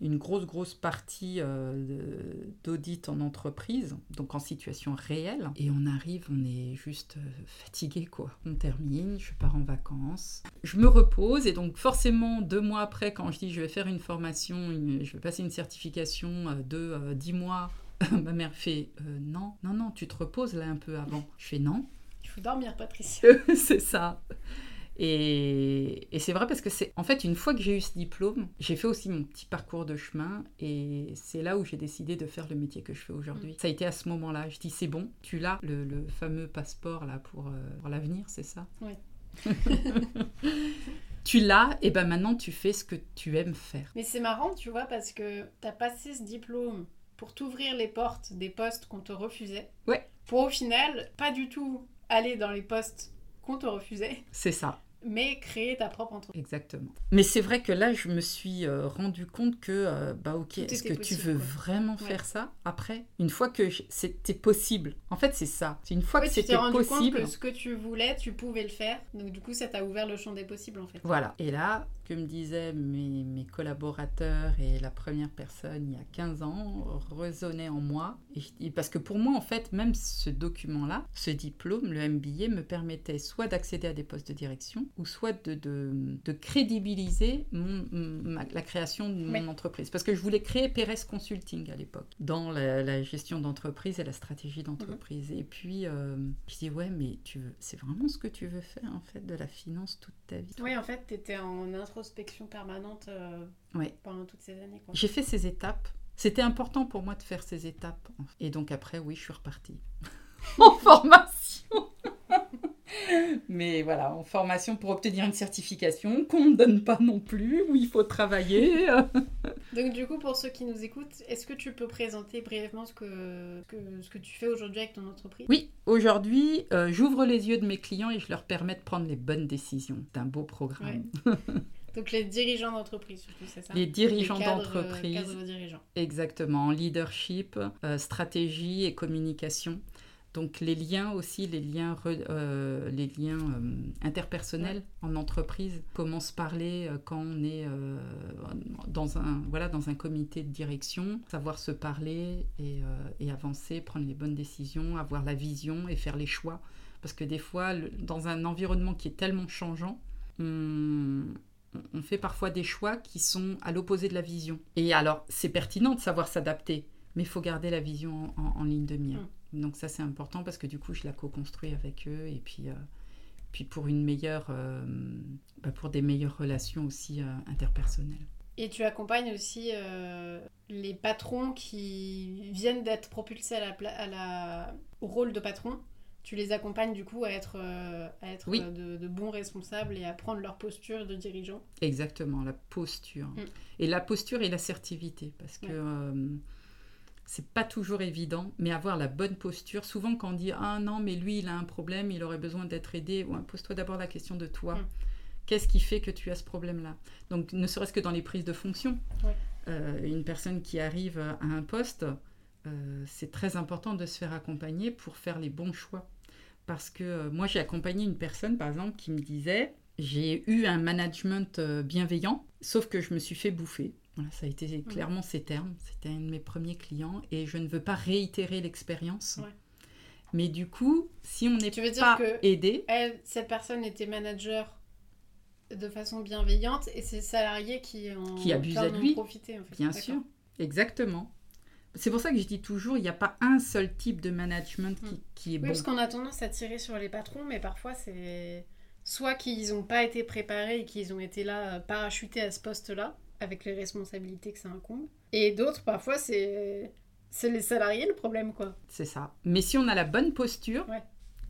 une 0.00 0.18
grosse, 0.18 0.44
grosse 0.46 0.74
partie 0.74 1.36
euh, 1.40 2.34
d'audit 2.64 3.08
en 3.08 3.20
entreprise, 3.20 3.96
donc 4.10 4.34
en 4.34 4.38
situation 4.38 4.94
réelle. 4.94 5.50
Et 5.56 5.70
on 5.70 5.86
arrive, 5.86 6.26
on 6.30 6.44
est 6.44 6.74
juste 6.74 7.16
euh, 7.18 7.30
fatigué 7.46 8.04
quoi. 8.06 8.30
On 8.46 8.54
termine, 8.54 9.18
je 9.18 9.32
pars 9.38 9.54
en 9.56 9.60
vacances. 9.62 10.42
Je 10.62 10.76
me 10.76 10.86
repose 10.88 11.46
et 11.46 11.52
donc 11.52 11.76
forcément, 11.76 12.40
deux 12.42 12.60
mois 12.60 12.80
après, 12.80 13.12
quand 13.14 13.30
je 13.30 13.38
dis 13.38 13.52
je 13.52 13.60
vais 13.60 13.68
faire 13.68 13.86
une 13.86 14.00
formation, 14.00 14.70
une- 14.70 15.04
je 15.04 15.12
vais 15.14 15.20
passer 15.20 15.42
une 15.42 15.50
certification 15.50 16.48
euh, 16.48 16.54
de 16.62 16.76
euh, 16.76 17.14
10 17.14 17.32
mois, 17.32 17.70
ma 18.10 18.32
mère 18.32 18.52
fait 18.54 18.90
euh, 19.06 19.18
non, 19.20 19.52
non, 19.62 19.72
non, 19.74 19.90
tu 19.92 20.06
te 20.08 20.16
reposes 20.16 20.54
là 20.54 20.66
un 20.66 20.76
peu 20.76 20.98
avant. 20.98 21.24
Je 21.38 21.46
fais 21.46 21.58
non. 21.58 21.86
Faut 22.34 22.40
dormir, 22.40 22.76
Patricia. 22.76 23.28
c'est 23.56 23.80
ça. 23.80 24.22
Et, 24.98 26.08
et 26.14 26.18
c'est 26.18 26.32
vrai 26.32 26.46
parce 26.46 26.60
que 26.60 26.70
c'est 26.70 26.92
en 26.96 27.02
fait 27.02 27.24
une 27.24 27.34
fois 27.34 27.54
que 27.54 27.62
j'ai 27.62 27.76
eu 27.76 27.80
ce 27.80 27.92
diplôme, 27.92 28.48
j'ai 28.60 28.76
fait 28.76 28.86
aussi 28.86 29.08
mon 29.08 29.24
petit 29.24 29.46
parcours 29.46 29.86
de 29.86 29.96
chemin 29.96 30.44
et 30.60 31.12
c'est 31.14 31.42
là 31.42 31.56
où 31.56 31.64
j'ai 31.64 31.78
décidé 31.78 32.14
de 32.14 32.26
faire 32.26 32.46
le 32.48 32.56
métier 32.56 32.82
que 32.82 32.92
je 32.92 33.00
fais 33.00 33.12
aujourd'hui. 33.12 33.56
Ça 33.58 33.68
a 33.68 33.70
été 33.70 33.86
à 33.86 33.92
ce 33.92 34.08
moment-là. 34.10 34.48
Je 34.50 34.58
dis 34.58 34.70
c'est 34.70 34.86
bon, 34.86 35.10
tu 35.22 35.38
l'as 35.38 35.58
le, 35.62 35.84
le 35.84 36.06
fameux 36.06 36.46
passeport 36.46 37.06
là 37.06 37.18
pour, 37.18 37.48
euh, 37.48 37.52
pour 37.80 37.88
l'avenir, 37.88 38.24
c'est 38.28 38.42
ça? 38.42 38.66
Oui. 38.82 38.92
tu 41.24 41.40
l'as 41.40 41.78
et 41.80 41.90
ben 41.90 42.06
maintenant 42.06 42.34
tu 42.34 42.52
fais 42.52 42.72
ce 42.72 42.84
que 42.84 42.96
tu 43.14 43.36
aimes 43.38 43.54
faire. 43.54 43.90
Mais 43.96 44.04
c'est 44.04 44.20
marrant, 44.20 44.54
tu 44.54 44.70
vois, 44.70 44.84
parce 44.84 45.12
que 45.12 45.42
tu 45.60 45.68
as 45.68 45.72
passé 45.72 46.14
ce 46.14 46.22
diplôme 46.22 46.86
pour 47.16 47.34
t'ouvrir 47.34 47.76
les 47.76 47.88
portes 47.88 48.32
des 48.34 48.50
postes 48.50 48.86
qu'on 48.86 49.00
te 49.00 49.12
refusait. 49.12 49.70
Ouais. 49.86 50.06
Pour 50.26 50.40
au 50.40 50.48
final, 50.50 51.10
pas 51.16 51.30
du 51.30 51.48
tout 51.48 51.86
aller 52.12 52.36
dans 52.36 52.50
les 52.50 52.62
postes 52.62 53.12
qu'on 53.42 53.58
te 53.58 53.66
refusait, 53.66 54.22
C'est 54.30 54.52
ça. 54.52 54.80
mais 55.04 55.40
créer 55.40 55.76
ta 55.76 55.88
propre 55.88 56.12
entreprise. 56.12 56.40
Exactement. 56.40 56.92
Mais 57.10 57.24
c'est 57.24 57.40
vrai 57.40 57.60
que 57.60 57.72
là, 57.72 57.92
je 57.92 58.08
me 58.08 58.20
suis 58.20 58.66
euh, 58.66 58.86
rendu 58.86 59.26
compte 59.26 59.58
que, 59.58 59.72
euh, 59.72 60.14
bah 60.14 60.36
ok, 60.36 60.58
est-ce 60.58 60.82
que 60.84 60.90
tu 60.90 60.96
possible, 61.16 61.20
veux 61.22 61.34
quoi. 61.38 61.44
vraiment 61.56 61.96
Ouais. 62.00 62.06
faire 62.06 62.24
ça 62.24 62.52
après 62.64 63.04
Une 63.18 63.30
fois 63.30 63.48
que 63.48 63.68
c'était 63.88 64.32
possible? 64.34 64.94
En 65.10 65.16
fait, 65.16 65.34
c'est 65.34 65.46
ça. 65.46 65.80
C'est 65.82 65.94
une 65.94 66.02
fois 66.02 66.20
Ouais, 66.20 66.28
que 66.28 66.30
tu 66.32 66.36
t'es 66.36 66.42
c'était 66.42 66.56
rendu 66.56 66.72
possible. 66.86 67.16
compte 67.16 67.24
que 67.24 67.26
ce 67.32 67.38
que 67.38 67.48
tu 67.48 67.74
voulais, 67.74 68.14
tu 68.14 68.32
pouvais 68.32 68.62
le 68.62 68.68
faire. 68.68 69.00
Donc 69.12 69.32
du 69.32 69.40
coup, 69.40 69.52
ça 69.54 69.66
t'a 69.66 69.82
ouvert 69.84 70.06
le 70.06 70.16
champ 70.16 70.32
des 70.32 70.44
possibles 70.44 70.78
en 70.80 70.86
fait. 70.86 71.00
Voilà. 71.02 71.34
Et 71.40 71.50
là, 71.50 71.88
que 72.14 72.20
me 72.20 72.26
disaient 72.26 72.72
mes, 72.72 73.24
mes 73.24 73.44
collaborateurs 73.46 74.52
et 74.60 74.78
la 74.80 74.90
première 74.90 75.30
personne 75.30 75.88
il 75.88 75.92
y 75.94 76.00
a 76.00 76.04
15 76.12 76.42
ans 76.42 77.00
résonnait 77.10 77.68
en 77.68 77.80
moi. 77.80 78.18
Et 78.60 78.70
parce 78.70 78.88
que 78.88 78.98
pour 78.98 79.18
moi, 79.18 79.36
en 79.36 79.40
fait, 79.40 79.72
même 79.72 79.94
ce 79.94 80.30
document-là, 80.30 81.06
ce 81.12 81.30
diplôme, 81.30 81.92
le 81.92 82.08
MBA, 82.08 82.48
me 82.48 82.62
permettait 82.62 83.18
soit 83.18 83.46
d'accéder 83.48 83.88
à 83.88 83.92
des 83.92 84.04
postes 84.04 84.28
de 84.28 84.32
direction, 84.32 84.86
ou 84.98 85.04
soit 85.06 85.32
de, 85.46 85.54
de, 85.54 85.92
de 86.24 86.32
crédibiliser 86.32 87.46
mon- 87.52 87.86
ma- 87.92 88.44
la 88.52 88.62
création 88.62 89.08
de 89.08 89.14
mon 89.24 89.32
Oui. 89.32 89.48
entreprise. 89.48 89.90
Parce 89.90 90.04
que 90.04 90.14
je 90.14 90.20
voulais 90.20 90.40
créer 90.42 90.68
Perez 90.68 90.94
Consulting 91.08 91.70
à 91.70 91.76
l'époque, 91.76 92.08
dans 92.20 92.50
la, 92.50 92.82
la 92.82 93.02
gestion 93.02 93.40
d'entreprise 93.40 93.98
et 94.00 94.04
la 94.04 94.12
stratégie 94.12 94.62
d'entreprise. 94.62 95.30
Et 95.32 95.44
puis, 95.44 95.86
euh, 95.86 96.16
je 96.48 96.58
dis, 96.58 96.70
ouais, 96.70 96.90
mais 96.90 97.18
tu 97.24 97.38
veux, 97.38 97.52
c'est 97.60 97.78
vraiment 97.78 98.08
ce 98.08 98.18
que 98.18 98.28
tu 98.28 98.46
veux 98.46 98.60
faire, 98.60 98.90
en 98.94 99.00
fait, 99.00 99.24
de 99.26 99.34
la 99.34 99.46
finance 99.46 99.98
toute 100.00 100.14
ta 100.26 100.36
vie. 100.38 100.54
Oui, 100.62 100.76
en 100.76 100.82
fait, 100.82 101.00
tu 101.06 101.14
étais 101.14 101.36
en 101.38 101.72
introspection 102.02 102.46
permanente 102.46 103.06
euh, 103.08 103.44
Ouais. 103.74 103.94
pendant 104.02 104.24
toutes 104.24 104.42
ces 104.42 104.60
années. 104.60 104.82
J'ai 104.92 105.08
fait 105.08 105.22
ces 105.22 105.46
étapes. 105.46 105.88
C'était 106.16 106.42
important 106.42 106.84
pour 106.84 107.02
moi 107.02 107.14
de 107.14 107.22
faire 107.22 107.42
ces 107.42 107.66
étapes. 107.66 108.08
Et 108.40 108.50
donc 108.50 108.70
après, 108.72 108.98
oui, 108.98 109.14
je 109.14 109.20
suis 109.22 109.32
repartie. 109.32 109.78
en 110.58 110.72
formation. 110.72 111.68
Mais 113.48 113.82
voilà, 113.82 114.14
en 114.14 114.22
formation 114.24 114.76
pour 114.76 114.90
obtenir 114.90 115.24
une 115.24 115.32
certification 115.32 116.24
qu'on 116.26 116.50
ne 116.50 116.56
donne 116.56 116.84
pas 116.84 116.98
non 117.00 117.20
plus, 117.20 117.62
où 117.68 117.74
il 117.74 117.86
faut 117.86 118.02
travailler. 118.02 118.86
Donc 119.74 119.92
du 119.94 120.06
coup, 120.06 120.18
pour 120.18 120.36
ceux 120.36 120.50
qui 120.50 120.64
nous 120.64 120.84
écoutent, 120.84 121.22
est-ce 121.28 121.46
que 121.46 121.54
tu 121.54 121.72
peux 121.72 121.88
présenter 121.88 122.42
brièvement 122.42 122.84
ce 122.84 122.92
que, 122.92 123.62
que- 123.68 124.02
ce 124.02 124.10
que 124.10 124.18
tu 124.18 124.34
fais 124.34 124.46
aujourd'hui 124.48 124.80
avec 124.80 124.92
ton 124.92 125.06
entreprise? 125.06 125.46
Oui, 125.48 125.70
aujourd'hui, 125.86 126.66
euh, 126.72 126.92
j'ouvre 126.92 127.24
les 127.24 127.48
yeux 127.48 127.58
de 127.58 127.66
mes 127.66 127.78
clients 127.78 128.10
et 128.10 128.18
je 128.18 128.28
leur 128.28 128.44
permets 128.44 128.74
de 128.74 128.80
prendre 128.82 129.06
les 129.06 129.16
bonnes 129.16 129.46
décisions. 129.46 129.98
C'est 130.12 130.20
un 130.20 130.26
beau 130.26 130.42
programme. 130.44 131.04
Donc 131.94 132.10
les 132.10 132.24
dirigeants 132.24 132.72
d'entreprise, 132.72 133.22
surtout, 133.22 133.44
c'est 133.46 133.62
ça 133.64 133.74
Les 133.74 133.86
dirigeants 133.86 134.38
cadres- 134.38 134.62
d'entreprise. 134.72 135.14
Exactement, 135.96 136.66
en 136.66 136.70
leadership, 136.70 137.58
euh, 137.84 137.98
stratégie 137.98 138.84
et 138.84 138.94
communication. 138.94 139.80
Donc 140.34 140.60
les 140.60 140.74
liens 140.74 141.12
aussi, 141.12 141.46
les 141.46 141.60
liens, 141.60 141.94
euh, 142.06 142.90
les 142.90 143.06
liens 143.18 143.36
euh, 143.38 143.74
interpersonnels 144.00 144.82
en 145.02 145.14
entreprise, 145.14 145.82
comment 145.92 146.20
se 146.20 146.32
parler 146.32 146.88
euh, 146.90 146.96
quand 147.04 147.18
on 147.20 147.44
est 147.44 147.66
euh, 147.66 147.98
dans, 148.86 149.18
un, 149.18 149.42
voilà, 149.50 149.68
dans 149.68 149.90
un 149.90 149.94
comité 149.94 150.42
de 150.42 150.48
direction, 150.48 151.20
savoir 151.30 151.58
se 151.58 151.70
parler 151.70 152.46
et, 152.58 152.80
euh, 152.82 153.08
et 153.20 153.30
avancer, 153.30 153.82
prendre 153.82 154.06
les 154.06 154.14
bonnes 154.14 154.34
décisions, 154.34 154.96
avoir 154.96 155.22
la 155.22 155.34
vision 155.34 155.86
et 155.88 155.96
faire 155.96 156.16
les 156.16 156.24
choix. 156.24 156.62
Parce 157.02 157.12
que 157.12 157.24
des 157.24 157.38
fois, 157.38 157.74
le- 157.74 157.90
dans 157.98 158.26
un 158.26 158.46
environnement 158.46 158.94
qui 158.94 159.08
est 159.08 159.16
tellement 159.18 159.48
changeant, 159.48 160.00
on, 160.38 161.24
on 161.94 162.02
fait 162.02 162.18
parfois 162.18 162.50
des 162.50 162.64
choix 162.64 162.96
qui 162.96 163.18
sont 163.18 163.56
à 163.62 163.72
l'opposé 163.72 164.08
de 164.08 164.14
la 164.14 164.20
vision. 164.20 164.58
Et 164.76 164.92
alors, 164.92 165.24
c'est 165.28 165.48
pertinent 165.48 165.94
de 165.94 166.00
savoir 166.00 166.28
s'adapter, 166.28 166.86
mais 167.14 167.22
il 167.22 167.28
faut 167.28 167.40
garder 167.40 167.70
la 167.70 167.80
vision 167.80 168.34
en, 168.36 168.64
ligne 168.64 168.86
de 168.86 168.96
mire. 168.96 169.26
Donc 169.52 169.76
ça, 169.76 169.88
c'est 169.88 170.02
important 170.02 170.42
parce 170.42 170.58
que 170.58 170.66
du 170.66 170.78
coup, 170.78 170.94
je 170.94 171.04
la 171.04 171.12
co-construis 171.12 171.74
avec 171.74 172.08
eux 172.08 172.26
et 172.26 172.40
puis, 172.42 172.68
euh, 172.68 172.74
puis 173.52 173.64
pour 173.64 173.86
une 173.86 174.02
meilleure, 174.02 174.46
euh, 174.48 174.84
bah, 175.62 175.72
pour 175.72 175.90
des 175.90 176.02
meilleures 176.02 176.36
relations 176.36 176.86
aussi 176.86 177.22
euh, 177.22 177.26
interpersonnelles. 177.46 178.26
Et 178.58 178.68
tu 178.68 178.84
accompagnes 178.84 179.32
aussi 179.32 179.70
les 180.68 180.94
patrons 180.94 181.52
qui 181.52 182.50
viennent 182.50 182.84
d'être 182.84 183.08
propulsés 183.08 183.56
à 183.56 183.60
la, 183.60 183.72
pla- 183.72 183.96
à 183.96 184.06
la- 184.06 184.74
au 185.00 185.06
rôle 185.06 185.32
de 185.32 185.40
patron? 185.40 185.78
Tu 186.22 186.36
les 186.36 186.52
accompagnes 186.52 186.92
du 186.92 187.04
coup 187.04 187.24
à 187.24 187.30
être, 187.30 187.56
euh, 187.56 188.08
à 188.22 188.28
être 188.32 188.46
Oui. 188.48 188.60
euh, 188.62 188.70
de, 188.70 188.96
de 188.96 189.08
bons 189.08 189.30
responsables 189.30 189.98
et 189.98 190.04
à 190.04 190.12
prendre 190.12 190.40
leur 190.40 190.56
posture 190.56 191.04
de 191.06 191.14
dirigeant. 191.16 191.60
Exactement, 191.80 192.44
la 192.44 192.52
posture. 192.52 193.26
Mm. 193.28 193.44
Et 193.80 193.86
la 193.88 194.00
posture 194.00 194.40
et 194.42 194.48
l'assertivité, 194.48 195.32
parce 195.38 195.58
que 195.58 195.66
Ouais. 195.66 195.72
euh, 195.74 196.28
c'est 197.26 197.46
pas 197.48 197.64
toujours 197.64 198.02
évident, 198.02 198.52
mais 198.58 198.70
avoir 198.70 198.96
la 198.96 199.08
bonne 199.08 199.34
posture. 199.34 199.84
Souvent, 199.84 200.14
quand 200.14 200.30
on 200.30 200.32
dit 200.34 200.52
Ah 200.52 200.78
non, 200.80 201.00
mais 201.00 201.16
lui, 201.16 201.38
il 201.40 201.48
a 201.48 201.54
un 201.56 201.64
problème, 201.64 202.10
il 202.12 202.22
aurait 202.22 202.38
besoin 202.38 202.66
d'être 202.66 202.94
aidé, 202.94 203.24
ouais, 203.24 203.40
pose-toi 203.46 203.74
d'abord 203.74 203.96
la 203.96 204.06
question 204.06 204.36
de 204.36 204.46
toi. 204.46 204.76
Mm. 204.76 204.86
Qu'est-ce 205.46 205.66
qui 205.66 205.80
fait 205.80 206.00
que 206.00 206.12
tu 206.12 206.30
as 206.30 206.36
ce 206.36 206.44
problème-là? 206.44 206.96
Donc, 207.30 207.52
ne 207.52 207.66
serait-ce 207.66 207.92
que 207.92 207.98
dans 208.00 208.12
les 208.12 208.22
prises 208.22 208.44
de 208.44 208.52
fonction, 208.52 208.96
Ouais. 209.24 209.34
euh, 209.66 210.00
une 210.04 210.22
personne 210.22 210.62
qui 210.62 210.78
arrive 210.78 211.18
à 211.18 211.36
un 211.40 211.62
poste, 211.62 212.06
c'est 213.06 213.32
très 213.32 213.56
important 213.56 213.94
de 213.94 214.06
se 214.06 214.18
faire 214.18 214.32
accompagner 214.32 214.92
pour 214.92 215.16
faire 215.16 215.40
les 215.40 215.50
bons 215.50 215.72
choix. 215.72 216.08
Parce 216.66 216.90
que 216.90 217.04
euh, 217.04 217.30
moi, 217.30 217.46
j'ai 217.46 217.58
accompagné 217.58 218.04
une 218.04 218.16
personne, 218.16 218.56
par 218.56 218.68
exemple, 218.68 218.96
qui 218.96 219.10
me 219.10 219.18
disait 219.20 219.74
j'ai 219.98 220.42
eu 220.50 220.64
un 220.66 220.78
management 220.78 221.58
euh, 221.58 221.82
bienveillant, 221.82 222.46
sauf 222.60 222.88
que 222.88 223.00
je 223.00 223.12
me 223.14 223.18
suis 223.18 223.34
fait 223.34 223.50
bouffer. 223.50 223.94
Voilà, 224.16 224.30
ça 224.30 224.46
a 224.46 224.48
été 224.48 224.82
clairement 224.82 225.22
ces 225.22 225.42
termes. 225.42 225.74
C'était 225.78 226.08
un 226.10 226.20
de 226.20 226.30
mes 226.30 226.38
premiers 226.40 226.76
clients 226.76 227.22
et 227.30 227.46
je 227.46 227.56
ne 227.58 227.66
veux 227.66 227.80
pas 227.80 227.94
réitérer 227.94 228.60
l'expérience. 228.60 229.38
Ouais. 229.42 229.48
Mais 230.34 230.48
du 230.48 230.66
coup, 230.66 231.08
si 231.22 231.48
on 231.48 231.56
n'est 231.56 231.70
pas 231.70 232.16
que- 232.16 232.38
aidé, 232.46 232.84
Elle, 232.88 233.20
cette 233.24 233.48
personne 233.48 233.84
était 233.84 234.06
manager 234.06 234.78
de 235.74 235.88
façon 235.88 236.20
bienveillante 236.20 236.88
et 236.94 237.02
c'est 237.02 237.20
salariés 237.22 237.80
qui 237.80 238.10
en 238.12 238.34
Qui 238.34 238.54
en 238.54 238.60
à 238.82 238.88
lui. 238.88 239.12
profité, 239.12 239.58
en 239.58 239.64
fait. 239.64 239.76
bien 239.76 239.92
sûr, 239.92 240.22
exactement. 240.58 241.32
C'est 241.94 242.10
pour 242.10 242.20
ça 242.20 242.30
que 242.30 242.38
je 242.38 242.46
dis 242.46 242.60
toujours, 242.60 242.96
il 242.96 243.02
n'y 243.02 243.08
a 243.08 243.12
pas 243.12 243.36
un 243.40 243.58
seul 243.58 243.94
type 243.94 244.20
de 244.20 244.30
management 244.30 244.98
qui, 245.00 245.22
qui 245.34 245.50
est 245.50 245.58
Oui, 245.58 245.58
bon. 245.60 245.66
parce 245.68 245.82
qu'on 245.82 245.98
a 245.98 246.06
tendance 246.06 246.40
à 246.42 246.48
tirer 246.48 246.78
sur 246.78 246.96
les 246.96 247.08
patrons, 247.08 247.44
mais 247.44 247.60
parfois 247.60 247.94
c'est 247.94 248.64
soit 249.04 249.34
qu'ils 249.34 249.70
n'ont 249.74 249.82
pas 249.82 250.02
été 250.04 250.22
préparés 250.24 250.80
et 250.80 250.84
qu'ils 250.84 251.12
ont 251.12 251.20
été 251.20 251.44
là 251.44 251.74
euh, 251.74 251.80
parachutés 251.80 252.40
à 252.40 252.50
ce 252.50 252.60
poste-là, 252.60 253.16
avec 253.40 253.64
les 253.64 253.74
responsabilités 253.74 254.52
que 254.52 254.58
ça 254.58 254.68
incombe. 254.70 255.06
Et 255.32 255.52
d'autres, 255.52 255.82
parfois, 255.82 256.18
c'est 256.18 256.92
c'est 257.30 257.50
les 257.50 257.62
salariés 257.62 258.06
le 258.06 258.14
problème, 258.14 258.52
quoi. 258.52 258.76
C'est 258.88 259.06
ça. 259.06 259.34
Mais 259.44 259.60
si 259.62 259.76
on 259.78 259.88
a 259.88 259.94
la 259.94 260.04
bonne 260.04 260.32
posture, 260.34 260.86
Ouais. 260.88 261.02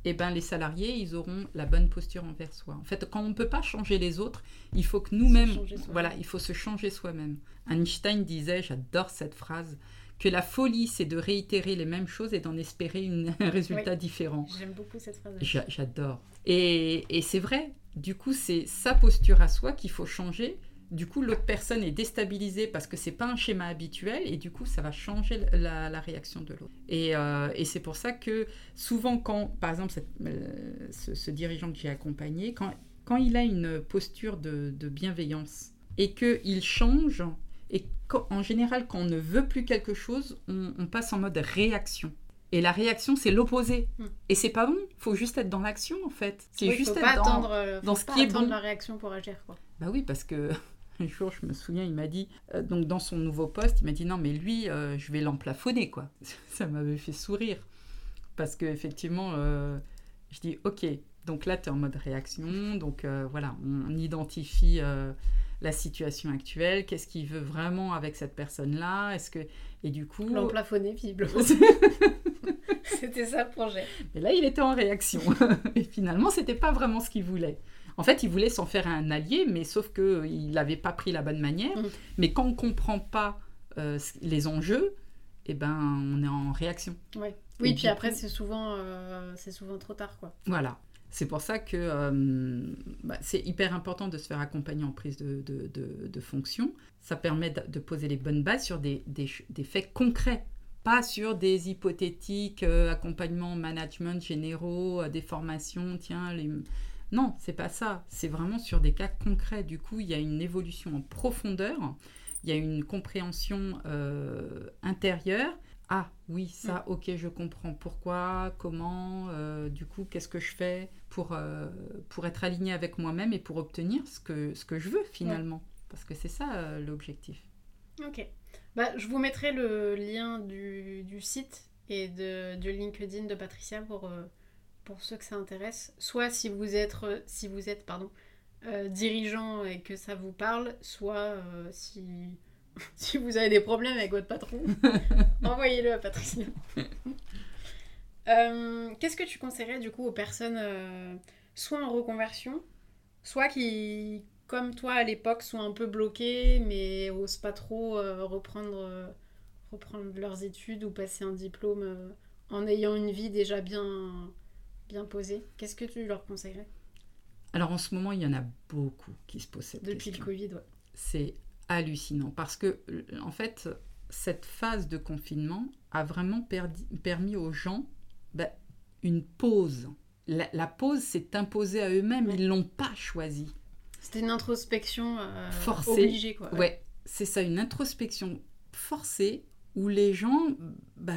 eh 0.05 0.15
ben 0.15 0.31
les 0.31 0.41
salariés, 0.41 0.95
ils 0.97 1.15
auront 1.17 1.47
la 1.55 1.67
bonne 1.67 1.89
posture 1.91 2.25
envers 2.25 2.53
soi. 2.55 2.75
En 2.81 2.85
fait, 2.85 3.09
quand 3.11 3.21
on 3.21 3.29
ne 3.29 3.35
peut 3.35 3.49
pas 3.49 3.63
changer 3.63 3.99
les 3.99 4.19
autres, 4.21 4.43
il 4.75 4.85
faut 4.85 5.01
que 5.01 5.15
nous-mêmes, 5.15 5.57
voilà, 5.91 6.15
il 6.15 6.25
faut 6.25 6.39
se 6.39 6.53
changer 6.53 6.89
soi-même. 6.89 7.37
Einstein 7.69 8.25
disait, 8.25 8.63
j'adore 8.63 9.11
cette 9.11 9.35
phrase, 9.35 9.77
que 10.23 10.29
la 10.29 10.41
folie, 10.41 10.87
c'est 10.87 11.05
de 11.05 11.17
réitérer 11.17 11.75
les 11.75 11.85
mêmes 11.85 12.07
choses 12.07 12.33
et 12.33 12.39
d'en 12.39 12.57
espérer 12.57 13.03
une- 13.03 13.35
un 13.41 13.51
résultat 13.51 13.97
différent. 13.97 14.47
J'aime 14.57 14.73
beaucoup 14.73 15.01
cette 15.01 15.17
phrase. 15.17 15.35
J'a- 15.41 15.65
J'adore. 15.67 16.23
Et, 16.47 17.05
et 17.11 17.23
c'est 17.23 17.41
vrai, 17.41 17.73
du 17.97 18.15
coup, 18.15 18.33
c'est 18.33 18.65
sa 18.67 18.95
posture 18.95 19.41
à 19.41 19.49
soi 19.49 19.73
qu'il 19.73 19.91
faut 19.91 20.07
changer. 20.07 20.59
Du 20.93 21.09
coup, 21.09 21.23
l'autre 21.23 21.45
personne 21.45 21.83
est 21.83 21.91
déstabilisée 21.91 22.69
parce 22.69 22.87
que 22.87 22.97
c'est 22.97 23.11
pas 23.11 23.27
un 23.27 23.35
schéma 23.35 23.67
habituel 23.67 24.23
et 24.25 24.37
du 24.37 24.53
coup, 24.53 24.65
ça 24.65 24.81
va 24.81 24.93
changer 24.93 25.41
la, 25.53 26.01
réaction 26.01 26.43
de 26.43 26.53
l'autre. 26.53 26.75
Et, 26.89 27.17
euh, 27.17 27.49
et 27.57 27.65
c'est 27.65 27.81
pour 27.81 27.97
ça 27.97 28.13
que 28.13 28.47
souvent, 28.77 29.19
quand, 29.19 29.49
par 29.59 29.71
exemple, 29.71 29.93
euh, 30.25 30.89
ce, 30.93 31.31
dirigeant 31.33 31.73
que 31.73 31.79
j'ai 31.79 31.89
accompagné, 31.89 32.55
quand, 32.55 32.73
quand 33.05 33.17
il 33.17 33.37
a 33.37 33.43
une 33.43 33.81
posture 33.81 34.37
de, 34.37 34.71
de 34.71 34.89
bienveillance 34.89 35.71
et 35.99 36.13
qu'il 36.13 36.63
change, 36.63 37.25
et 37.73 37.87
en 38.31 38.43
général, 38.43 38.87
quand 38.87 38.99
on 38.99 39.05
ne 39.05 39.17
veut 39.17 39.49
plus 39.49 39.65
quelque 39.65 39.95
chose, 39.95 40.39
on 40.49 40.87
passe 40.87 41.13
en 41.13 41.19
mode 41.19 41.39
réaction. 41.39 42.13
Et 42.53 42.61
la 42.61 42.71
réaction, 42.71 43.17
c'est 43.17 43.31
l'opposé. 43.31 43.89
Hmm. 43.99 44.07
Et 44.29 44.35
c'est 44.35 44.51
pas 44.51 44.67
bon. 44.67 44.77
Il 44.79 44.97
faut 44.99 45.15
juste 45.15 45.39
être 45.39 45.49
dans 45.49 45.61
l'action, 45.61 45.97
en 46.05 46.11
fait. 46.11 46.47
C'est 46.53 46.71
juste 46.73 46.97
être 46.99 47.01
dans, 47.01 47.23
attendre, 47.23 47.51
euh, 47.51 47.81
dans 47.81 47.95
ce 47.95 48.05
qui 48.05 48.21
est 48.21 48.27
bon. 48.27 48.47
la 48.47 48.59
réaction 48.59 48.99
pour 48.99 49.11
agir, 49.11 49.37
quoi. 49.47 49.57
Bah 49.81 49.87
oui, 49.91 50.03
parce 50.03 50.23
que 50.23 50.51
un 51.01 51.07
jour, 51.07 51.33
je 51.33 51.47
me 51.47 51.55
souviens, 51.55 51.83
il 51.83 51.95
m'a 51.95 52.07
dit, 52.07 52.29
euh, 52.55 52.63
donc 52.63 52.87
dans 52.87 52.99
son 52.99 53.17
nouveau 53.17 53.47
poste, 53.47 53.81
il 53.81 53.87
m'a 53.87 53.93
dit 53.93 54.05
non, 54.05 54.19
mais 54.19 54.33
lui, 54.33 54.69
euh, 54.69 54.99
je 54.99 55.11
vais 55.13 55.23
l'emplafonner, 55.23 55.89
quoi. 55.89 56.11
Ça 56.49 56.67
m'avait 56.67 56.99
fait 56.99 57.13
sourire. 57.13 57.67
Parce 58.37 58.55
que 58.55 58.67
effectivement, 58.67 59.33
je 59.33 60.41
dis 60.41 60.59
ok, 60.65 60.87
donc 61.27 61.45
là, 61.45 61.59
tu 61.59 61.69
es 61.69 61.73
en 61.73 61.77
mode 61.77 61.95
réaction. 61.97 62.77
Donc 62.77 63.05
voilà, 63.31 63.55
on 63.63 63.95
identifie 63.95 64.81
la 65.63 65.73
situation 65.73 66.31
actuelle, 66.31 66.87
qu'est-ce 66.87 67.07
qu'il 67.07 67.27
veut 67.27 67.41
vraiment 67.41 67.95
avec 67.95 68.17
cette 68.17 68.35
personne-là, 68.35 69.13
est-ce 69.13 69.31
que 69.31 69.41
et 69.85 69.91
du 69.91 70.07
coup 70.07 70.29
l'emplafonner 70.29 70.93
visiblement. 70.93 71.43
c'était 72.85 73.27
ça 73.27 73.45
le 73.45 73.51
projet. 73.51 73.85
Mais 74.15 74.21
là, 74.21 74.33
il 74.33 74.45
était 74.45 74.61
en 74.61 74.75
réaction 74.75 75.21
et 75.75 75.85
finalement, 75.85 76.31
c'était 76.31 76.55
pas 76.55 76.73
vraiment 76.73 77.01
ce 77.01 77.11
qu'il 77.11 77.25
voulait. 77.25 77.59
En 77.97 78.03
fait, 78.03 78.23
il 78.23 78.31
voulait 78.31 78.49
s'en 78.49 78.65
faire 78.65 78.87
un 78.87 79.11
allié, 79.11 79.45
mais 79.49 79.65
sauf 79.65 79.91
que 79.91 80.25
il 80.25 80.51
n'avait 80.53 80.77
pas 80.77 80.93
pris 80.93 81.13
la 81.13 81.23
bonne 81.23 81.41
manière. 81.41 81.77
Mm. 81.77 81.89
Mais 82.19 82.33
quand 82.33 82.45
on 82.45 82.55
comprend 82.55 82.99
pas 82.99 83.39
euh, 83.79 83.99
les 84.23 84.47
enjeux, 84.47 84.95
eh 85.47 85.55
ben, 85.55 85.77
on 86.15 86.23
est 86.23 86.29
en 86.29 86.53
réaction. 86.53 86.97
Ouais. 87.17 87.35
Oui, 87.61 87.75
puis 87.75 87.89
après, 87.89 88.13
c'est 88.13 88.29
souvent, 88.29 88.75
euh, 88.77 89.33
c'est 89.37 89.53
souvent 89.53 89.79
trop 89.79 89.95
tard, 89.95 90.17
quoi. 90.19 90.35
Voilà. 90.47 90.79
C'est 91.13 91.27
pour 91.27 91.43
ça 91.43 91.59
que 91.59 91.77
euh, 91.77 92.75
bah, 93.05 93.19
c'est 93.21 93.41
hyper 93.47 93.75
important 93.75 94.09
de 94.09 94.17
se 94.17 94.27
faire 94.27 94.41
accompagner 94.41 94.83
en 94.83 94.93
prise 94.93 95.19
de, 95.19 95.43
de, 95.43 96.21
fonction. 96.21 96.73
Ça 97.03 97.17
permet 97.17 97.51
de, 97.51 97.79
poser 97.79 98.09
les 98.09 98.17
bonnes 98.17 98.43
bases 98.43 98.65
sur 98.65 98.79
des, 98.79 99.03
des, 99.07 99.31
des 99.51 99.63
faits 99.63 99.93
concrets, 99.93 100.47
pas 100.85 101.03
sur 101.03 101.35
des 101.35 101.69
hypothétiques 101.69 102.63
euh, 102.63 102.91
accompagnements 102.91 103.55
management 103.57 104.23
généraux, 104.23 105.03
euh, 105.03 105.11
des 105.11 105.21
formations, 105.21 105.99
tiens, 106.01 106.33
les... 106.33 106.51
Non, 107.13 107.35
c'est 107.39 107.53
pas 107.53 107.69
ça. 107.69 108.07
C'est 108.09 108.29
vraiment 108.29 108.59
sur 108.59 108.81
des 108.81 108.95
cas 108.95 109.09
concrets. 109.09 109.65
Du 109.65 109.79
coup, 109.79 110.01
il 110.01 110.07
y 110.07 110.15
a 110.15 110.19
une 110.19 110.41
évolution 110.41 110.97
en 110.97 111.03
profondeur, 111.03 111.95
il 112.43 112.49
y 112.49 112.53
a 112.55 112.57
une 112.57 112.85
compréhension 112.85 113.83
intérieure 114.83 115.53
ah 115.95 116.11
oui, 116.31 116.49
ça, 116.49 116.87
mm. 116.87 116.91
ok, 116.91 117.17
je 117.17 117.29
comprends 117.29 117.75
pourquoi, 117.75 118.55
comment, 118.57 119.29
euh, 119.29 119.69
du 119.69 119.85
coup, 119.85 120.07
qu'est-ce 120.07 120.27
que 120.27 120.41
je 120.41 120.55
fais 120.55 120.89
pour, 121.11 121.33
euh, 121.33 121.69
pour 122.09 122.27
être 122.27 122.45
aligné 122.45 122.73
avec 122.73 122.97
moi-même 122.97 123.35
et 123.35 123.39
pour 123.39 123.59
obtenir 123.59 124.07
ce 124.09 124.19
que, 124.19 124.55
ce 124.55 124.65
que 124.65 124.79
je 124.79 124.89
veux 124.89 125.05
finalement? 125.13 125.63
Parce 125.91 126.05
que 126.07 126.15
c'est 126.15 126.29
ça 126.29 126.55
euh, 126.55 126.81
l'objectif. 126.81 127.47
Ok. 128.07 128.27
Bah, 128.75 128.97
je 128.97 129.07
vous 129.07 129.19
mettrai 129.19 129.53
le 129.53 129.95
lien 129.95 130.39
du, 130.39 131.03
du 131.05 131.21
site 131.21 131.69
et 131.91 132.09
de, 132.09 132.57
du 132.57 132.73
LinkedIn 132.73 133.25
de 133.25 133.35
Patricia 133.35 133.83
pour, 133.83 134.11
pour 134.85 135.03
ceux 135.03 135.19
que 135.19 135.25
ça 135.25 135.37
intéresse. 135.37 135.93
Soit 135.99 136.31
si 136.31 136.49
vous 136.49 136.75
êtes, 136.75 136.97
si 137.27 137.49
vous 137.49 137.69
êtes 137.69 137.85
pardon, 137.85 138.11
dirigeant 138.89 139.67
et 139.67 139.83
que 139.83 139.97
ça 139.97 140.15
vous 140.15 140.33
parle, 140.33 140.75
soit 140.81 141.37
si 141.71 142.39
si 142.97 143.19
vous 143.19 143.37
avez 143.37 143.49
des 143.49 143.61
problèmes 143.61 143.97
avec 143.97 144.11
votre 144.11 144.27
patron, 144.27 144.61
envoyez-le 145.45 145.93
à 145.93 145.99
Patricia. 145.99 146.47
Euh, 148.29 148.95
qu'est-ce 149.01 149.17
que 149.17 149.25
tu 149.25 149.41
conseillerais 149.41 149.81
du 149.81 149.91
coup 149.91 150.07
aux 150.07 150.13
personnes 150.13 150.57
euh, 150.57 151.17
soit 151.57 151.85
en 151.85 151.93
reconversion, 151.93 152.63
soit 153.25 153.49
qui, 153.49 154.23
comme 154.47 154.77
toi 154.77 154.93
à 154.93 155.03
l'époque, 155.03 155.43
sont 155.43 155.59
un 155.59 155.73
peu 155.73 155.87
bloquées 155.87 156.61
mais 156.61 157.11
osent 157.11 157.39
pas 157.39 157.53
trop 157.53 157.99
euh, 157.99 158.25
reprendre, 158.25 159.13
reprendre 159.73 160.13
leurs 160.15 160.45
études 160.45 160.85
ou 160.85 160.93
passer 160.93 161.25
un 161.25 161.33
diplôme 161.33 162.15
en 162.51 162.65
ayant 162.69 162.95
une 162.95 163.11
vie 163.11 163.29
déjà 163.29 163.61
bien, 163.61 164.31
bien 164.89 165.05
posée? 165.05 165.45
Qu'est-ce 165.57 165.75
que 165.75 165.85
tu 165.85 166.07
leur 166.07 166.25
conseillerais? 166.25 166.69
Alors 167.53 167.73
en 167.73 167.79
ce 167.79 167.93
moment, 167.93 168.13
il 168.13 168.23
y 168.23 168.27
en 168.27 168.33
a 168.33 168.45
beaucoup 168.69 169.15
qui 169.27 169.41
se 169.41 169.49
posent 169.49 169.65
cette 169.65 169.83
Depuis 169.83 170.13
question. 170.13 170.25
Depuis 170.27 170.47
le 170.47 170.49
Covid, 170.49 170.55
ouais. 170.55 170.67
C'est 170.95 171.35
hallucinant 171.75 172.31
parce 172.31 172.57
que, 172.57 172.83
en 173.21 173.31
fait, 173.31 173.69
cette 174.11 174.45
phase 174.45 174.89
de 174.89 174.99
confinement 174.99 175.67
a 175.91 176.05
vraiment 176.05 176.47
permis 177.03 177.37
aux 177.37 177.53
gens 177.53 177.87
ben, 178.35 178.49
une 179.03 179.25
pause. 179.25 179.89
La, 180.27 180.67
pause 180.67 181.01
s'est 181.01 181.35
imposée 181.35 181.83
à 181.83 181.91
eux-mêmes, 181.91 182.31
ils 182.31 182.45
ne 182.45 182.49
l'ont 182.49 182.65
pas 182.65 182.95
choisi. 182.95 183.53
C'était 184.01 184.21
une 184.21 184.31
introspection 184.31 185.19
euh, 185.19 185.51
forcée. 185.51 185.91
Obligée, 185.91 186.35
quoi. 186.35 186.55
Ouais, 186.55 186.85
c'est 187.05 187.25
ça, 187.25 187.43
une 187.43 187.59
introspection 187.59 188.41
forcée 188.73 189.45
où 189.75 189.89
les 189.89 190.13
gens, 190.13 190.49
bah, 190.97 191.15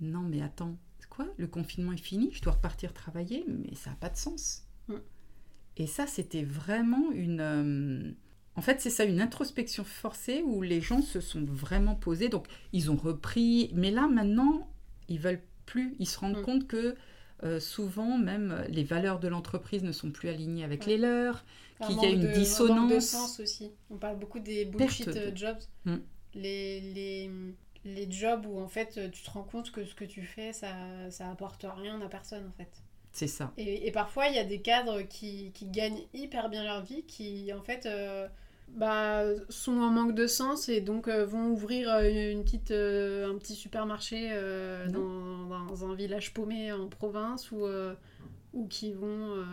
non 0.00 0.20
mais 0.20 0.42
attends, 0.42 0.78
quoi? 1.10 1.26
Le 1.36 1.46
confinement 1.46 1.92
est 1.92 1.98
fini, 1.98 2.30
je 2.32 2.40
dois 2.40 2.54
repartir 2.54 2.94
travailler, 2.94 3.44
mais 3.46 3.74
ça 3.74 3.90
n'a 3.90 3.96
pas 3.96 4.08
de 4.08 4.16
sens. 4.16 4.66
Mm. 4.88 4.94
Et 5.76 5.86
ça, 5.86 6.06
c'était 6.06 6.44
vraiment 6.44 7.10
une... 7.12 7.40
Euh, 7.40 8.12
en 8.60 8.62
fait, 8.62 8.78
c'est 8.78 8.90
ça, 8.90 9.04
une 9.04 9.22
introspection 9.22 9.84
forcée 9.84 10.42
où 10.44 10.60
les 10.60 10.82
gens 10.82 11.00
se 11.00 11.22
sont 11.22 11.42
vraiment 11.46 11.94
posés. 11.94 12.28
Donc, 12.28 12.46
ils 12.74 12.90
ont 12.90 12.96
repris. 12.96 13.70
Mais 13.72 13.90
là, 13.90 14.06
maintenant, 14.06 14.68
ils 15.08 15.18
veulent 15.18 15.40
plus. 15.64 15.96
Ils 15.98 16.06
se 16.06 16.18
rendent 16.18 16.36
mm. 16.36 16.42
compte 16.42 16.66
que 16.66 16.94
euh, 17.42 17.58
souvent, 17.58 18.18
même, 18.18 18.62
les 18.68 18.84
valeurs 18.84 19.18
de 19.18 19.28
l'entreprise 19.28 19.82
ne 19.82 19.92
sont 19.92 20.10
plus 20.10 20.28
alignées 20.28 20.62
avec 20.62 20.84
les 20.84 20.98
leurs, 20.98 21.42
qu'il 21.86 21.96
y 22.02 22.04
a 22.04 22.10
une 22.10 22.32
dissonance. 22.32 22.92
Un 22.92 22.94
de 22.96 23.00
sens 23.00 23.40
aussi. 23.40 23.72
On 23.88 23.96
parle 23.96 24.18
beaucoup 24.18 24.40
des 24.40 24.66
bullshit 24.66 25.08
euh, 25.08 25.30
jobs. 25.34 25.56
Mm. 25.86 25.96
Les, 26.34 26.80
les, 26.82 27.30
les, 27.86 28.10
jobs 28.12 28.44
où, 28.44 28.60
en 28.60 28.68
fait, 28.68 29.10
tu 29.10 29.22
te 29.22 29.30
rends 29.30 29.42
compte 29.42 29.72
que 29.72 29.86
ce 29.86 29.94
que 29.94 30.04
tu 30.04 30.20
fais, 30.20 30.52
ça, 30.52 30.74
ça 31.08 31.30
apporte 31.30 31.64
rien 31.78 31.98
à 32.02 32.08
personne, 32.10 32.46
en 32.46 32.52
fait. 32.58 32.68
C'est 33.12 33.26
ça. 33.26 33.54
Et, 33.56 33.90
parfois, 33.90 34.26
il 34.26 34.36
y 34.36 34.38
a 34.38 34.44
des 34.44 34.60
cadres 34.60 35.00
qui, 35.00 35.50
qui, 35.52 35.64
gagnent 35.64 36.02
hyper 36.12 36.50
bien 36.50 36.62
leur 36.62 36.84
vie, 36.84 37.04
qui 37.04 37.50
en 37.54 37.62
fait 37.62 37.86
euh, 37.86 38.28
bah, 38.76 39.24
sont 39.48 39.72
en 39.72 39.90
manque 39.90 40.14
de 40.14 40.26
sens 40.26 40.68
et 40.68 40.80
donc 40.80 41.08
euh, 41.08 41.26
vont 41.26 41.48
ouvrir 41.48 41.90
euh, 41.90 42.32
une 42.32 42.44
petite, 42.44 42.70
un 42.70 43.36
petit 43.38 43.54
supermarché 43.54 44.30
dans, 44.88 45.64
dans, 45.64 45.84
un 45.84 45.94
village 45.94 46.32
paumé 46.32 46.72
en 46.72 46.88
province 46.88 47.50
ou, 47.50 47.66
ou 48.52 48.66
qui 48.68 48.92
vont 48.92 49.44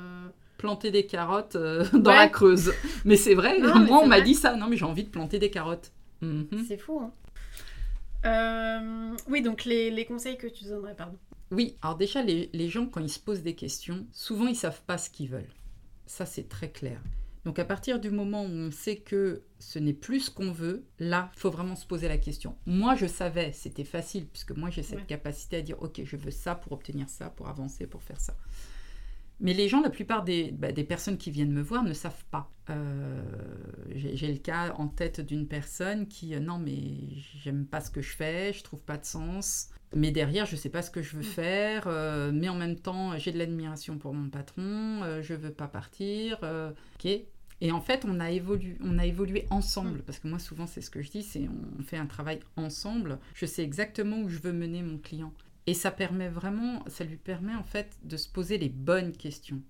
planter 0.57 0.91
des 0.91 1.05
carottes 1.05 1.57
dans 1.93 2.11
la 2.11 2.29
Creuse. 2.29 2.73
Mais 3.05 3.17
c'est 3.17 3.35
vrai, 3.35 3.59
moi 3.59 4.01
on 4.03 4.07
m'a 4.07 4.21
dit 4.21 4.35
ça. 4.35 4.55
Non, 4.55 4.67
mais 4.67 4.77
j'ai 4.77 4.85
envie 4.85 5.03
de 5.03 5.09
planter 5.09 5.39
des 5.39 5.49
carottes. 5.49 5.91
Mhm. 6.21 6.65
C'est 6.67 6.77
fou. 6.77 7.01
Hein. 8.23 9.15
oui, 9.29 9.41
donc 9.41 9.65
les, 9.65 9.91
les, 9.91 10.05
conseils 10.05 10.37
que 10.37 10.47
tu 10.47 10.65
donnerais, 10.65 10.95
pardon. 10.95 11.17
Oui, 11.51 11.77
alors 11.81 11.95
déjà, 11.95 12.21
les, 12.21 12.69
gens, 12.69 12.87
quand 12.87 12.99
ils 12.99 13.09
se 13.09 13.19
posent 13.19 13.41
des 13.41 13.55
questions, 13.55 14.05
souvent, 14.11 14.47
ils 14.47 14.55
savent 14.55 14.81
pas 14.81 14.97
ce 14.97 15.09
qu'ils 15.09 15.29
veulent. 15.29 15.53
Ça, 16.05 16.25
c'est 16.25 16.49
très 16.49 16.69
clair. 16.69 16.99
Donc 17.47 17.59
à 17.59 17.63
partir 17.63 18.01
du 18.01 18.11
moment 18.11 18.43
où 18.43 18.49
on 18.49 18.71
sait 18.71 18.97
que 18.97 19.43
ce 19.59 19.79
n'est 19.79 19.93
plus 19.93 20.19
ce 20.19 20.31
qu'on 20.31 20.51
veut, 20.51 20.83
là, 20.99 21.31
il 21.33 21.39
faut 21.39 21.49
vraiment 21.49 21.77
se 21.77 21.85
poser 21.85 22.09
la 22.09 22.17
question. 22.17 22.57
Moi, 22.65 22.95
je 22.95 23.05
savais, 23.05 23.53
c'était 23.53 23.85
facile, 23.85 24.27
puisque 24.27 24.51
moi, 24.51 24.69
j'ai 24.69 24.83
cette 24.83 25.07
capacité 25.07 25.55
à 25.55 25.61
dire, 25.61 25.81
OK, 25.81 26.01
je 26.03 26.17
veux 26.17 26.29
ça 26.29 26.55
pour 26.55 26.73
obtenir 26.73 27.07
ça, 27.07 27.29
pour 27.29 27.47
avancer, 27.47 27.87
pour 27.87 28.03
faire 28.03 28.19
ça. 28.19 28.35
Mais 29.39 29.53
les 29.53 29.69
gens, 29.69 29.79
la 29.79 29.89
plupart 29.89 30.25
des, 30.25 30.51
bah, 30.51 30.73
des 30.73 30.83
personnes 30.83 31.17
qui 31.17 31.31
viennent 31.31 31.53
me 31.53 31.61
voir 31.61 31.83
ne 31.83 31.93
savent 31.93 32.25
pas. 32.31 32.51
Euh, 32.69 33.23
j'ai 33.95 34.29
le 34.29 34.39
cas 34.39 34.73
en 34.73 34.89
tête 34.89 35.21
d'une 35.21 35.47
personne 35.47 36.09
qui, 36.09 36.35
euh, 36.35 36.41
non, 36.41 36.59
mais 36.59 36.75
j'aime 37.41 37.65
pas 37.65 37.79
ce 37.79 37.89
que 37.89 38.01
je 38.01 38.13
fais, 38.13 38.51
je 38.51 38.61
trouve 38.61 38.83
pas 38.83 38.97
de 38.97 39.05
sens. 39.05 39.69
Mais 39.95 40.11
derrière, 40.11 40.45
je 40.45 40.57
sais 40.57 40.67
pas 40.67 40.81
ce 40.81 40.91
que 40.91 41.01
je 41.01 41.15
veux 41.15 41.21
mm. 41.21 41.31
faire. 41.31 41.83
Euh, 41.87 42.29
mais 42.33 42.49
en 42.49 42.55
même 42.55 42.75
temps, 42.77 43.17
j'ai 43.17 43.31
de 43.31 43.37
l'admiration 43.37 43.97
pour 43.97 44.13
mon 44.13 44.29
patron. 44.29 45.21
je 45.21 45.33
veux 45.33 45.53
pas 45.53 45.69
partir. 45.69 46.39
ok. 46.95 47.21
Et 47.59 47.71
en 47.71 47.81
fait, 47.81 48.05
on 48.05 48.19
a 48.19 48.29
évolué, 48.31 48.77
on 48.81 48.99
a 48.99 49.05
évolué 49.05 49.47
ensemble. 49.49 49.99
Mm. 49.99 50.01
Parce 50.03 50.19
que 50.19 50.27
moi, 50.27 50.39
souvent, 50.39 50.67
c'est 50.67 50.81
ce 50.81 50.89
que 50.91 51.01
je 51.01 51.09
dis, 51.09 51.23
c'est 51.23 51.47
on 51.79 51.81
fait 51.83 51.97
un 51.97 52.05
travail 52.05 52.39
ensemble. 52.55 53.19
Je 53.33 53.45
sais 53.45 53.63
exactement 53.63 54.19
où 54.21 54.29
je 54.29 54.39
veux 54.39 54.53
mener 54.53 54.83
mon 54.83 54.97
client. 54.97 55.33
Et 55.65 55.73
ça 55.73 55.91
permet 55.91 56.29
vraiment, 56.29 56.83
ça 56.87 57.03
lui 57.03 57.17
permet 57.17 57.55
en 57.55 57.63
fait 57.63 57.97
de 58.03 58.15
se 58.15 58.29
poser 58.29 58.57
les 58.57 58.69
bonnes 58.69 59.11
questions. 59.11 59.61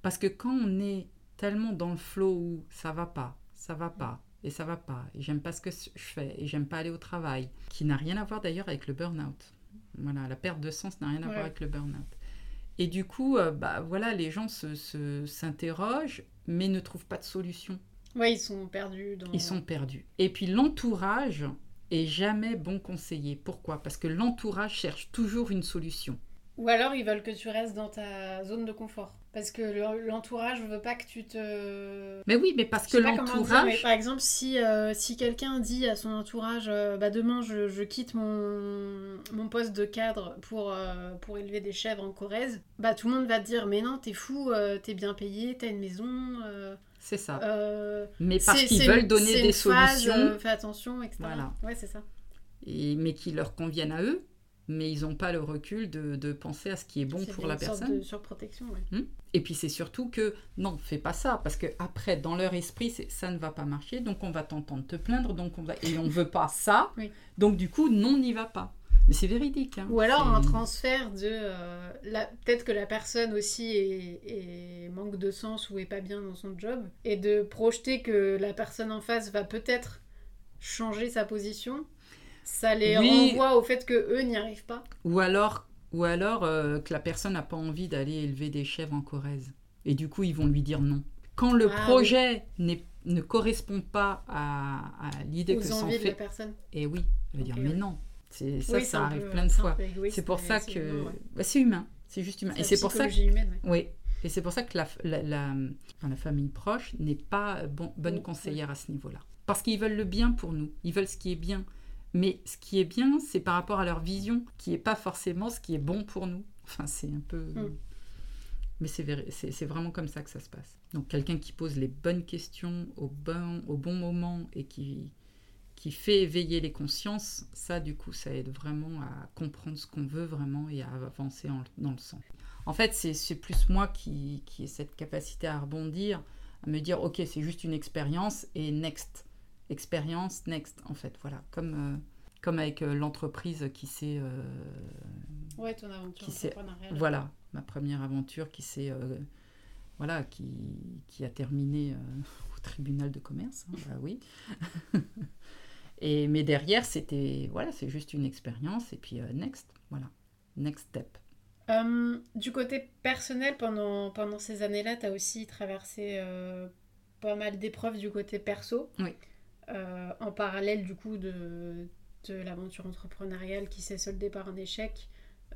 Parce 0.00 0.18
que 0.18 0.26
quand 0.26 0.54
on 0.54 0.80
est 0.80 1.08
tellement 1.36 1.72
dans 1.72 1.90
le 1.90 1.96
flow 1.96 2.32
où 2.32 2.64
ça 2.70 2.92
va 2.92 3.06
pas, 3.06 3.36
ça 3.54 3.74
va 3.74 3.90
pas, 3.90 4.22
et 4.44 4.50
ça 4.50 4.64
va 4.64 4.76
pas, 4.76 5.04
et 5.14 5.20
j'aime 5.20 5.40
pas 5.40 5.52
ce 5.52 5.60
que 5.60 5.70
je 5.70 5.88
fais, 5.94 6.34
et 6.38 6.46
j'aime 6.46 6.66
pas 6.66 6.78
aller 6.78 6.90
au 6.90 6.96
travail, 6.96 7.48
qui 7.68 7.84
n'a 7.84 7.96
rien 7.96 8.16
à 8.16 8.24
voir 8.24 8.40
d'ailleurs 8.40 8.68
avec 8.68 8.86
le 8.86 8.94
burn-out. 8.94 9.54
Voilà, 9.98 10.26
la 10.26 10.36
perte 10.36 10.60
de 10.60 10.70
sens 10.70 11.00
n'a 11.00 11.08
rien 11.08 11.22
à 11.22 11.26
voir 11.26 11.40
avec 11.40 11.60
le 11.60 11.66
burn-out. 11.66 12.16
Et 12.78 12.86
du 12.86 13.04
coup, 13.04 13.36
euh, 13.36 13.50
bah 13.50 13.80
voilà, 13.82 14.14
les 14.14 14.30
gens 14.30 14.48
se, 14.48 14.74
se- 14.74 15.26
s'interrogent, 15.26 16.22
mais 16.46 16.68
ne 16.68 16.80
trouvent 16.80 17.06
pas 17.06 17.18
de 17.18 17.24
solution. 17.24 17.78
Ouais, 18.14 18.32
ils 18.32 18.38
sont 18.38 18.66
perdus 18.66 19.16
dans. 19.16 19.32
Ils 19.32 19.40
sont 19.40 19.60
perdus. 19.62 20.04
Et 20.18 20.28
puis 20.28 20.46
l'entourage 20.46 21.46
est 21.90 22.06
jamais 22.06 22.56
bon 22.56 22.78
conseiller. 22.78 23.36
Pourquoi? 23.36 23.82
Parce 23.82 23.96
que 23.96 24.08
l'entourage 24.08 24.74
cherche 24.74 25.10
toujours 25.12 25.50
une 25.50 25.62
solution. 25.62 26.18
Ou 26.58 26.68
alors 26.68 26.94
ils 26.94 27.04
veulent 27.04 27.22
que 27.22 27.30
tu 27.30 27.48
restes 27.48 27.74
dans 27.74 27.88
ta 27.88 28.44
zone 28.44 28.64
de 28.66 28.72
confort. 28.72 29.14
Parce 29.32 29.50
que 29.50 29.62
le- 29.62 30.06
l'entourage 30.06 30.60
veut 30.60 30.82
pas 30.82 30.94
que 30.94 31.06
tu 31.06 31.24
te. 31.24 32.20
Mais 32.26 32.36
oui, 32.36 32.52
mais 32.54 32.66
parce 32.66 32.86
que 32.86 32.98
l'entourage, 32.98 33.80
par 33.80 33.90
exemple, 33.92 34.20
si, 34.20 34.58
euh, 34.58 34.92
si 34.92 35.16
quelqu'un 35.16 35.58
dit 35.58 35.88
à 35.88 35.96
son 35.96 36.10
entourage 36.10 36.66
euh, 36.68 36.98
bah 36.98 37.08
demain 37.08 37.40
je, 37.40 37.66
je 37.68 37.82
quitte 37.82 38.12
mon, 38.12 39.16
mon 39.32 39.48
poste 39.48 39.72
de 39.72 39.86
cadre 39.86 40.36
pour, 40.42 40.70
euh, 40.70 41.14
pour 41.22 41.38
élever 41.38 41.60
des 41.62 41.72
chèvres 41.72 42.02
en 42.02 42.12
Corrèze, 42.12 42.60
bah 42.78 42.92
tout 42.94 43.08
le 43.08 43.14
monde 43.14 43.26
va 43.26 43.40
te 43.40 43.46
dire 43.46 43.64
mais 43.66 43.80
non, 43.80 43.96
t'es 43.96 44.12
fou, 44.12 44.52
t'es 44.82 44.92
bien 44.92 45.14
payé, 45.14 45.56
t'as 45.56 45.68
une 45.68 45.78
maison. 45.80 46.04
c'est 47.00 47.16
ça. 47.16 47.40
mais 48.20 48.38
parce 48.44 48.62
qu'ils 48.64 48.86
veulent 48.86 49.06
donner 49.06 49.40
des 49.40 49.52
phase, 49.52 50.02
solutions, 50.02 50.38
fais 50.38 50.48
attention, 50.50 51.02
etc. 51.02 51.16
Voilà. 51.20 51.52
Ouais, 51.62 51.74
c'est 51.74 51.86
ça. 51.86 52.02
et, 52.66 52.96
mais 52.96 53.14
qui 53.14 53.32
leur 53.32 53.54
conviennent 53.54 53.92
à 53.92 54.02
eux, 54.02 54.22
mais 54.68 54.90
ils 54.90 55.00
n'ont 55.02 55.14
pas 55.16 55.32
le 55.32 55.40
recul 55.40 55.90
de, 55.90 56.16
de 56.16 56.32
penser 56.32 56.70
à 56.70 56.76
ce 56.76 56.84
qui 56.84 57.02
est 57.02 57.04
bon 57.04 57.18
C'est 57.24 57.32
pour 57.32 57.46
la 57.46 57.54
une 57.54 57.60
sorte 57.60 57.78
personne. 57.80 57.98
de 57.98 58.02
surprotection, 58.04 58.66
ouais. 58.70 59.04
Et 59.34 59.40
puis 59.40 59.54
c'est 59.54 59.68
surtout 59.68 60.08
que 60.10 60.34
non, 60.58 60.78
fais 60.82 60.98
pas 60.98 61.12
ça 61.12 61.40
parce 61.42 61.56
que 61.56 61.66
après 61.78 62.16
dans 62.16 62.36
leur 62.36 62.52
esprit 62.54 62.90
c'est 62.90 63.10
ça 63.10 63.30
ne 63.30 63.38
va 63.38 63.50
pas 63.50 63.64
marcher 63.64 64.00
donc 64.00 64.22
on 64.22 64.30
va 64.30 64.42
t'entendre 64.42 64.86
te 64.86 64.96
plaindre 64.96 65.32
donc 65.32 65.56
on 65.58 65.62
va 65.62 65.74
et 65.82 65.96
on 65.98 66.06
veut 66.08 66.28
pas 66.28 66.48
ça 66.48 66.92
Oui. 66.98 67.10
donc 67.38 67.56
du 67.56 67.68
coup 67.70 67.88
non 67.88 68.18
n'y 68.18 68.32
va 68.32 68.44
pas. 68.44 68.74
Mais 69.08 69.14
c'est 69.14 69.26
véridique. 69.26 69.78
hein. 69.78 69.88
Ou 69.90 69.98
alors 70.00 70.22
C'est- 70.22 70.36
un 70.36 70.40
transfert 70.42 71.10
de... 71.10 71.18
euh, 71.24 71.92
la- 72.04 72.26
Peut-être 72.44 72.64
que 72.64 72.70
la 72.70 72.86
personne 72.86 73.32
aussi 73.32 73.76
est, 73.76 74.20
est- 74.26 74.88
manque 74.90 75.16
de 75.16 75.32
sens 75.32 75.70
ou 75.70 75.78
est 75.80 75.86
pas 75.86 76.00
bien 76.00 76.20
dans 76.22 76.36
son 76.36 76.56
job. 76.56 76.84
Et 77.04 77.16
de 77.16 77.42
projeter 77.42 78.00
que 78.02 78.36
la 78.40 78.52
personne 78.54 78.92
en 78.92 79.00
face 79.00 79.32
va 79.32 79.42
peut-être 79.42 80.00
changer 80.60 81.10
sa 81.10 81.24
position, 81.24 81.84
ça 82.44 82.74
les 82.74 82.98
Oui. 82.98 83.30
renvoie 83.30 83.56
au 83.56 83.62
fait 83.62 83.84
que 83.86 83.94
eux 83.94 84.22
n'y 84.22 84.36
arrivent 84.36 84.64
pas. 84.64 84.82
Ou 85.04 85.20
alors 85.20 85.66
ou 85.92 86.04
alors 86.04 86.42
euh, 86.44 86.78
que 86.80 86.92
la 86.94 87.00
personne 87.00 87.34
n'a 87.34 87.42
pas 87.42 87.56
envie 87.56 87.86
d'aller 87.88 88.14
élever 88.24 88.48
des 88.48 88.64
chèvres 88.64 88.94
en 88.94 89.02
Corrèze 89.02 89.52
et 89.84 89.94
du 89.94 90.08
coup 90.08 90.22
ils 90.22 90.34
vont 90.34 90.46
lui 90.46 90.62
dire 90.62 90.80
non. 90.80 91.02
Quand 91.34 91.52
le 91.52 91.70
Ah, 91.70 91.82
projet 91.86 92.44
n'est- 92.58 92.84
ne 93.04 93.20
correspond 93.20 93.80
pas 93.80 94.24
à, 94.28 95.08
à 95.08 95.10
l'idée 95.30 95.56
que 95.56 95.60
aux 95.60 95.64
s'en 95.64 95.82
envies 95.86 95.98
de 95.98 96.04
la 96.04 96.10
fait, 96.10 96.16
personne. 96.16 96.54
et 96.72 96.86
oui, 96.86 97.04
elle 97.34 97.40
va 97.40 97.44
dire 97.46 97.56
mais 97.58 97.74
non. 97.74 97.98
Ça, 98.30 98.44
Oui, 98.46 98.84
ça 98.84 99.04
arrive 99.04 99.24
peu- 99.24 99.30
plein 99.30 99.44
de 99.46 99.52
fois. 99.52 99.76
C'est 100.10 100.24
pour 100.24 100.40
ça 100.40 100.60
que 100.60 101.02
ouais. 101.04 101.12
bah, 101.34 101.42
c'est 101.42 101.60
humain, 101.60 101.86
c'est 102.08 102.22
juste 102.22 102.40
humain. 102.40 102.54
Et 102.56 102.64
c'est 102.64 102.80
pour 102.80 102.90
ça 102.92 103.06
que 103.08 103.20
humaine, 103.20 103.58
ouais. 103.64 103.70
Oui, 103.70 103.88
et 104.24 104.28
c'est 104.30 104.40
pour 104.40 104.52
ça 104.52 104.62
que 104.62 104.78
la, 104.78 104.88
la, 105.04 105.22
la- 105.22 106.16
famille 106.16 106.48
proche 106.48 106.94
n'est 106.98 107.14
pas 107.16 107.66
bon- 107.66 107.92
bonne 107.98 108.14
Oui, 108.16 108.22
conseillère 108.22 108.70
à 108.70 108.74
ce 108.74 108.90
niveau-là. 108.90 109.18
Parce 109.44 109.60
qu'ils 109.60 109.78
veulent 109.78 109.96
le 109.96 110.04
bien 110.04 110.30
pour 110.32 110.52
nous, 110.54 110.70
ils 110.84 110.92
veulent 110.94 111.08
ce 111.08 111.18
qui 111.18 111.32
est 111.32 111.36
bien. 111.36 111.64
Mais 112.14 112.40
ce 112.44 112.56
qui 112.58 112.78
est 112.80 112.84
bien, 112.84 113.18
c'est 113.20 113.40
par 113.40 113.54
rapport 113.54 113.80
à 113.80 113.84
leur 113.84 114.00
vision, 114.00 114.44
qui 114.58 114.70
n'est 114.70 114.78
pas 114.78 114.94
forcément 114.96 115.50
ce 115.50 115.60
qui 115.60 115.74
est 115.74 115.78
bon 115.78 116.04
pour 116.04 116.26
nous. 116.26 116.44
Enfin, 116.64 116.86
c'est 116.86 117.08
un 117.08 117.20
peu... 117.26 117.38
Mm. 117.38 117.76
Mais 118.80 118.88
c'est 118.88 119.02
vrai- 119.04 119.26
c'est 119.30 119.52
c'est 119.52 119.66
vraiment 119.66 119.90
comme 119.90 120.08
ça 120.08 120.22
que 120.22 120.30
ça 120.30 120.40
se 120.40 120.48
passe. 120.50 120.78
Donc 120.92 121.08
quelqu'un 121.08 121.38
qui 121.38 121.52
pose 121.52 121.76
les 121.78 121.88
bonnes 121.88 122.24
questions 122.24 122.86
au 122.96 123.08
bon, 123.08 123.62
au 123.68 123.76
bon 123.76 123.94
moment 123.94 124.40
et 124.54 124.64
qui, 124.64 125.10
qui 125.76 125.92
fait 125.92 126.22
éveiller 126.22 126.60
les 126.60 126.72
consciences, 126.72 127.46
ça 127.52 127.80
du 127.80 127.96
coup, 127.96 128.12
ça 128.12 128.34
aide 128.34 128.50
vraiment 128.50 129.02
à 129.02 129.28
comprendre 129.34 129.78
ce 129.78 129.86
qu'on 129.86 130.06
veut 130.06 130.24
vraiment 130.24 130.68
et 130.70 130.82
à 130.82 130.90
avancer 130.92 131.50
en- 131.50 131.64
dans 131.78 131.92
le 131.92 131.98
sens. 131.98 132.22
En 132.66 132.72
fait, 132.72 132.94
c'est 132.94 133.14
c'est 133.14 133.36
plus 133.36 133.68
moi 133.68 133.88
qui, 133.88 134.42
qui 134.46 134.64
ai 134.64 134.66
cette 134.68 134.96
capacité 134.96 135.46
à 135.48 135.60
rebondir, 135.60 136.22
à 136.66 136.70
me 136.70 136.80
dire, 136.80 137.02
ok, 137.02 137.22
c'est 137.26 137.42
juste 137.42 137.64
une 137.64 137.72
expérience 137.74 138.46
et 138.54 138.70
next. 138.72 139.26
Expérience, 139.72 140.46
next, 140.46 140.80
en 140.84 140.94
fait, 140.94 141.16
voilà. 141.22 141.42
Comme, 141.50 141.74
euh, 141.94 141.96
comme 142.42 142.58
avec 142.58 142.82
euh, 142.82 142.94
l'entreprise 142.94 143.70
qui 143.74 143.86
s'est... 143.86 144.18
euh, 144.20 144.42
Ouais, 145.58 145.74
ton 145.74 145.90
aventure 145.90 146.26
Qui 146.26 146.46
entrepreneuriale. 146.48 146.94
voilà, 146.98 147.30
ma 147.52 147.62
première 147.62 148.02
aventure 148.02 148.50
qui 148.50 148.62
s'est... 148.62 148.90
euh, 148.90 149.18
voilà, 149.98 150.24
qui, 150.24 150.44
qui 151.08 151.24
a 151.24 151.30
terminé 151.30 151.94
au 152.56 152.60
tribunal 152.60 153.10
de 153.10 153.18
commerce, 153.18 153.66
hein, 153.72 153.76
bah 153.88 153.96
oui. 154.00 154.20
et, 156.00 156.28
mais 156.28 156.42
derrière, 156.42 156.84
c'était... 156.84 157.48
Voilà, 157.52 157.72
c'est 157.72 157.88
juste 157.88 158.12
une 158.12 158.24
expérience 158.24 158.92
et 158.92 158.96
puis 158.96 159.20
next, 159.34 159.72
voilà. 159.90 160.10
Next 160.56 160.88
step. 160.88 161.18
Euh, 161.70 162.18
du 162.34 162.52
côté 162.52 162.90
personnel, 163.02 163.56
pendant, 163.56 164.10
pendant 164.10 164.38
ces 164.38 164.62
années-là, 164.62 164.96
tu 164.96 165.06
as 165.06 165.12
aussi 165.12 165.46
traversé 165.46 166.16
euh, 166.18 166.68
pas 167.20 167.36
mal 167.36 167.58
d'épreuves 167.58 167.98
du 167.98 168.10
côté 168.10 168.38
perso. 168.38 168.90
Oui. 168.98 169.14
Euh, 169.68 170.10
en 170.20 170.32
parallèle, 170.32 170.84
du 170.84 170.94
coup, 170.94 171.16
de, 171.16 171.86
de 172.28 172.34
l'aventure 172.34 172.86
entrepreneuriale 172.86 173.68
qui 173.68 173.82
s'est 173.82 173.98
soldée 173.98 174.30
par 174.30 174.48
un 174.48 174.56
échec, 174.56 175.08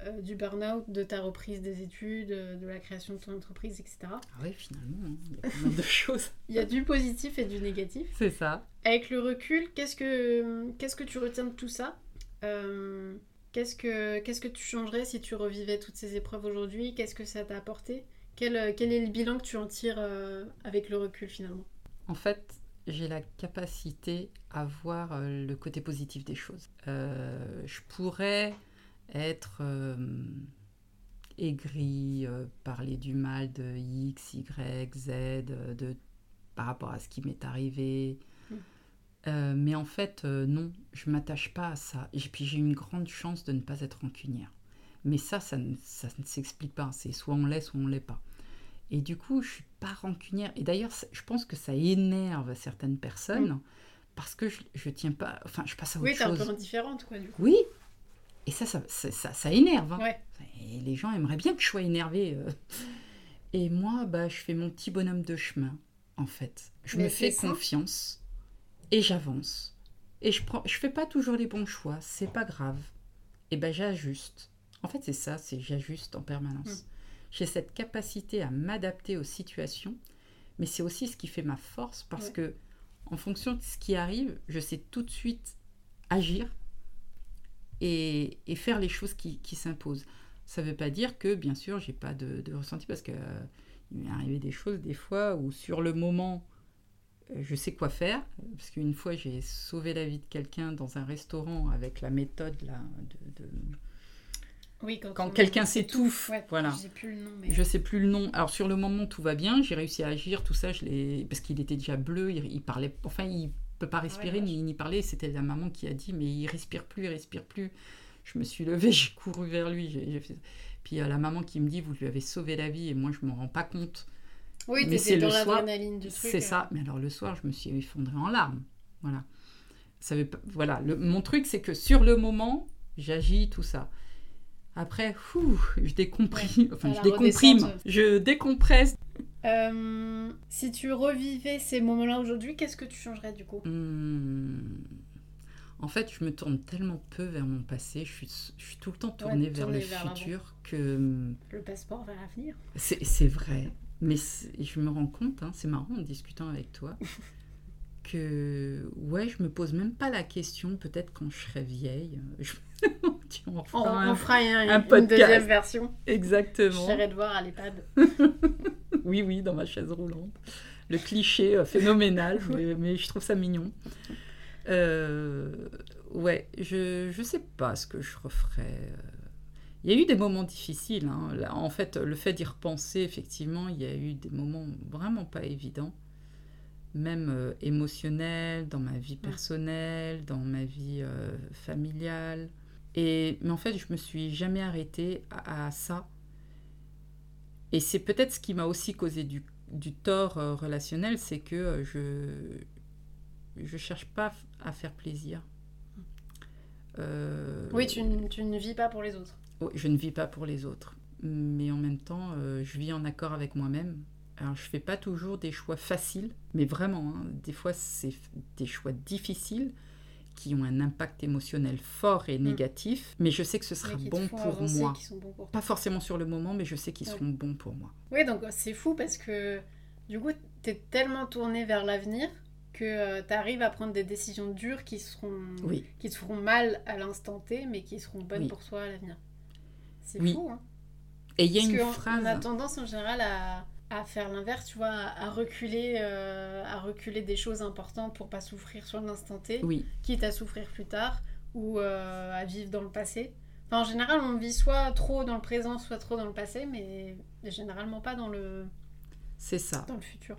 euh, 0.03 0.21
du 0.21 0.35
burn-out, 0.35 0.85
de 0.89 1.03
ta 1.03 1.21
reprise 1.21 1.63
des 1.63 1.83
études, 1.83 2.31
euh, 2.33 2.57
de 2.57 2.67
la 2.67 2.79
création 2.79 3.15
de 3.15 3.19
ton 3.19 3.35
entreprise, 3.37 3.81
etc. 3.81 3.99
Ah 4.11 4.19
oui, 4.43 4.53
finalement, 4.53 4.99
hein, 5.07 5.17
il 5.25 5.33
y 5.33 5.35
a 5.35 5.67
mal 5.67 5.75
de 5.75 5.83
choses. 6.03 6.31
Il 6.49 6.55
y 6.55 6.59
a 6.59 6.65
du 6.65 6.85
positif 6.85 7.39
et 7.39 7.45
du 7.45 7.61
négatif. 7.61 8.07
C'est 8.19 8.31
ça. 8.31 8.67
Avec 8.85 9.11
le 9.11 9.21
recul, 9.21 9.73
qu'est-ce 9.75 9.97
que, 9.97 10.71
qu'est-ce 10.73 10.97
que 10.97 11.05
tu 11.05 11.19
retiens 11.19 11.45
de 11.45 11.55
tout 11.55 11.69
ça 11.69 11.97
Euh, 12.45 13.17
qu'est-ce, 13.53 13.75
que, 13.75 14.19
qu'est-ce 14.21 14.41
que 14.41 14.49
tu 14.49 14.63
changerais 14.63 15.05
si 15.05 15.21
tu 15.21 15.35
revivais 15.35 15.79
toutes 15.79 15.97
ces 15.97 16.15
épreuves 16.15 16.45
aujourd'hui? 16.45 16.95
Qu'est-ce 16.95 17.15
que 17.15 17.25
ça 17.25 17.45
t'a 17.45 17.57
apporté? 17.57 18.05
Quel, 18.37 18.75
quel 18.77 18.93
est 18.93 19.01
le 19.01 19.11
bilan 19.11 19.39
que 19.39 19.45
tu 19.45 19.57
en 19.57 19.67
tires 19.67 19.97
euh, 19.99 20.45
avec 20.65 20.91
le 20.91 20.99
recul 20.99 21.29
finalement? 21.29 21.65
En 22.07 22.15
fait, 22.15 22.43
j'ai 22.87 23.09
la 23.09 23.21
capacité 23.21 24.31
à 24.51 24.65
voir 24.65 25.13
euh, 25.13 25.47
le 25.47 25.57
côté 25.57 25.81
positif 25.81 26.25
des 26.25 26.35
choses. 26.35 26.69
Euh, 26.87 27.63
je 27.67 27.81
pourrais 27.89 28.55
être 29.13 29.59
euh, 29.61 29.97
aigri, 31.39 32.27
euh, 32.27 32.47
parler 32.65 32.97
du 32.97 33.15
mal 33.15 33.53
de 33.53 33.77
X, 33.77 34.35
Y, 34.35 34.95
Z, 34.95 35.45
de, 35.45 35.97
par 36.55 36.67
rapport 36.67 36.91
à 36.91 36.99
ce 36.99 37.09
qui 37.09 37.21
m'est 37.23 37.45
arrivé. 37.45 38.19
Mm. 38.51 38.55
Euh, 39.27 39.55
mais 39.57 39.75
en 39.75 39.85
fait, 39.85 40.25
non, 40.25 40.71
je 40.93 41.11
m'attache 41.11 41.53
pas 41.53 41.69
à 41.69 41.77
ça. 41.77 42.09
Et 42.13 42.21
puis 42.21 42.45
j'ai 42.45 42.59
une 42.59 42.75
grande 42.75 43.09
chance 43.09 43.45
de 43.45 43.53
ne 43.53 43.61
pas 43.61 43.81
être 43.81 44.01
rancunière. 44.01 44.53
Mais 45.05 45.19
ça, 45.19 45.41
ça 45.41 45.57
ne, 45.57 45.75
ça 45.83 46.09
ne 46.19 46.25
s'explique 46.25 46.75
pas. 46.75 46.91
C'est 46.93 47.13
soit 47.13 47.35
on 47.35 47.47
l'est, 47.47 47.61
soit 47.61 47.81
on 47.81 47.87
l'est 47.87 48.01
pas. 48.01 48.21
Et 48.91 49.01
du 49.01 49.17
coup, 49.17 49.43
je 49.43 49.51
suis 49.51 49.65
pas 49.87 49.95
rancunière. 49.95 50.53
Et 50.57 50.63
d'ailleurs, 50.63 50.91
je 51.13 51.23
pense 51.23 51.45
que 51.45 51.57
ça 51.57 51.75
énerve 51.75 52.55
certaines 52.55 52.99
personnes 52.99 53.61
parce 54.15 54.35
que 54.35 54.49
je, 54.49 54.61
je 54.75 54.91
tiens 54.91 55.13
pas. 55.13 55.41
Enfin, 55.45 55.63
je 55.67 55.77
passe 55.77 55.97
à 55.97 55.99
autre 56.01 56.09
Oui, 56.09 56.17
t'es 56.17 56.25
un 56.25 56.29
chose. 56.37 56.47
peu 56.47 56.53
indifférente 56.53 57.05
quoi 57.05 57.19
du 57.19 57.29
coup. 57.29 57.43
Oui. 57.43 57.57
Et 58.47 58.51
ça, 58.53 58.65
ça, 58.67 58.83
ça, 58.89 59.11
ça- 59.11 59.33
ça 59.33 59.53
énerve. 59.53 59.93
hein. 59.93 59.99
Ouais. 59.99 60.21
Et 60.61 60.81
les 60.81 60.95
gens 60.95 61.13
aimeraient 61.13 61.37
bien 61.37 61.55
que 61.55 61.63
je 61.63 61.67
sois 61.67 61.83
énervée. 61.83 62.35
euh. 62.37 62.51
Et 63.53 63.71
moi, 63.71 64.05
bah, 64.07 64.29
je 64.29 64.37
fais 64.37 64.55
mon 64.55 64.71
petit 64.71 64.91
bonhomme 64.91 65.23
de 65.23 65.37
chemin, 65.37 65.77
en 66.17 66.27
fait. 66.27 66.73
Je 66.85 66.97
Mais 66.97 67.05
me 67.05 67.09
fais 67.09 67.31
ça. 67.31 67.49
confiance 67.49 68.23
et 68.91 69.03
j'avance. 69.03 69.77
Et 70.23 70.33
je 70.33 70.43
prends, 70.45 70.63
je 70.65 70.79
fais 70.79 70.91
pas 70.91 71.07
toujours 71.07 71.37
les 71.37 71.47
bons 71.47 71.67
choix, 71.67 71.99
c'est 72.01 72.33
pas 72.33 72.45
grave. 72.45 72.79
Et 73.51 73.57
ben 73.57 73.73
j'ajuste. 73.73 74.51
En 74.83 74.89
fait, 74.89 75.01
c'est 75.03 75.13
ça, 75.13 75.39
c'est 75.39 75.61
j'ajuste 75.61 76.17
en 76.17 76.23
permanence. 76.23 76.83
Mm. 76.83 76.87
J'ai 77.31 77.47
cette 77.47 77.75
capacité 77.75 78.43
à 78.43 78.51
m'adapter 78.51 79.17
aux 79.17 79.25
situations, 79.25 79.97
mais 80.59 80.67
c'est 80.67 80.83
aussi 80.83 81.09
ce 81.09 81.17
qui 81.17 81.27
fait 81.29 81.43
ma 81.43 81.57
force 81.57 82.05
parce 82.05 82.29
Ouais. 82.29 82.33
que 82.33 82.55
en 83.07 83.17
fonction 83.19 83.55
de 83.55 83.63
ce 83.63 83.79
qui 83.79 83.97
arrive, 83.97 84.41
je 84.49 84.61
sais 84.61 84.79
tout 84.91 85.03
de 85.03 85.11
suite 85.11 85.57
agir 86.11 86.51
et, 87.81 88.39
et 88.47 88.57
faire 88.57 88.79
les 88.79 88.89
choses 88.89 89.15
qui, 89.15 89.39
qui 89.39 89.57
s'imposent. 89.57 90.07
Ça 90.45 90.63
ne 90.63 90.71
veut 90.71 90.77
pas 90.77 90.91
dire 90.91 91.19
que, 91.19 91.35
bien 91.35 91.55
sûr, 91.55 91.79
j'ai 91.81 91.93
pas 91.93 92.15
de, 92.15 92.41
de 92.41 92.55
ressenti 92.55 92.87
parce 92.87 93.03
que 93.03 93.13
euh, 93.13 93.41
il 93.91 93.99
m'est 93.99 94.11
arrivé 94.11 94.39
des 94.39 94.53
choses 94.53 94.81
des 94.81 94.95
fois 94.95 95.35
où 95.37 95.51
sur 95.53 95.81
le 95.83 95.93
moment, 95.93 96.47
euh, 97.33 97.43
je 97.43 97.55
sais 97.57 97.75
quoi 97.75 97.89
faire. 97.91 98.25
Parce 98.57 98.71
qu'une 98.71 98.95
fois, 98.95 99.15
j'ai 99.17 99.41
sauvé 99.43 99.95
la 99.95 100.07
vie 100.07 100.19
de 100.19 100.25
quelqu'un 100.31 100.73
dans 100.73 100.99
un 100.99 101.05
restaurant 101.05 101.71
avec 101.71 102.01
la 102.01 102.11
méthode 102.11 102.61
là, 102.63 102.81
de, 103.01 103.43
de- 103.45 103.51
Oui, 104.83 105.01
quand, 105.01 105.31
quelqu'un 105.31 105.65
s'étouffe. 105.65 106.29
Ouais, 106.29 106.45
Voilà. 106.51 106.71
Je 106.71 106.77
sais 106.77 106.89
plus 106.89 107.11
le 107.13 107.17
nom, 107.23 107.31
mais. 107.41 107.51
Je 107.51 107.63
sais 107.63 107.79
plus 107.79 107.99
le 108.01 108.09
nom. 108.09 108.31
Alors 108.35 108.51
sur 108.51 108.69
le 108.69 108.77
moment, 108.77 109.07
tout 109.07 109.23
va 109.23 109.35
bien. 109.35 109.63
J'ai 109.63 109.75
réussi 109.75 110.03
à 110.03 110.09
agir, 110.09 110.43
tout 110.45 110.55
ça. 110.55 110.73
Je 110.73 110.85
l'ai 110.85 111.27
parce 111.29 111.41
qu'il 111.41 111.59
était 111.61 111.77
déjà 111.77 111.97
bleu. 111.97 112.31
Il, 112.31 112.45
il 112.53 112.61
parlait. 112.61 112.95
Enfin, 113.05 113.25
il 113.25 113.51
peut 113.79 113.89
pas 113.89 114.01
respirer 114.01 114.39
Ah 114.39 114.41
ouais, 114.41 114.47
ni, 114.47 114.63
ni 114.63 114.75
parler. 114.75 115.01
C'était 115.03 115.29
la 115.31 115.43
maman 115.43 115.71
qui 115.71 115.87
a 115.87 115.95
dit, 115.95 116.13
mais 116.13 116.25
il 116.27 116.47
respire 116.47 116.85
plus, 116.85 117.05
il 117.05 117.09
respire 117.09 117.45
plus. 117.45 117.73
Je 118.25 118.39
me 118.39 118.45
suis 118.45 118.65
levée, 118.65 118.93
j'ai 118.93 119.11
couru 119.15 119.49
vers 119.49 119.71
lui. 119.71 119.89
j'ai- 119.91 120.11
j'ai 120.11 120.21
fait- 120.21 120.39
Puis 120.85 121.01
euh, 121.01 121.09
la 121.09 121.19
maman 121.19 121.43
qui 121.43 121.59
me 121.61 121.69
dit, 121.69 121.81
vous 121.81 121.95
lui 121.95 122.07
avez 122.07 122.21
sauvé 122.21 122.57
la 122.57 122.69
vie 122.69 122.89
et 122.89 122.95
moi 122.95 123.11
je 123.13 123.25
m'en 123.27 123.35
rends 123.35 123.49
pas 123.49 123.63
compte. 123.65 124.07
Oui, 124.69 124.85
mais 124.89 124.99
c'est 124.99 125.17
dans 125.19 125.27
le 125.29 125.33
soir, 125.33 125.57
l'adrénaline 125.61 126.01
du 126.01 126.09
truc. 126.09 126.21
C'est 126.31 126.39
euh. 126.39 126.41
ça. 126.41 126.69
Mais 126.73 126.81
alors 126.81 126.99
le 126.99 127.09
soir, 127.09 127.37
je 127.41 127.47
me 127.47 127.53
suis 127.53 127.71
effondrée 127.71 128.17
en 128.17 128.29
larmes. 128.29 128.63
Voilà. 129.03 129.25
Ça 130.01 130.17
veut 130.17 130.27
pas- 130.27 130.41
voilà. 130.47 130.81
Le- 130.81 130.97
mon 130.97 131.23
truc, 131.23 131.47
c'est 131.47 131.61
que 131.61 131.73
sur 131.73 132.03
le 132.03 132.17
moment, 132.17 132.67
j'agis 132.99 133.49
tout 133.49 133.63
ça. 133.63 133.89
Après, 134.77 135.15
fou, 135.15 135.59
je 135.83 135.95
décomprime, 135.95 136.69
enfin, 136.75 136.93
je 136.93 137.01
décomprime, 137.03 138.21
décompresse. 138.23 138.97
Euh, 139.47 140.31
si 140.51 140.71
tu 140.71 140.93
revivais 140.93 141.59
ces 141.59 141.81
moments-là 141.81 142.21
aujourd'hui, 142.21 142.57
qu'est-ce 142.57 142.77
que 142.77 142.85
tu 142.85 142.99
changerais 143.01 143.33
du 143.33 143.45
coup? 143.45 143.63
Hmm. 143.65 144.85
En 145.79 145.89
fait, 145.89 146.11
je 146.13 146.25
me 146.25 146.35
tourne 146.35 146.59
tellement 146.59 147.03
peu 147.11 147.25
vers 147.25 147.47
mon 147.47 147.63
passé, 147.63 148.05
je 148.05 148.13
suis, 148.13 148.53
je 148.57 148.65
suis 148.65 148.77
tout 148.77 148.93
le 148.93 148.99
temps 148.99 149.11
tournée 149.11 149.51
vers 149.51 149.69
le 149.69 149.79
vers 149.79 150.15
futur 150.15 150.55
que 150.63 151.33
Le 151.51 151.61
passeport 151.63 152.05
vers 152.05 152.17
l'avenir 152.21 152.55
c'est 152.77 153.29
vrai. 153.29 153.71
Mais 154.03 154.17
je 154.17 154.81
me 154.81 154.91
rends 154.91 155.07
compte, 155.07 155.43
hein, 155.43 155.51
c'est 155.55 155.69
marrant 155.69 155.95
en 155.97 156.03
discutant 156.03 156.49
avec 156.49 156.71
toi, 156.73 156.99
que 158.03 158.91
ouais, 158.97 159.29
je 159.29 159.43
me 159.43 159.49
pose 159.49 159.73
même 159.73 159.93
pas 159.93 160.11
la 160.11 160.23
question, 160.23 160.77
peut-être 160.77 161.13
quand 161.15 161.31
je 161.31 161.39
serai 161.47 161.63
vieille. 161.63 162.19
je- 162.39 162.55
On, 163.47 163.65
feras 163.65 163.89
un- 163.91 164.13
on 164.13 164.15
fera 164.15 164.35
un- 164.37 164.69
un 164.69 164.83
une 164.83 165.07
deuxième 165.07 165.45
version. 165.47 165.93
Exactement. 166.07 166.87
J'irai 166.87 167.09
te 167.09 167.15
voir 167.15 167.35
à 167.37 167.43
l'EHPAD. 167.43 167.85
Oui, 169.05 169.23
oui, 169.23 169.41
dans 169.43 169.55
ma 169.55 169.65
chaise 169.67 169.93
roulante. 169.93 170.31
Le 170.89 170.99
cliché 170.99 171.57
euh, 171.57 171.65
phénoménal, 171.65 172.41
mais, 172.51 172.75
mais 172.75 172.97
je 172.97 173.07
trouve 173.07 173.23
ça 173.23 173.37
mignon. 173.37 173.71
Euh, 174.69 175.69
ouais, 176.13 176.49
je 176.59 177.11
je 177.13 177.23
sais 177.23 177.43
pas 177.57 177.77
ce 177.77 177.87
que 177.87 178.01
je 178.01 178.17
referais. 178.23 178.63
euh. 178.93 178.97
Il 179.85 179.93
y 179.93 179.97
a 179.97 180.03
eu 180.03 180.07
des 180.07 180.17
moments 180.17 180.43
difficiles. 180.43 181.07
hein. 181.07 181.33
Là, 181.37 181.55
en 181.55 181.71
fait, 181.71 181.97
le 181.97 182.17
fait 182.17 182.33
d'y 182.33 182.43
repenser, 182.45 183.01
effectivement, 183.03 183.69
il 183.69 183.81
y 183.81 183.85
a 183.87 183.95
eu 183.95 184.15
des 184.15 184.31
moments 184.31 184.67
vraiment 184.91 185.25
pas 185.25 185.45
évidents, 185.45 185.93
même 186.95 187.29
euh, 187.31 187.53
émotionnels, 187.61 188.67
dans 188.69 188.81
ma 188.81 188.99
vie 188.99 189.17
personnelle, 189.17 190.25
dans 190.25 190.39
ma 190.39 190.65
vie 190.65 191.01
euh, 191.03 191.31
familiale. 191.53 192.49
Et, 192.97 193.39
mais 193.43 193.51
en 193.51 193.57
fait, 193.57 193.77
je 193.79 193.87
me 193.91 193.97
suis 193.97 194.35
jamais 194.35 194.63
arrêtée 194.63 195.25
à, 195.31 195.67
à 195.67 195.71
ça. 195.71 196.09
Et 197.73 197.81
c'est 197.81 197.99
peut-être 198.01 198.33
ce 198.33 198.41
qui 198.41 198.55
m'a 198.55 198.65
aussi 198.67 198.95
causé 198.95 199.25
du, 199.25 199.45
du 199.71 199.93
tort 199.93 200.39
euh, 200.39 200.55
relationnel, 200.55 201.19
c'est 201.19 201.41
que 201.41 201.57
euh, 201.57 201.85
je 201.85 202.65
je 203.57 203.77
cherche 203.79 204.05
pas 204.07 204.35
à 204.61 204.71
faire 204.73 204.93
plaisir. 204.93 205.43
Euh, 206.99 207.69
Oui, 207.73 207.87
tu, 207.87 208.03
ne 208.03 208.59
vis 208.59 208.75
pas 208.75 208.89
pour 208.89 209.03
les 209.03 209.17
autres. 209.17 209.39
oui, 209.61 209.73
je 209.75 209.89
ne 209.89 209.97
vis 209.97 210.11
pas 210.13 210.27
pour 210.27 210.47
les 210.47 210.65
autres, 210.65 210.97
mais 211.23 211.71
en 211.71 211.77
même 211.77 211.99
temps, 211.99 212.35
je 212.63 212.79
vis 212.79 212.93
en 212.93 213.05
accord 213.05 213.33
avec 213.33 213.55
moi-même. 213.55 214.03
Alors, 214.39 214.55
je 214.55 214.63
fais 214.69 214.81
pas 214.81 214.97
toujours 214.99 215.39
des 215.39 215.53
choix 215.53 215.77
faciles, 215.77 216.35
mais 216.53 216.67
vraiment, 216.67 217.15
hein, 217.17 217.25
des 217.45 217.53
fois, 217.53 217.73
c'est 217.73 218.13
des 218.59 218.67
choix 218.67 218.93
difficiles 218.93 219.73
qui 220.37 220.55
ont 220.55 220.63
un 220.63 220.81
impact 220.81 221.25
émotionnel 221.25 221.79
fort 221.79 222.29
et 222.29 222.39
négatif, 222.39 223.17
mais 223.19 223.31
je 223.33 223.43
sais 223.43 223.59
que 223.59 223.65
ce 223.65 223.75
sera 223.75 223.97
bon 223.97 224.29
pour 224.29 224.63
moi. 224.63 224.93
bons 225.11 225.33
pour. 225.33 225.49
Pas 225.49 225.61
forcément 225.63 225.99
sur 226.01 226.19
le 226.19 226.27
moment, 226.27 226.55
mais 226.55 226.65
je 226.65 226.77
sais 226.77 226.93
qu'ils 226.93 227.09
Ouais. 227.09 227.15
seront 227.15 227.31
bons 227.31 227.55
pour 227.55 227.75
moi. 227.75 227.93
Oui, 228.13 228.25
donc 228.25 228.43
c'est 228.51 228.75
fou 228.75 228.95
parce 228.95 229.17
que 229.19 229.61
du 230.09 230.21
coup, 230.21 230.31
tu 230.63 230.71
es 230.71 230.75
tellement 230.91 231.27
tourné 231.27 231.65
vers 231.65 231.85
l'avenir 231.85 232.29
que 232.73 233.23
tu 233.23 233.33
arrives 233.33 233.63
à 233.63 233.71
prendre 233.71 233.93
des 233.93 234.05
décisions 234.05 234.53
dures 234.53 234.85
qui, 234.85 234.99
seront, 234.99 235.33
Oui. 235.65 235.85
qui 235.99 236.11
te 236.11 236.15
feront 236.17 236.37
mal 236.37 236.81
à 236.87 236.97
l'instant 236.99 237.41
T, 237.41 237.67
mais 237.67 237.83
qui 237.83 237.99
seront 237.99 238.21
bonnes 238.23 238.43
Oui. 238.43 238.49
pour 238.49 238.63
toi 238.63 238.83
à 238.83 238.87
l'avenir. 238.89 239.17
C'est 240.03 240.21
Oui. 240.21 240.35
fou, 240.35 240.49
hein 240.53 240.61
Et 241.39 241.47
il 241.47 241.53
y 241.53 241.59
a 241.59 241.63
Parce 241.63 241.73
une 241.73 241.93
phrase. 241.93 242.21
on 242.23 242.27
a 242.27 242.37
tendance 242.37 242.79
en 242.79 242.87
général 242.87 243.21
à, 243.23 243.67
à 243.91 244.05
faire 244.05 244.31
l'inverse, 244.31 244.67
tu 244.67 244.79
vois, 244.79 244.89
à, 244.89 245.31
reculer, 245.31 245.97
euh, 246.01 246.65
à 246.67 246.81
reculer 246.81 247.23
des 247.23 247.37
choses 247.37 247.63
importantes 247.63 248.15
pour 248.15 248.29
pas 248.29 248.41
souffrir 248.41 248.85
sur 248.87 249.01
l'instant 249.01 249.39
T, 249.39 249.61
Oui, 249.63 249.85
quitte 250.03 250.25
à 250.25 250.33
souffrir 250.33 250.67
plus 250.69 250.87
tard 250.87 251.23
ou 251.55 251.79
euh, 251.79 252.33
à 252.35 252.45
vivre 252.45 252.71
dans 252.71 252.83
le 252.83 252.91
passé. 252.91 253.33
Enfin, 253.67 253.81
en 253.81 253.85
général, 253.85 254.21
on 254.23 254.37
vit 254.37 254.53
soit 254.53 254.91
trop 254.93 255.25
dans 255.25 255.35
le 255.35 255.41
présent, 255.41 255.79
soit 255.79 255.99
trop 255.99 256.17
dans 256.17 256.25
le 256.25 256.33
passé, 256.33 256.67
mais 256.67 257.17
généralement 257.45 258.01
pas 258.01 258.15
dans 258.15 258.29
le, 258.29 258.67
c'est 259.39 259.59
ça. 259.59 259.85
dans 259.89 259.95
le 259.95 260.01
futur. 260.01 260.37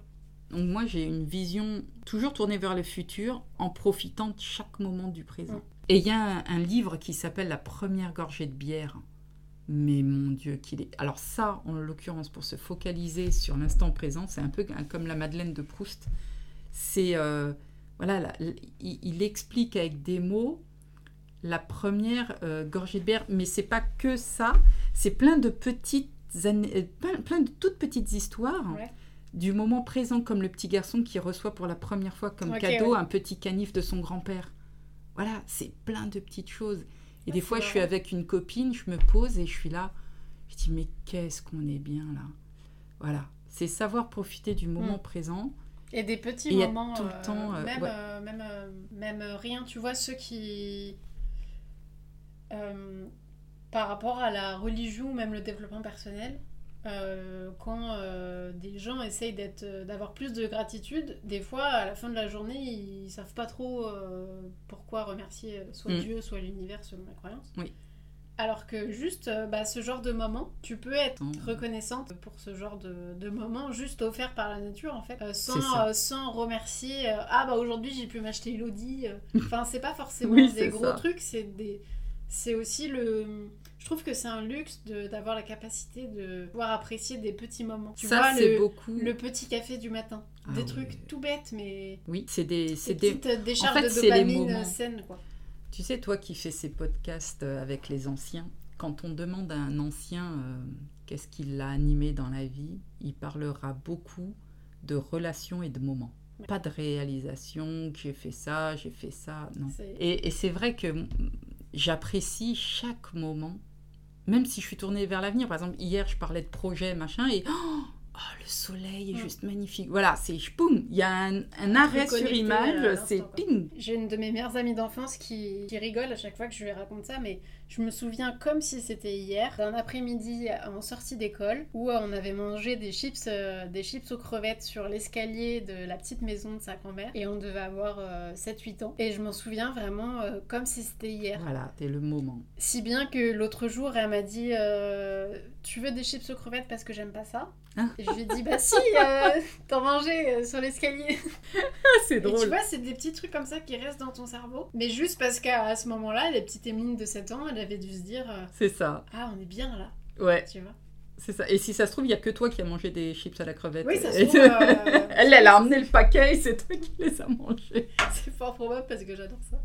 Donc 0.50 0.70
moi 0.70 0.86
j'ai 0.86 1.04
une 1.04 1.26
vision 1.26 1.84
toujours 2.06 2.34
tournée 2.34 2.58
vers 2.58 2.74
le 2.74 2.84
futur 2.84 3.44
en 3.60 3.70
profitant 3.70 4.30
de 4.30 4.40
chaque 4.40 4.80
moment 4.80 5.10
du 5.10 5.24
présent. 5.24 5.56
Mm. 5.56 5.62
Et 5.90 5.98
il 5.98 6.08
y 6.08 6.12
a 6.12 6.22
un, 6.22 6.44
un 6.46 6.60
livre 6.60 6.98
qui 6.98 7.14
s'appelle 7.14 7.48
La 7.48 7.58
première 7.58 8.14
gorgée 8.14 8.46
de 8.46 8.54
bière. 8.54 8.98
Mais 9.70 10.02
mon 10.02 10.32
Dieu, 10.32 10.56
qu'il 10.56 10.82
est... 10.82 10.90
Alors 10.98 11.20
ça, 11.20 11.62
en 11.66 11.74
l'occurrence, 11.74 12.30
pour 12.30 12.44
se 12.46 12.56
focaliser 12.56 13.32
sur 13.32 13.58
l'instant 13.58 13.92
présent, 13.92 14.26
c'est 14.28 14.42
un 14.42 14.48
peu 14.50 14.66
comme 14.88 15.08
la 15.08 15.16
Madeleine 15.16 15.54
de 15.54 15.62
Proust. 15.62 16.08
C'est... 16.72 17.16
euh, 17.16 17.54
voilà, 17.98 18.20
là, 18.20 18.34
il, 18.80 19.00
il 19.02 19.24
explique 19.24 19.76
avec 19.76 20.04
des 20.04 20.20
mots 20.20 20.64
la 21.44 21.60
première 21.60 22.36
euh, 22.44 22.64
gorgée 22.66 23.00
de 23.00 23.06
bière. 23.06 23.26
Mais 23.28 23.46
c'est 23.46 23.64
pas 23.64 23.82
que 23.82 24.16
ça, 24.16 24.54
c'est 24.94 25.12
plein 25.12 25.38
de 25.38 25.50
petites... 25.50 26.12
euh, 26.46 26.84
plein, 27.00 27.22
plein 27.22 27.42
de 27.42 27.50
toutes 27.50 27.78
petites 27.78 28.14
histoires 28.14 28.74
Ouais. 28.76 28.90
du 29.34 29.52
moment 29.52 29.82
présent, 29.82 30.22
comme 30.22 30.42
le 30.42 30.50
petit 30.50 30.68
garçon 30.70 31.04
qui 31.04 31.20
reçoit 31.20 31.54
pour 31.54 31.68
la 31.68 31.76
première 31.76 32.16
fois 32.16 32.32
comme 32.32 32.58
cadeau 32.58 32.94
ouais. 32.94 32.98
un 32.98 33.06
petit 33.06 33.38
canif 33.38 33.74
de 33.74 33.82
son 33.82 34.00
grand-père. 34.00 34.54
Voilà, 35.16 35.42
c'est 35.46 35.74
plein 35.84 36.06
de 36.06 36.20
petites 36.20 36.50
choses. 36.50 36.86
Et 37.28 37.32
des 37.32 37.42
fois, 37.42 37.60
je 37.60 37.66
suis 37.66 37.80
avec 37.80 38.12
une 38.12 38.26
copine, 38.26 38.74
je 38.74 38.90
me 38.90 38.98
pose 38.98 39.38
et 39.38 39.46
je 39.46 39.52
suis 39.54 39.70
là. 39.70 39.92
Je 40.50 40.56
dis, 40.56 40.72
mais 40.72 40.88
qu'est-ce 41.06 41.42
qu'on 41.42 41.68
est 41.68 41.80
bien 41.80 42.06
là. 42.14 42.22
Voilà, 43.00 43.26
c'est 43.50 43.68
savoir 43.68 44.10
profiter 44.10 44.56
du 44.56 44.68
moment 44.68 44.98
Mm. 44.98 45.02
présent. 45.02 45.54
Et 45.94 46.04
des 46.04 46.18
petits 46.18 46.50
Et 46.50 46.68
moments, 46.68 46.94
tout 46.96 47.04
le 47.04 47.10
euh, 47.10 47.24
temps, 47.24 47.54
euh, 47.56 47.64
même, 47.64 47.82
ouais. 47.82 47.90
euh, 47.92 48.22
même, 48.22 48.44
même 48.92 49.22
rien, 49.22 49.64
tu 49.64 49.80
vois, 49.80 49.94
ceux 49.96 50.14
qui, 50.16 50.96
par 53.72 53.88
rapport 53.88 54.20
à 54.20 54.32
la 54.32 54.58
religion 54.58 55.12
ou 55.12 55.14
même 55.14 55.34
le 55.34 55.42
développement 55.42 55.82
personnel, 55.82 56.40
euh, 56.86 57.50
quand 57.60 57.92
euh, 57.98 58.52
des 58.54 58.78
gens 58.80 59.02
essayent 59.02 59.34
d'être, 59.34 59.64
euh, 59.64 59.84
d'avoir 59.84 60.14
plus 60.14 60.32
de 60.34 60.48
gratitude, 60.48 61.18
des 61.24 61.42
fois, 61.42 61.64
à 61.66 61.86
la 61.86 61.96
fin 61.96 62.10
de 62.10 62.16
la 62.16 62.28
journée, 62.28 62.58
ils 62.60 63.10
savent 63.10 63.34
pas 63.34 63.46
trop 63.46 63.88
euh, 63.88 64.42
pourquoi 64.68 65.04
remercier 65.04 65.64
soit 65.74 65.92
Mm. 65.94 66.00
Dieu, 66.00 66.22
soit 66.22 66.40
l'univers, 66.40 66.84
selon 66.84 67.04
la 67.06 67.14
croyance. 67.14 67.52
Oui. 67.58 67.74
Alors 68.40 68.68
que 68.68 68.92
juste 68.92 69.32
bah, 69.50 69.66
ce 69.66 69.82
genre 69.82 70.00
de 70.02 70.12
moment, 70.12 70.52
tu 70.62 70.78
peux 70.78 70.94
être 70.94 71.24
Mm. 71.24 71.32
reconnaissante 71.48 72.14
pour 72.22 72.40
ce 72.40 72.54
genre 72.54 72.78
de, 72.78 73.16
de 73.20 73.30
moment 73.30 73.72
juste 73.72 74.04
offert 74.04 74.36
par 74.36 74.48
la 74.50 74.60
nature 74.60 74.94
en 74.96 75.02
fait, 75.02 75.20
euh, 75.24 75.34
sans, 75.34 75.88
euh, 75.88 75.92
sans 75.94 76.30
remercier 76.32 77.10
euh, 77.10 77.16
ah 77.32 77.48
bah 77.48 77.56
aujourd'hui 77.56 77.92
j'ai 77.92 78.06
pu 78.06 78.22
m'acheter 78.22 78.54
Elodie. 78.54 79.08
euh. 79.08 79.18
Enfin 79.38 79.66
c'est 79.66 79.80
pas 79.80 79.96
forcément 79.96 80.34
Oui, 80.36 80.54
des 80.54 80.70
gros 80.70 80.84
ça. 80.86 80.94
trucs, 80.94 81.20
c'est 81.20 81.44
des 81.56 81.82
c'est 82.30 82.54
aussi 82.54 82.90
le 82.90 83.50
trouve 83.88 84.04
que 84.04 84.14
c'est 84.14 84.28
un 84.28 84.42
luxe 84.42 84.82
de- 84.86 85.08
d'avoir 85.08 85.36
la 85.36 85.42
capacité 85.44 86.08
de 86.08 86.46
pouvoir 86.52 86.72
apprécier 86.72 87.18
des 87.18 87.34
petits 87.34 87.64
moments. 87.64 87.94
Tu 87.98 88.08
ça, 88.08 88.18
vois 88.20 88.34
c'est 88.36 88.54
le, 88.54 88.60
beaucoup. 88.60 88.94
le 88.96 89.18
petit 89.18 89.48
café 89.48 89.78
du 89.78 89.90
matin, 89.90 90.24
Ah 90.48 90.54
des 90.54 90.66
trucs 90.66 91.08
tout 91.08 91.20
bêtes 91.20 91.52
mais 91.54 92.00
Oui, 92.08 92.26
c'est 92.28 92.44
des, 92.44 92.76
des 92.76 92.94
des, 92.96 93.14
petites 93.16 93.44
décharges 93.44 93.78
en 93.78 93.82
fait, 93.82 93.90
de 93.90 94.02
dopamine 94.02 94.50
euh, 94.52 94.64
saines 94.64 95.02
quoi. 95.08 95.20
Tu 95.72 95.84
sais, 95.84 96.00
toi 96.00 96.18
qui 96.18 96.36
fais 96.36 96.52
ces 96.52 96.70
podcasts 96.70 97.44
euh, 97.44 97.62
avec 97.62 97.90
les 97.90 98.08
anciens, 98.08 98.48
quand 98.78 99.04
on 99.04 99.10
demande 99.10 99.52
à 99.52 99.56
un 99.56 99.80
ancien 99.80 100.34
euh, 100.34 100.58
qu'est-ce 101.06 101.28
qui 101.28 101.44
l'a 101.44 101.70
animé 101.70 102.12
dans 102.14 102.30
la 102.30 102.46
vie, 102.46 102.80
il 103.02 103.14
parlera 103.14 103.74
beaucoup 103.74 104.34
de 104.84 104.96
relations 104.96 105.64
et 105.64 105.70
de 105.70 105.80
moments. 105.80 106.14
Ouais. 106.40 106.46
Pas 106.46 106.60
de 106.60 106.70
réalisation, 106.70 107.92
j'ai 107.96 108.14
fait 108.14 108.32
ça, 108.32 108.76
j'ai 108.76 108.92
fait 108.92 109.12
ça, 109.12 109.50
non. 109.60 109.68
Et, 110.00 110.28
et 110.28 110.32
c'est 110.32 110.50
vrai 110.50 110.76
que 110.76 111.06
j'apprécie 111.74 112.56
chaque 112.56 113.14
moment, 113.14 113.58
même 114.28 114.46
si 114.46 114.62
je 114.62 114.66
suis 114.68 114.78
tournée 114.78 115.06
vers 115.06 115.22
l'avenir. 115.22 115.48
Par 115.48 115.58
exemple, 115.58 115.76
hier, 115.80 116.08
je 116.08 116.18
parlais 116.18 116.42
de 116.42 116.48
projet, 116.48 116.94
machin, 116.96 117.28
et 117.30 117.44
oh, 117.48 117.52
oh, 118.16 118.20
le 118.40 118.46
soleil 118.48 119.12
est 119.12 119.14
Mm. 119.16 119.18
juste 119.18 119.44
magnifique. 119.44 119.88
Voilà, 119.90 120.16
c'est 120.16 120.38
poum, 120.56 120.86
il 120.90 120.96
y 120.98 121.02
a 121.02 121.10
un, 121.12 121.44
un 121.60 121.76
arrêt 121.76 122.08
sur 122.08 122.32
image, 122.32 122.98
c'est 123.06 123.24
ping. 123.36 123.70
J'ai 123.76 123.96
une 123.96 124.08
de 124.08 124.18
mes 124.18 124.32
meilleures 124.32 124.56
amies 124.58 124.76
d'enfance 124.76 125.18
qui, 125.18 125.66
qui 125.68 125.78
rigole 125.78 126.12
à 126.12 126.16
chaque 126.16 126.36
fois 126.38 126.48
que 126.48 126.54
je 126.54 126.64
lui 126.64 126.72
raconte 126.72 127.06
ça, 127.06 127.20
mais 127.20 127.42
je 127.68 127.82
me 127.82 127.92
souviens 127.92 128.32
comme 128.40 128.62
si 128.62 128.82
c'était 128.82 129.18
hier, 129.18 129.54
d'un 129.58 129.74
après-midi 129.74 130.48
en 130.66 130.82
sortie 130.82 131.18
d'école, 131.18 131.66
où 131.74 131.90
euh, 131.90 132.00
on 132.02 132.14
avait 132.14 132.32
mangé 132.32 132.78
des 132.78 132.92
chips, 132.92 133.26
euh, 133.28 133.68
des 133.68 133.84
chips 133.84 134.10
aux 134.12 134.18
crevettes 134.18 134.64
sur 134.64 134.88
l'escalier 134.88 135.62
de 135.62 135.86
la 135.86 135.98
petite 135.98 136.22
maison 136.22 136.54
de 136.56 136.62
sa 136.62 136.76
grand-mère, 136.76 137.12
et 137.14 137.28
on 137.28 137.36
devait 137.36 137.60
avoir 137.60 137.98
euh, 138.00 138.34
7-8 138.34 138.84
ans. 138.86 138.96
Et 139.00 139.12
je 139.12 139.22
m'en 139.22 139.34
souviens 139.34 139.74
vraiment 139.74 140.22
euh, 140.22 140.40
comme 140.48 140.66
si 140.66 140.84
c'était 140.84 141.12
hier. 141.12 141.40
Voilà, 141.42 141.74
c'est 141.78 141.88
le 141.88 142.00
moment. 142.00 142.40
Si 142.58 142.82
bien 142.82 143.06
que 143.06 143.34
l'autre 143.34 143.68
jour, 143.68 143.96
elle 143.96 144.10
m'a 144.10 144.22
dit 144.22 144.52
Tu 145.64 145.82
veux 145.82 145.92
des 145.92 146.04
chips 146.04 146.30
aux 146.30 146.36
crevettes 146.36 146.68
parce 146.70 146.84
que 146.84 146.94
j'aime 146.94 147.12
pas 147.12 147.26
ça 147.26 147.50
Ah? 147.80 147.86
Et 148.00 148.04
je 148.04 148.12
lui 148.12 148.22
ai 148.22 148.26
dit 148.26 148.42
Bah 148.42 148.58
si, 148.58 148.76
euh, 148.76 149.42
t'en 149.68 149.82
mangeais 149.82 150.36
euh, 150.36 150.44
sur 150.44 150.60
l'escalier. 150.60 151.20
c'est 152.08 152.18
Et 152.18 152.22
tu 152.22 152.48
vois, 152.48 152.62
c'est 152.68 152.80
des 152.80 152.94
petits 152.94 153.12
trucs 153.14 153.30
comme 153.30 153.46
ça 153.46 153.60
qui 153.60 153.78
restent 153.78 154.00
dans 154.00 154.12
ton 154.12 154.26
cerveau. 154.26 154.70
Mais 154.74 154.90
juste 154.90 155.20
parce 155.20 155.40
qu'à 155.40 155.76
ce 155.76 155.88
moment-là, 155.90 156.32
la 156.32 156.42
petite 156.42 156.66
Emeline 156.66 156.96
de 156.96 157.06
7 157.06 157.32
ans, 157.34 157.48
elle 157.48 157.57
avait 157.60 157.78
dû 157.78 157.92
se 157.94 158.04
dire 158.04 158.26
euh, 158.30 158.46
C'est 158.54 158.70
ça. 158.70 159.06
Ah, 159.14 159.32
on 159.36 159.42
est 159.42 159.46
bien 159.46 159.78
là, 159.78 159.92
Ouais. 160.20 160.46
tu 160.46 160.60
vois. 160.62 160.74
C'est 161.18 161.34
ça. 161.34 161.50
Et 161.50 161.58
si 161.58 161.74
ça 161.74 161.88
se 161.88 161.92
trouve, 161.92 162.06
il 162.06 162.10
n'y 162.10 162.14
a 162.14 162.18
que 162.18 162.30
toi 162.30 162.50
qui 162.50 162.62
as 162.62 162.66
mangé 162.66 162.92
des 162.92 163.14
chips 163.14 163.40
à 163.42 163.46
la 163.46 163.54
crevette. 163.54 163.86
Oui, 163.88 163.98
ça 163.98 164.12
se 164.12 164.24
trouve. 164.24 164.36
euh, 164.40 165.08
elle, 165.10 165.34
elle 165.34 165.48
a 165.48 165.56
amené 165.58 165.80
le 165.80 165.86
paquet 165.88 166.36
et 166.36 166.38
c'est 166.40 166.56
toi 166.68 166.76
qui 166.76 166.92
les 167.00 167.20
as 167.22 167.28
mangés. 167.28 167.88
C'est 168.14 168.32
fort 168.36 168.54
probable 168.54 168.86
parce 168.88 169.04
que 169.04 169.16
j'adore 169.16 169.40
ça. 169.50 169.58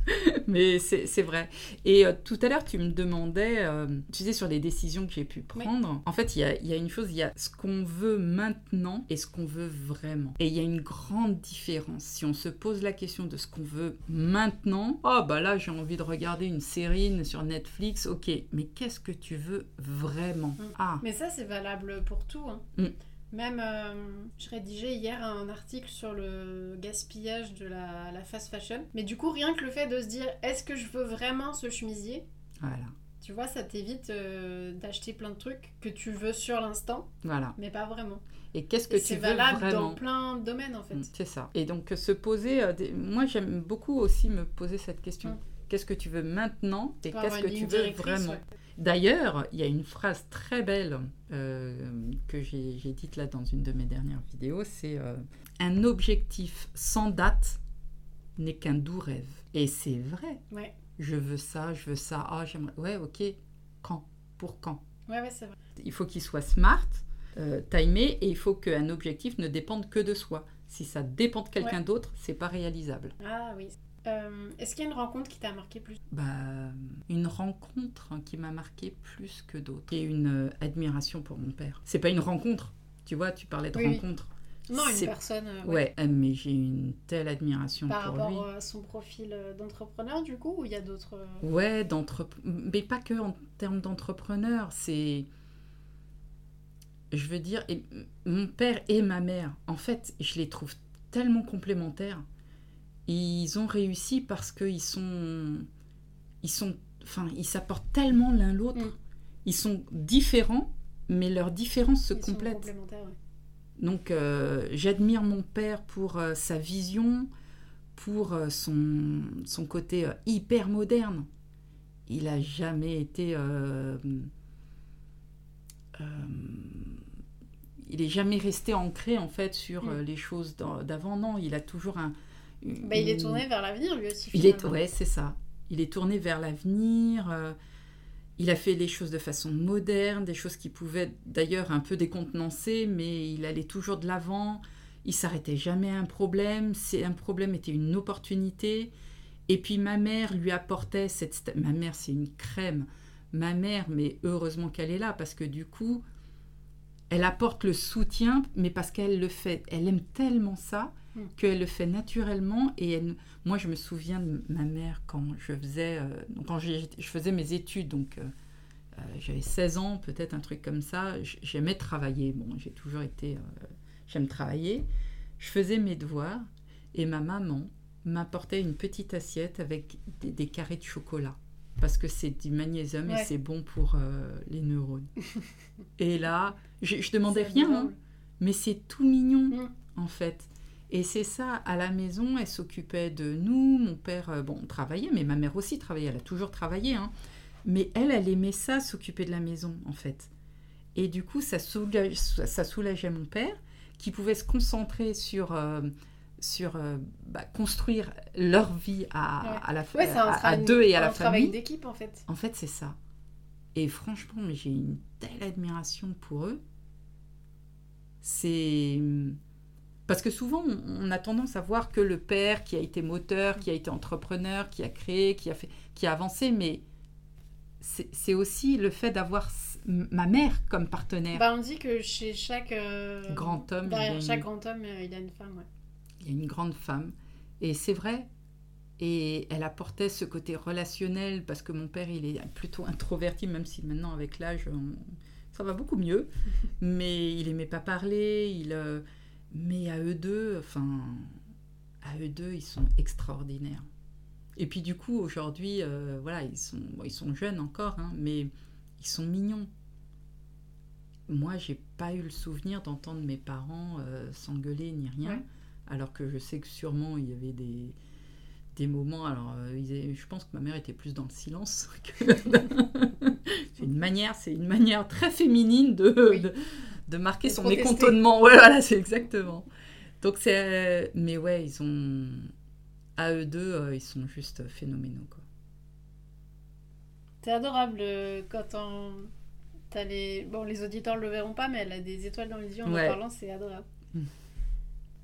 Mais 0.46 0.78
c'est 0.78 1.22
vrai. 1.22 1.48
Et 1.84 2.07
euh, 2.07 2.12
tout 2.24 2.38
à 2.42 2.48
l'heure, 2.48 2.64
tu 2.64 2.78
me 2.78 2.88
demandais, 2.88 3.57
euh, 3.59 3.86
tu 4.12 4.24
sais, 4.24 4.32
sur 4.32 4.48
les 4.48 4.61
décisions 4.61 5.07
que 5.07 5.12
j'ai 5.12 5.24
pu 5.24 5.44
Oui. 5.57 5.64
prendre. 5.64 6.03
En 6.07 6.12
fait, 6.12 6.36
il 6.36 6.40
y 6.40 6.44
a, 6.44 6.61
y 6.62 6.72
a 6.72 6.76
une 6.76 6.88
chose, 6.88 7.09
il 7.11 7.16
y 7.16 7.22
a 7.22 7.32
ce 7.36 7.50
qu'on 7.50 7.84
veut 7.84 8.18
maintenant 8.18 9.05
et 9.11 9.16
ce 9.16 9.26
qu'on 9.26 9.44
veut 9.46 9.68
vraiment. 9.68 10.32
Et 10.40 10.46
il 10.46 10.55
y 10.55 10.59
a 10.59 10.62
une 10.62 10.80
grande 10.80 11.40
différence. 11.40 12.03
Si 12.03 12.24
on 12.24 12.32
se 12.34 12.48
pose 12.48 12.82
la 12.82 12.92
question 12.92 13.24
de 13.26 13.36
ce 13.36 13.46
qu'on 13.46 13.62
veut 13.62 13.98
maintenant, 14.09 15.00
oh 15.05 15.20
bah 15.28 15.40
là, 15.40 15.59
j'ai 15.59 15.70
envie 15.70 15.96
de 15.96 16.03
regarder 16.03 16.46
une 16.46 16.61
série 16.61 17.24
sur 17.24 17.42
Netflix, 17.42 18.07
ok, 18.07 18.30
mais 18.53 18.64
qu'est-ce 18.64 19.00
que 19.00 19.12
tu 19.12 19.36
veux 19.36 19.66
vraiment? 19.78 20.57
Mm. 20.59 20.64
Ah, 20.78 20.98
Mais 21.03 21.12
ça, 21.12 21.28
c'est 21.28 21.41
valable 21.45 22.03
pour 22.05 22.24
tout. 22.26 22.45
hein. 22.49 22.61
Mm. 22.78 22.86
Même, 23.32 23.61
euh, 23.64 23.95
je 24.38 24.51
rédigeais 24.51 24.95
hier 24.95 25.22
un 25.24 25.49
article 25.49 25.88
sur 25.88 26.12
le 26.12 26.76
gaspillage 26.78 27.55
de 27.55 27.66
la, 27.66 28.11
la 28.12 28.24
fast 28.24 28.51
fashion. 28.51 28.84
Mais 28.95 29.05
du 29.05 29.16
coup, 29.16 29.30
rien 29.30 29.55
que 29.55 29.64
le 29.64 29.70
fait 29.70 29.86
de 29.86 30.01
se 30.03 30.07
dire, 30.07 30.26
est-ce 30.43 30.62
que 30.64 30.76
je 30.76 30.86
veux 30.88 31.05
vraiment 31.05 31.55
ce 31.55 31.70
chemisier? 31.70 32.24
Voilà, 32.61 32.84
Tu 33.22 33.32
vois, 33.32 33.47
ça 33.49 33.62
t'évite 33.62 34.11
euh, 34.11 34.72
d'acheter 34.74 35.14
plein 35.14 35.30
de 35.30 35.36
trucs 35.36 35.72
que 35.80 35.88
tu 35.88 36.11
veux 36.11 36.34
sur 36.34 36.61
l'instant, 36.61 37.09
voilà. 37.24 37.55
mais 37.57 37.70
pas 37.70 37.86
vraiment. 37.86 38.20
Et 38.55 38.66
qu'est-ce 38.66 38.86
que 38.86 38.97
Et 38.97 39.01
tu 39.01 39.07
c'est 39.07 39.14
veux 39.16 39.22
valable 39.22 39.61
vraiment? 39.61 39.88
dans 39.88 39.95
plein 39.95 40.36
de 40.36 40.45
domaines, 40.45 40.76
en 40.76 40.82
fait. 40.82 40.95
Mm, 40.97 41.03
C'est 41.14 41.24
ça. 41.24 41.51
Et 41.55 41.64
donc 41.64 41.90
se 41.97 42.12
poser, 42.12 42.62
euh, 42.62 42.74
des- 42.74 42.93
moi 42.93 43.24
j'aime 43.24 43.61
beaucoup 43.62 43.99
aussi 43.99 44.28
me 44.28 44.45
poser 44.45 44.76
cette 44.76 45.01
question. 45.01 45.30
Mm. 45.30 45.38
Qu'est-ce 45.70 45.86
que 45.86 45.95
tu 45.95 46.11
veux 46.11 46.22
maintenant 46.22 46.95
et 47.03 47.12
qu'est-ce 47.12 47.38
que 47.40 47.49
tu 47.49 47.64
veux 47.64 47.90
vraiment? 47.93 48.32
ouais. 48.32 48.40
D'ailleurs, 48.79 49.47
il 49.53 49.59
y 49.59 49.62
a 49.62 49.66
une 49.66 49.85
phrase 49.85 50.27
très 50.31 50.62
belle 50.62 50.99
euh, 51.33 51.77
que 52.29 52.43
j'ai 52.43 52.93
dite 52.93 53.16
là 53.16 53.27
dans 53.27 53.45
une 53.45 53.62
de 53.62 53.73
mes 53.73 53.85
dernières 53.85 54.23
vidéos, 54.31 54.64
c'est 54.64 54.99
euh, 54.99 55.14
un 55.61 55.85
objectif 55.85 56.68
sans 56.75 57.11
date 57.11 57.61
n'est 58.39 58.57
qu'un 58.57 58.75
doux 58.75 58.99
rêve. 58.99 59.29
Et 59.55 59.66
c'est 59.66 59.99
vrai. 60.01 60.41
Ouais, 60.51 60.75
Je 60.99 61.16
veux 61.16 61.37
ça, 61.37 61.75
je 61.75 61.91
veux 61.91 61.97
ça. 61.97 62.27
Ah, 62.29 62.45
j'aimerais. 62.45 62.75
Ouais, 62.77 62.97
ok. 62.97 63.23
Quand? 63.83 64.07
Pour 64.39 64.59
quand? 64.61 64.83
Ouais, 65.09 65.20
ouais, 65.20 65.31
c'est 65.31 65.47
vrai. 65.47 65.57
il 65.85 65.93
faut 65.93 66.07
qu'il 66.07 66.23
soit 66.23 66.41
smart, 66.41 66.87
euh, 67.37 67.61
timé, 67.70 68.18
et 68.20 68.29
il 68.29 68.37
faut 68.37 68.55
qu'un 68.55 68.89
objectif 68.89 69.37
ne 69.39 69.49
dépende 69.49 69.91
que 69.91 69.99
de 70.01 70.14
soi. 70.14 70.47
Si 70.68 70.85
ça 70.85 71.03
dépend 71.03 71.43
de 71.43 71.49
quelqu'un 71.51 71.83
d'autre, 71.83 72.12
c'est 72.16 72.35
pas 72.35 72.49
réalisable. 72.49 73.12
Ah 73.25 73.53
oui. 73.57 73.68
Euh, 74.07 74.50
Est-ce 74.59 74.74
qu'il 74.74 74.84
y 74.84 74.88
a 74.88 74.90
une 74.90 74.96
rencontre 74.96 75.28
qui 75.30 75.38
t'a 75.38 75.53
marqué 75.53 75.80
plus? 75.80 75.96
Bah, 76.11 76.24
une 77.09 77.26
rencontre 77.26 78.09
hein, 78.11 78.20
qui 78.24 78.36
m'a 78.36 78.50
marqué 78.50 78.94
plus 79.03 79.42
que 79.46 79.59
d'autres. 79.59 79.92
Et 79.92 80.03
une 80.03 80.46
euh, 80.46 80.50
admiration 80.61 81.22
pour 81.22 81.38
mon 81.38 81.50
père. 81.53 81.80
C'est 81.84 81.98
pas 82.00 82.09
une 82.09 82.20
rencontre, 82.20 82.72
tu 83.05 83.14
vois, 83.14 83.30
tu 83.32 83.46
parlais 83.46 83.70
de 83.70 83.78
Oui, 83.78 83.86
oui. 83.86 83.94
rencontre. 83.96 84.26
Non, 84.70 84.82
une 84.88 85.07
personne 85.07 85.46
euh, 85.46 85.64
Ouais, 85.64 85.94
euh, 85.98 86.07
mais 86.09 86.34
j'ai 86.34 86.53
une 86.53 86.94
telle 87.07 87.28
admiration 87.28 87.88
par 87.88 88.12
pour 88.14 88.22
rapport 88.24 88.48
à 88.48 88.61
son 88.61 88.82
profil 88.82 89.30
euh, 89.32 89.55
d'entrepreneur, 89.55 90.22
du 90.22 90.36
coup, 90.36 90.55
ou 90.59 90.64
il 90.64 90.70
y 90.70 90.76
a 90.76 90.80
d'autres... 90.80 91.14
euh, 91.14 91.46
Ouais, 91.46 91.86
mais 92.44 92.82
pas 92.82 92.98
que 93.00 93.18
en 93.18 93.36
termes 93.59 93.80
d'entrepreneur, 93.80 94.68
c'est... 94.72 95.26
Je 97.12 97.26
veux 97.26 97.40
dire, 97.40 97.62
et 97.68 97.84
mon 98.24 98.46
père 98.46 98.80
et 98.88 99.03
ma 99.03 99.20
mère, 99.20 99.55
en 99.66 99.76
fait, 99.76 100.14
je 100.18 100.36
les 100.36 100.48
trouve 100.48 100.74
tellement 101.11 101.42
complémentaires. 101.42 102.22
Ils 103.12 103.58
ont 103.58 103.66
réussi 103.66 104.20
parce 104.20 104.52
qu'ils 104.52 104.80
sont... 104.80 105.58
Ils 106.42 106.50
sont... 106.50 106.74
Enfin, 107.02 107.28
ils 107.36 107.44
s'apportent 107.44 107.92
tellement 107.92 108.32
l'un 108.32 108.52
l'autre. 108.52 108.78
Mm. 108.80 108.92
Ils 109.46 109.54
sont 109.54 109.84
différents, 109.90 110.72
mais 111.08 111.28
leurs 111.28 111.50
différences 111.50 112.04
se 112.06 112.14
ils 112.14 112.22
sont 112.22 112.32
complètent. 112.32 112.54
complémentaires, 112.54 113.04
ouais. 113.04 113.14
Donc 113.80 114.10
euh, 114.10 114.68
j'admire 114.72 115.22
mon 115.22 115.42
père 115.42 115.82
pour 115.82 116.18
euh, 116.18 116.34
sa 116.34 116.56
vision, 116.58 117.28
pour 117.96 118.32
euh, 118.32 118.48
son, 118.50 119.22
son 119.44 119.66
côté 119.66 120.08
hyper 120.26 120.68
moderne. 120.68 121.24
Il 122.08 122.28
a 122.28 122.40
jamais 122.40 123.00
été... 123.00 123.36
il 127.92 128.00
est 128.00 128.08
jamais 128.08 128.38
resté 128.38 128.74
ancré 128.74 129.18
en 129.18 129.28
fait 129.28 129.54
sur 129.54 129.88
euh, 129.88 130.02
les 130.02 130.16
choses 130.16 130.56
d'avant. 130.56 131.16
Non, 131.16 131.38
il 131.38 131.54
a 131.54 131.60
toujours 131.60 131.98
un... 131.98 132.12
Bah, 132.64 132.96
il 132.96 133.08
est 133.08 133.18
tourné 133.18 133.46
vers 133.48 133.62
l'avenir, 133.62 133.96
lui 133.96 134.06
aussi. 134.08 134.30
il 134.34 134.46
est, 134.46 134.52
finalement. 134.58 134.70
ouais, 134.70 134.86
c'est 134.86 135.04
ça. 135.04 135.36
Il 135.70 135.80
est 135.80 135.92
tourné 135.92 136.18
vers 136.18 136.40
l'avenir. 136.40 137.30
euh, 137.30 137.52
il 138.38 138.50
a 138.50 138.56
fait 138.56 138.74
les 138.74 138.88
choses 138.88 139.10
de 139.10 139.18
façon 139.18 139.50
moderne, 139.52 140.24
des 140.24 140.34
choses 140.34 140.56
qui 140.56 140.68
pouvaient 140.68 141.12
d'ailleurs 141.26 141.70
un 141.70 141.80
peu 141.80 141.96
décontenancer, 141.96 142.86
mais 142.86 143.30
il 143.32 143.44
allait 143.44 143.64
toujours 143.64 143.98
de 143.98 144.06
l'avant. 144.06 144.62
Il 145.04 145.14
s'arrêtait 145.14 145.56
jamais 145.56 145.90
à 145.90 145.96
un 145.96 146.04
problème. 146.04 146.74
C'est 146.74 147.04
un 147.04 147.12
problème 147.12 147.54
était 147.54 147.72
une 147.72 147.94
opportunité. 147.94 148.90
Et 149.48 149.58
puis 149.58 149.78
ma 149.78 149.98
mère 149.98 150.34
lui 150.34 150.50
apportait 150.50 151.08
cette. 151.08 151.52
Ma 151.56 151.72
mère, 151.72 151.94
c'est 151.94 152.12
une 152.12 152.32
crème. 152.36 152.86
Ma 153.32 153.54
mère, 153.54 153.86
mais 153.88 154.18
heureusement 154.24 154.68
qu'elle 154.68 154.90
est 154.90 154.98
là 154.98 155.12
parce 155.12 155.34
que 155.34 155.44
du 155.44 155.64
coup, 155.64 156.02
elle 157.10 157.24
apporte 157.24 157.64
le 157.64 157.72
soutien, 157.72 158.42
mais 158.56 158.70
parce 158.70 158.90
qu'elle 158.90 159.20
le 159.20 159.28
fait. 159.28 159.62
Elle 159.68 159.88
aime 159.88 160.02
tellement 160.14 160.56
ça 160.56 160.92
Mm. 161.14 161.20
qu'elle 161.36 161.58
le 161.58 161.66
fait 161.66 161.86
naturellement 161.86 162.72
et 162.78 162.92
elle, 162.92 163.16
moi, 163.44 163.58
je 163.58 163.68
me 163.68 163.74
souviens 163.74 164.18
de 164.20 164.42
ma 164.48 164.62
mère 164.64 165.02
quand 165.06 165.24
je 165.38 165.52
faisais, 165.54 165.98
euh, 166.00 166.08
quand 166.46 166.58
je 166.58 166.86
faisais 167.00 167.32
mes 167.32 167.52
études, 167.52 167.88
donc 167.88 168.16
euh, 168.18 168.22
euh, 168.98 169.02
j'avais 169.18 169.40
16 169.42 169.76
ans, 169.78 169.98
peut-être 169.98 170.32
un 170.34 170.40
truc 170.40 170.62
comme 170.62 170.80
ça. 170.80 171.14
J'aimais 171.42 171.74
travailler. 171.74 172.32
Bon, 172.32 172.48
j'ai 172.58 172.70
toujours 172.70 173.02
été. 173.02 173.36
euh, 173.36 173.66
J'aime 174.06 174.26
travailler. 174.26 174.84
Je 175.38 175.48
faisais 175.48 175.78
mes 175.78 175.96
devoirs 175.96 176.40
et 176.94 177.04
ma 177.06 177.20
maman 177.20 177.68
m'apportait 178.04 178.60
une 178.60 178.74
petite 178.74 179.14
assiette 179.14 179.60
avec 179.60 179.98
des, 180.20 180.32
des 180.32 180.46
carrés 180.46 180.76
de 180.76 180.82
chocolat. 180.82 181.36
Parce 181.80 181.96
que 181.98 182.08
c'est 182.08 182.30
du 182.30 182.50
magnésium 182.50 183.08
Ouais. 183.08 183.22
et 183.22 183.24
c'est 183.24 183.38
bon 183.38 183.62
pour 183.62 183.94
euh, 183.96 184.38
les 184.48 184.60
neurones. 184.60 185.06
et 185.98 186.18
là, 186.18 186.56
je, 186.82 186.96
je 187.00 187.10
demandais 187.12 187.44
rien, 187.44 187.72
hein, 187.74 187.92
mais 188.40 188.52
c'est 188.52 188.80
tout 188.88 189.04
mignon 189.08 189.48
Mm. 189.96 190.00
en 190.00 190.06
fait. 190.06 190.48
Et 190.95 191.03
c'est 191.03 191.24
ça, 191.24 191.55
à 191.64 191.76
la 191.76 191.90
maison, 191.90 192.36
elle 192.38 192.47
s'occupait 192.47 193.09
de 193.11 193.34
nous. 193.34 193.78
Mon 193.78 193.95
père, 193.97 194.28
euh, 194.28 194.43
bon, 194.43 194.61
travaillait, 194.66 195.09
mais 195.12 195.24
ma 195.24 195.36
mère 195.36 195.57
aussi 195.57 195.78
travaillait. 195.78 196.09
Elle 196.11 196.16
a 196.18 196.20
toujours 196.20 196.51
travaillé. 196.51 196.95
hein. 196.95 197.11
Mais 197.64 197.90
elle, 197.95 198.11
elle 198.11 198.28
aimait 198.28 198.53
ça, 198.53 198.78
s'occuper 198.78 199.24
de 199.24 199.30
la 199.30 199.40
maison, 199.40 199.74
en 199.86 199.93
fait. 199.93 200.28
Et 200.95 201.09
du 201.09 201.22
coup, 201.24 201.40
ça, 201.40 201.59
soulage- 201.59 202.16
ça 202.16 202.62
soulageait 202.64 203.09
mon 203.09 203.24
père, 203.24 203.57
qui 203.97 204.11
pouvait 204.11 204.34
se 204.34 204.45
concentrer 204.45 205.14
sur, 205.14 205.53
euh, 205.53 205.80
sur 206.40 206.76
euh, 206.76 206.99
bah, 207.26 207.45
construire 207.45 208.12
leur 208.36 208.74
vie 208.76 209.07
à, 209.12 209.45
Ouais. 209.55 209.59
à 209.62 209.72
la 209.72 209.80
Ouais, 209.80 209.86
c'est 210.07 210.11
un, 210.18 210.26
à, 210.26 210.32
à 210.32 210.38
travail- 210.38 210.64
deux 210.66 210.82
et 210.82 210.95
à 210.95 210.99
un 210.99 211.01
la 211.07 211.09
travail 211.11 211.40
famille. 211.43 211.51
d'équipe, 211.53 211.86
en 211.86 211.95
fait. 211.95 212.22
En 212.28 212.34
fait, 212.34 212.55
c'est 212.55 212.66
ça. 212.66 212.95
Et 213.76 213.88
franchement, 213.88 214.43
mais 214.45 214.55
j'ai 214.55 214.68
une 214.70 214.99
telle 215.20 215.43
admiration 215.43 216.14
pour 216.20 216.45
eux. 216.45 216.61
C'est. 218.20 219.01
Parce 220.07 220.20
que 220.23 220.31
souvent, 220.31 220.65
on 220.87 221.11
a 221.11 221.19
tendance 221.19 221.57
à 221.57 221.61
voir 221.61 221.91
que 221.91 222.01
le 222.01 222.19
père 222.19 222.65
qui 222.65 222.77
a 222.77 222.81
été 222.81 223.03
moteur, 223.03 223.59
qui 223.59 223.70
a 223.70 223.73
été 223.73 223.89
entrepreneur, 223.91 224.69
qui 224.69 224.83
a 224.83 224.89
créé, 224.89 225.37
qui 225.37 225.51
a, 225.51 225.55
fait, 225.55 225.69
qui 225.95 226.07
a 226.07 226.12
avancé, 226.12 226.51
mais 226.53 226.83
c'est 227.81 228.35
aussi 228.35 228.77
le 228.77 228.91
fait 228.91 229.11
d'avoir 229.11 229.51
ma 229.87 230.27
mère 230.27 230.61
comme 230.69 230.89
partenaire. 230.89 231.39
Bah, 231.39 231.53
on 231.57 231.61
dit 231.61 231.79
que 231.79 232.01
chez 232.01 232.33
chaque... 232.33 232.70
euh, 232.73 233.35
Grand 233.35 233.70
homme, 233.73 233.87
y 233.87 233.89
Derrière 233.89 234.15
une- 234.15 234.23
chaque 234.23 234.41
grand 234.41 234.65
homme, 234.66 234.83
euh, 234.85 235.03
il 235.03 235.12
a 235.15 235.19
une 235.19 235.31
femme, 235.31 235.57
ouais. 235.59 235.65
Il 236.20 236.27
y 236.29 236.31
a 236.31 236.33
une 236.33 236.47
grande 236.47 236.74
femme. 236.74 237.12
Et 237.61 237.74
c'est 237.74 237.93
vrai. 237.93 238.27
Et 239.01 239.49
elle 239.53 239.65
apportait 239.65 240.09
ce 240.09 240.24
côté 240.24 240.55
relationnel 240.55 241.45
parce 241.45 241.62
que 241.62 241.73
mon 241.73 241.89
père, 241.89 242.09
il 242.09 242.24
est 242.24 242.41
plutôt 242.55 242.87
introverti, 242.87 243.49
même 243.49 243.66
si 243.66 243.83
maintenant, 243.85 244.12
avec 244.12 244.39
l'âge, 244.39 244.69
on- 244.73 244.95
ça 245.53 245.65
va 245.65 245.73
beaucoup 245.73 245.97
mieux. 245.97 246.29
Mais 246.81 247.35
il 247.35 247.49
aimait 247.49 247.66
pas 247.66 247.81
parler. 247.81 248.53
Il, 248.57 248.73
euh, 248.73 249.01
Mais 249.55 249.91
à 249.91 249.99
eux 249.99 250.15
deux, 250.15 250.57
enfin, 250.59 251.01
à 252.03 252.16
eux 252.19 252.29
deux, 252.29 252.53
ils 252.55 252.62
sont 252.62 252.87
extraordinaires. 252.99 253.85
Et 254.57 254.66
puis 254.66 254.83
du 254.83 254.95
coup, 254.95 255.19
aujourd'hui, 255.19 255.83
euh, 255.83 256.19
voilà, 256.23 256.43
ils 256.43 256.57
sont, 256.59 256.79
bon, 256.97 257.05
ils 257.05 257.11
sont 257.11 257.35
jeunes 257.35 257.61
encore, 257.61 257.99
hein, 257.99 258.12
mais 258.16 258.41
ils 259.01 259.07
sont 259.07 259.27
mignons. 259.27 259.66
Moi, 261.29 261.57
j'ai 261.57 261.81
pas 261.97 262.12
eu 262.15 262.23
le 262.23 262.31
souvenir 262.31 262.83
d'entendre 262.83 263.20
mes 263.23 263.37
parents 263.39 263.99
euh, 264.01 264.31
s'engueuler 264.33 264.93
ni 264.93 265.09
rien, 265.09 265.31
Ouais. 265.37 265.43
alors 265.87 266.12
que 266.12 266.29
je 266.29 266.37
sais 266.39 266.59
que 266.59 266.66
sûrement 266.66 267.16
il 267.16 267.29
y 267.31 267.33
avait 267.33 267.53
des, 267.53 267.95
des 268.77 268.87
moments. 268.87 269.24
Alors, 269.24 269.55
euh, 269.57 269.77
ils 269.79 270.15
je 270.15 270.27
pense 270.27 270.45
que 270.45 270.51
ma 270.53 270.61
mère 270.61 270.74
était 270.77 270.93
plus 270.93 271.15
dans 271.15 271.24
le 271.24 271.31
silence. 271.31 271.89
que- 272.19 272.24
c'est 273.74 273.85
une 273.85 273.97
manière, 273.97 274.35
c'est 274.35 274.53
une 274.53 274.66
manière 274.66 275.09
très 275.09 275.31
féminine 275.31 275.95
de, 275.95 276.29
Oui. 276.31 276.41
de, 276.41 276.53
de 277.12 277.18
marquer 277.18 277.48
De 277.48 277.52
son 277.55 277.62
protester. 277.62 277.84
mécontentement. 277.84 278.40
Ouais, 278.40 278.55
voilà, 278.55 278.80
c'est 278.82 278.97
exactement. 278.97 279.64
Donc 280.22 280.39
c'est, 280.39 281.10
mais 281.14 281.36
ouais, 281.36 281.64
ils 281.64 281.82
ont, 281.82 282.28
à 283.16 283.32
eux 283.32 283.44
deux, 283.47 283.74
euh, 283.74 283.94
ils 283.94 284.01
sont 284.01 284.26
juste 284.26 284.66
phénoménaux 284.68 285.26
quoi. 285.30 285.39
C'est 287.43 287.52
adorable 287.52 287.98
euh, 288.01 288.43
quand 288.48 288.74
on... 288.74 289.12
T'as 289.90 290.05
les... 290.05 290.44
Bon, 290.44 290.62
les 290.64 290.82
auditeurs 290.84 291.16
le 291.16 291.28
verront 291.28 291.52
pas, 291.55 291.68
mais 291.68 291.78
elle 291.78 291.93
a 291.93 292.01
des 292.01 292.26
étoiles 292.26 292.48
dans 292.48 292.56
les 292.56 292.78
yeux 292.78 292.84
en 292.84 292.93
Ouais. 292.93 293.05
en 293.06 293.09
parlant, 293.09 293.28
c'est 293.30 293.51
adorable. 293.51 293.84
Mm. 294.14 294.20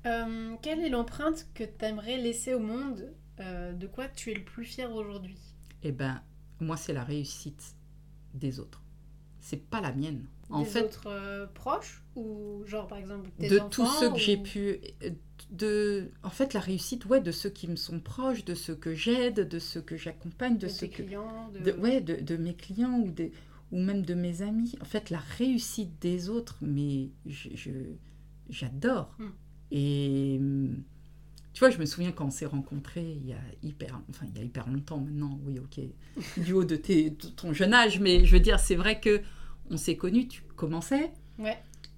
Euh, 0.05 0.55
quelle 0.61 0.79
est 0.81 0.89
l'empreinte 0.89 1.47
que 1.53 1.63
t'aimerais 1.63 2.17
laisser 2.17 2.53
au 2.53 2.59
monde 2.59 3.11
Euh, 3.39 3.71
De 3.73 3.87
quoi 3.87 4.07
tu 4.09 4.31
es 4.31 4.33
le 4.35 4.43
plus 4.43 4.65
fier 4.65 4.91
aujourd'hui? 4.93 5.37
Eh 5.83 5.91
ben, 5.93 6.21
moi, 6.59 6.75
c'est 6.77 6.93
la 6.93 7.03
réussite 7.05 7.73
des 8.33 8.59
autres. 8.59 8.81
C'est 9.39 9.63
pas 9.69 9.79
la 9.81 9.93
mienne. 9.93 10.25
En 10.49 10.59
Des 10.61 10.65
fait, 10.65 10.83
autres 10.83 11.07
euh, 11.07 11.45
proches 11.53 12.03
Ou 12.15 12.63
genre 12.65 12.87
par 12.87 12.97
exemple 12.97 13.29
tes 13.37 13.49
de 13.49 13.59
enfants 13.59 13.69
tous 13.69 13.85
ceux 13.85 14.11
que 14.11 14.17
j'ai 14.17 14.37
pu 14.37 14.79
de 15.51 16.11
en 16.23 16.29
fait 16.29 16.53
la 16.53 16.59
réussite 16.59 17.05
ouais 17.05 17.21
de 17.21 17.31
ceux 17.31 17.49
qui 17.49 17.67
me 17.67 17.75
sont 17.75 17.99
proches 17.99 18.45
de 18.45 18.55
ceux 18.55 18.75
que 18.75 18.93
j'aide 18.93 19.47
de 19.47 19.59
ceux 19.59 19.81
que 19.81 19.97
j'accompagne 19.97 20.57
de, 20.57 20.67
de 20.67 20.71
ceux 20.71 20.87
que 20.87 21.03
clients 21.03 21.49
de... 21.53 21.71
de, 21.71 21.77
ouais 21.77 22.01
de, 22.01 22.15
de 22.15 22.37
mes 22.37 22.55
clients 22.55 22.99
ou 22.99 23.11
des 23.11 23.31
ou 23.71 23.79
même 23.79 24.03
de 24.03 24.13
mes 24.15 24.41
amis 24.41 24.75
en 24.81 24.85
fait 24.85 25.09
la 25.09 25.19
réussite 25.19 25.99
des 26.01 26.29
autres 26.29 26.57
mais 26.61 27.09
je, 27.25 27.71
j'adore 28.49 29.15
Mm. 29.19 29.25
et 29.71 30.39
tu 31.53 31.59
vois 31.59 31.69
je 31.69 31.77
me 31.77 31.85
souviens 31.85 32.11
quand 32.11 32.25
on 32.25 32.31
s'est 32.31 32.45
rencontrés 32.45 33.17
il 33.21 33.25
y 33.27 33.33
a 33.33 33.41
hyper 33.63 33.99
enfin 34.09 34.25
il 34.29 34.37
y 34.37 34.41
a 34.41 34.45
hyper 34.45 34.67
longtemps 34.69 34.99
maintenant 34.99 35.39
oui 35.45 35.59
ok 35.59 35.79
du 36.43 36.53
haut 36.53 36.63
de, 36.63 36.75
tes, 36.75 37.09
de 37.11 37.27
ton 37.27 37.53
jeune 37.53 37.73
âge 37.73 37.99
mais 37.99 38.25
je 38.25 38.31
veux 38.33 38.39
dire 38.39 38.59
c'est 38.59 38.75
vrai 38.75 38.99
que 38.99 39.21
on 39.69 39.77
s'est 39.77 39.97
connus 39.97 40.27
tu 40.27 40.41
commençais. 40.55 41.11
Ouais, 41.37 41.57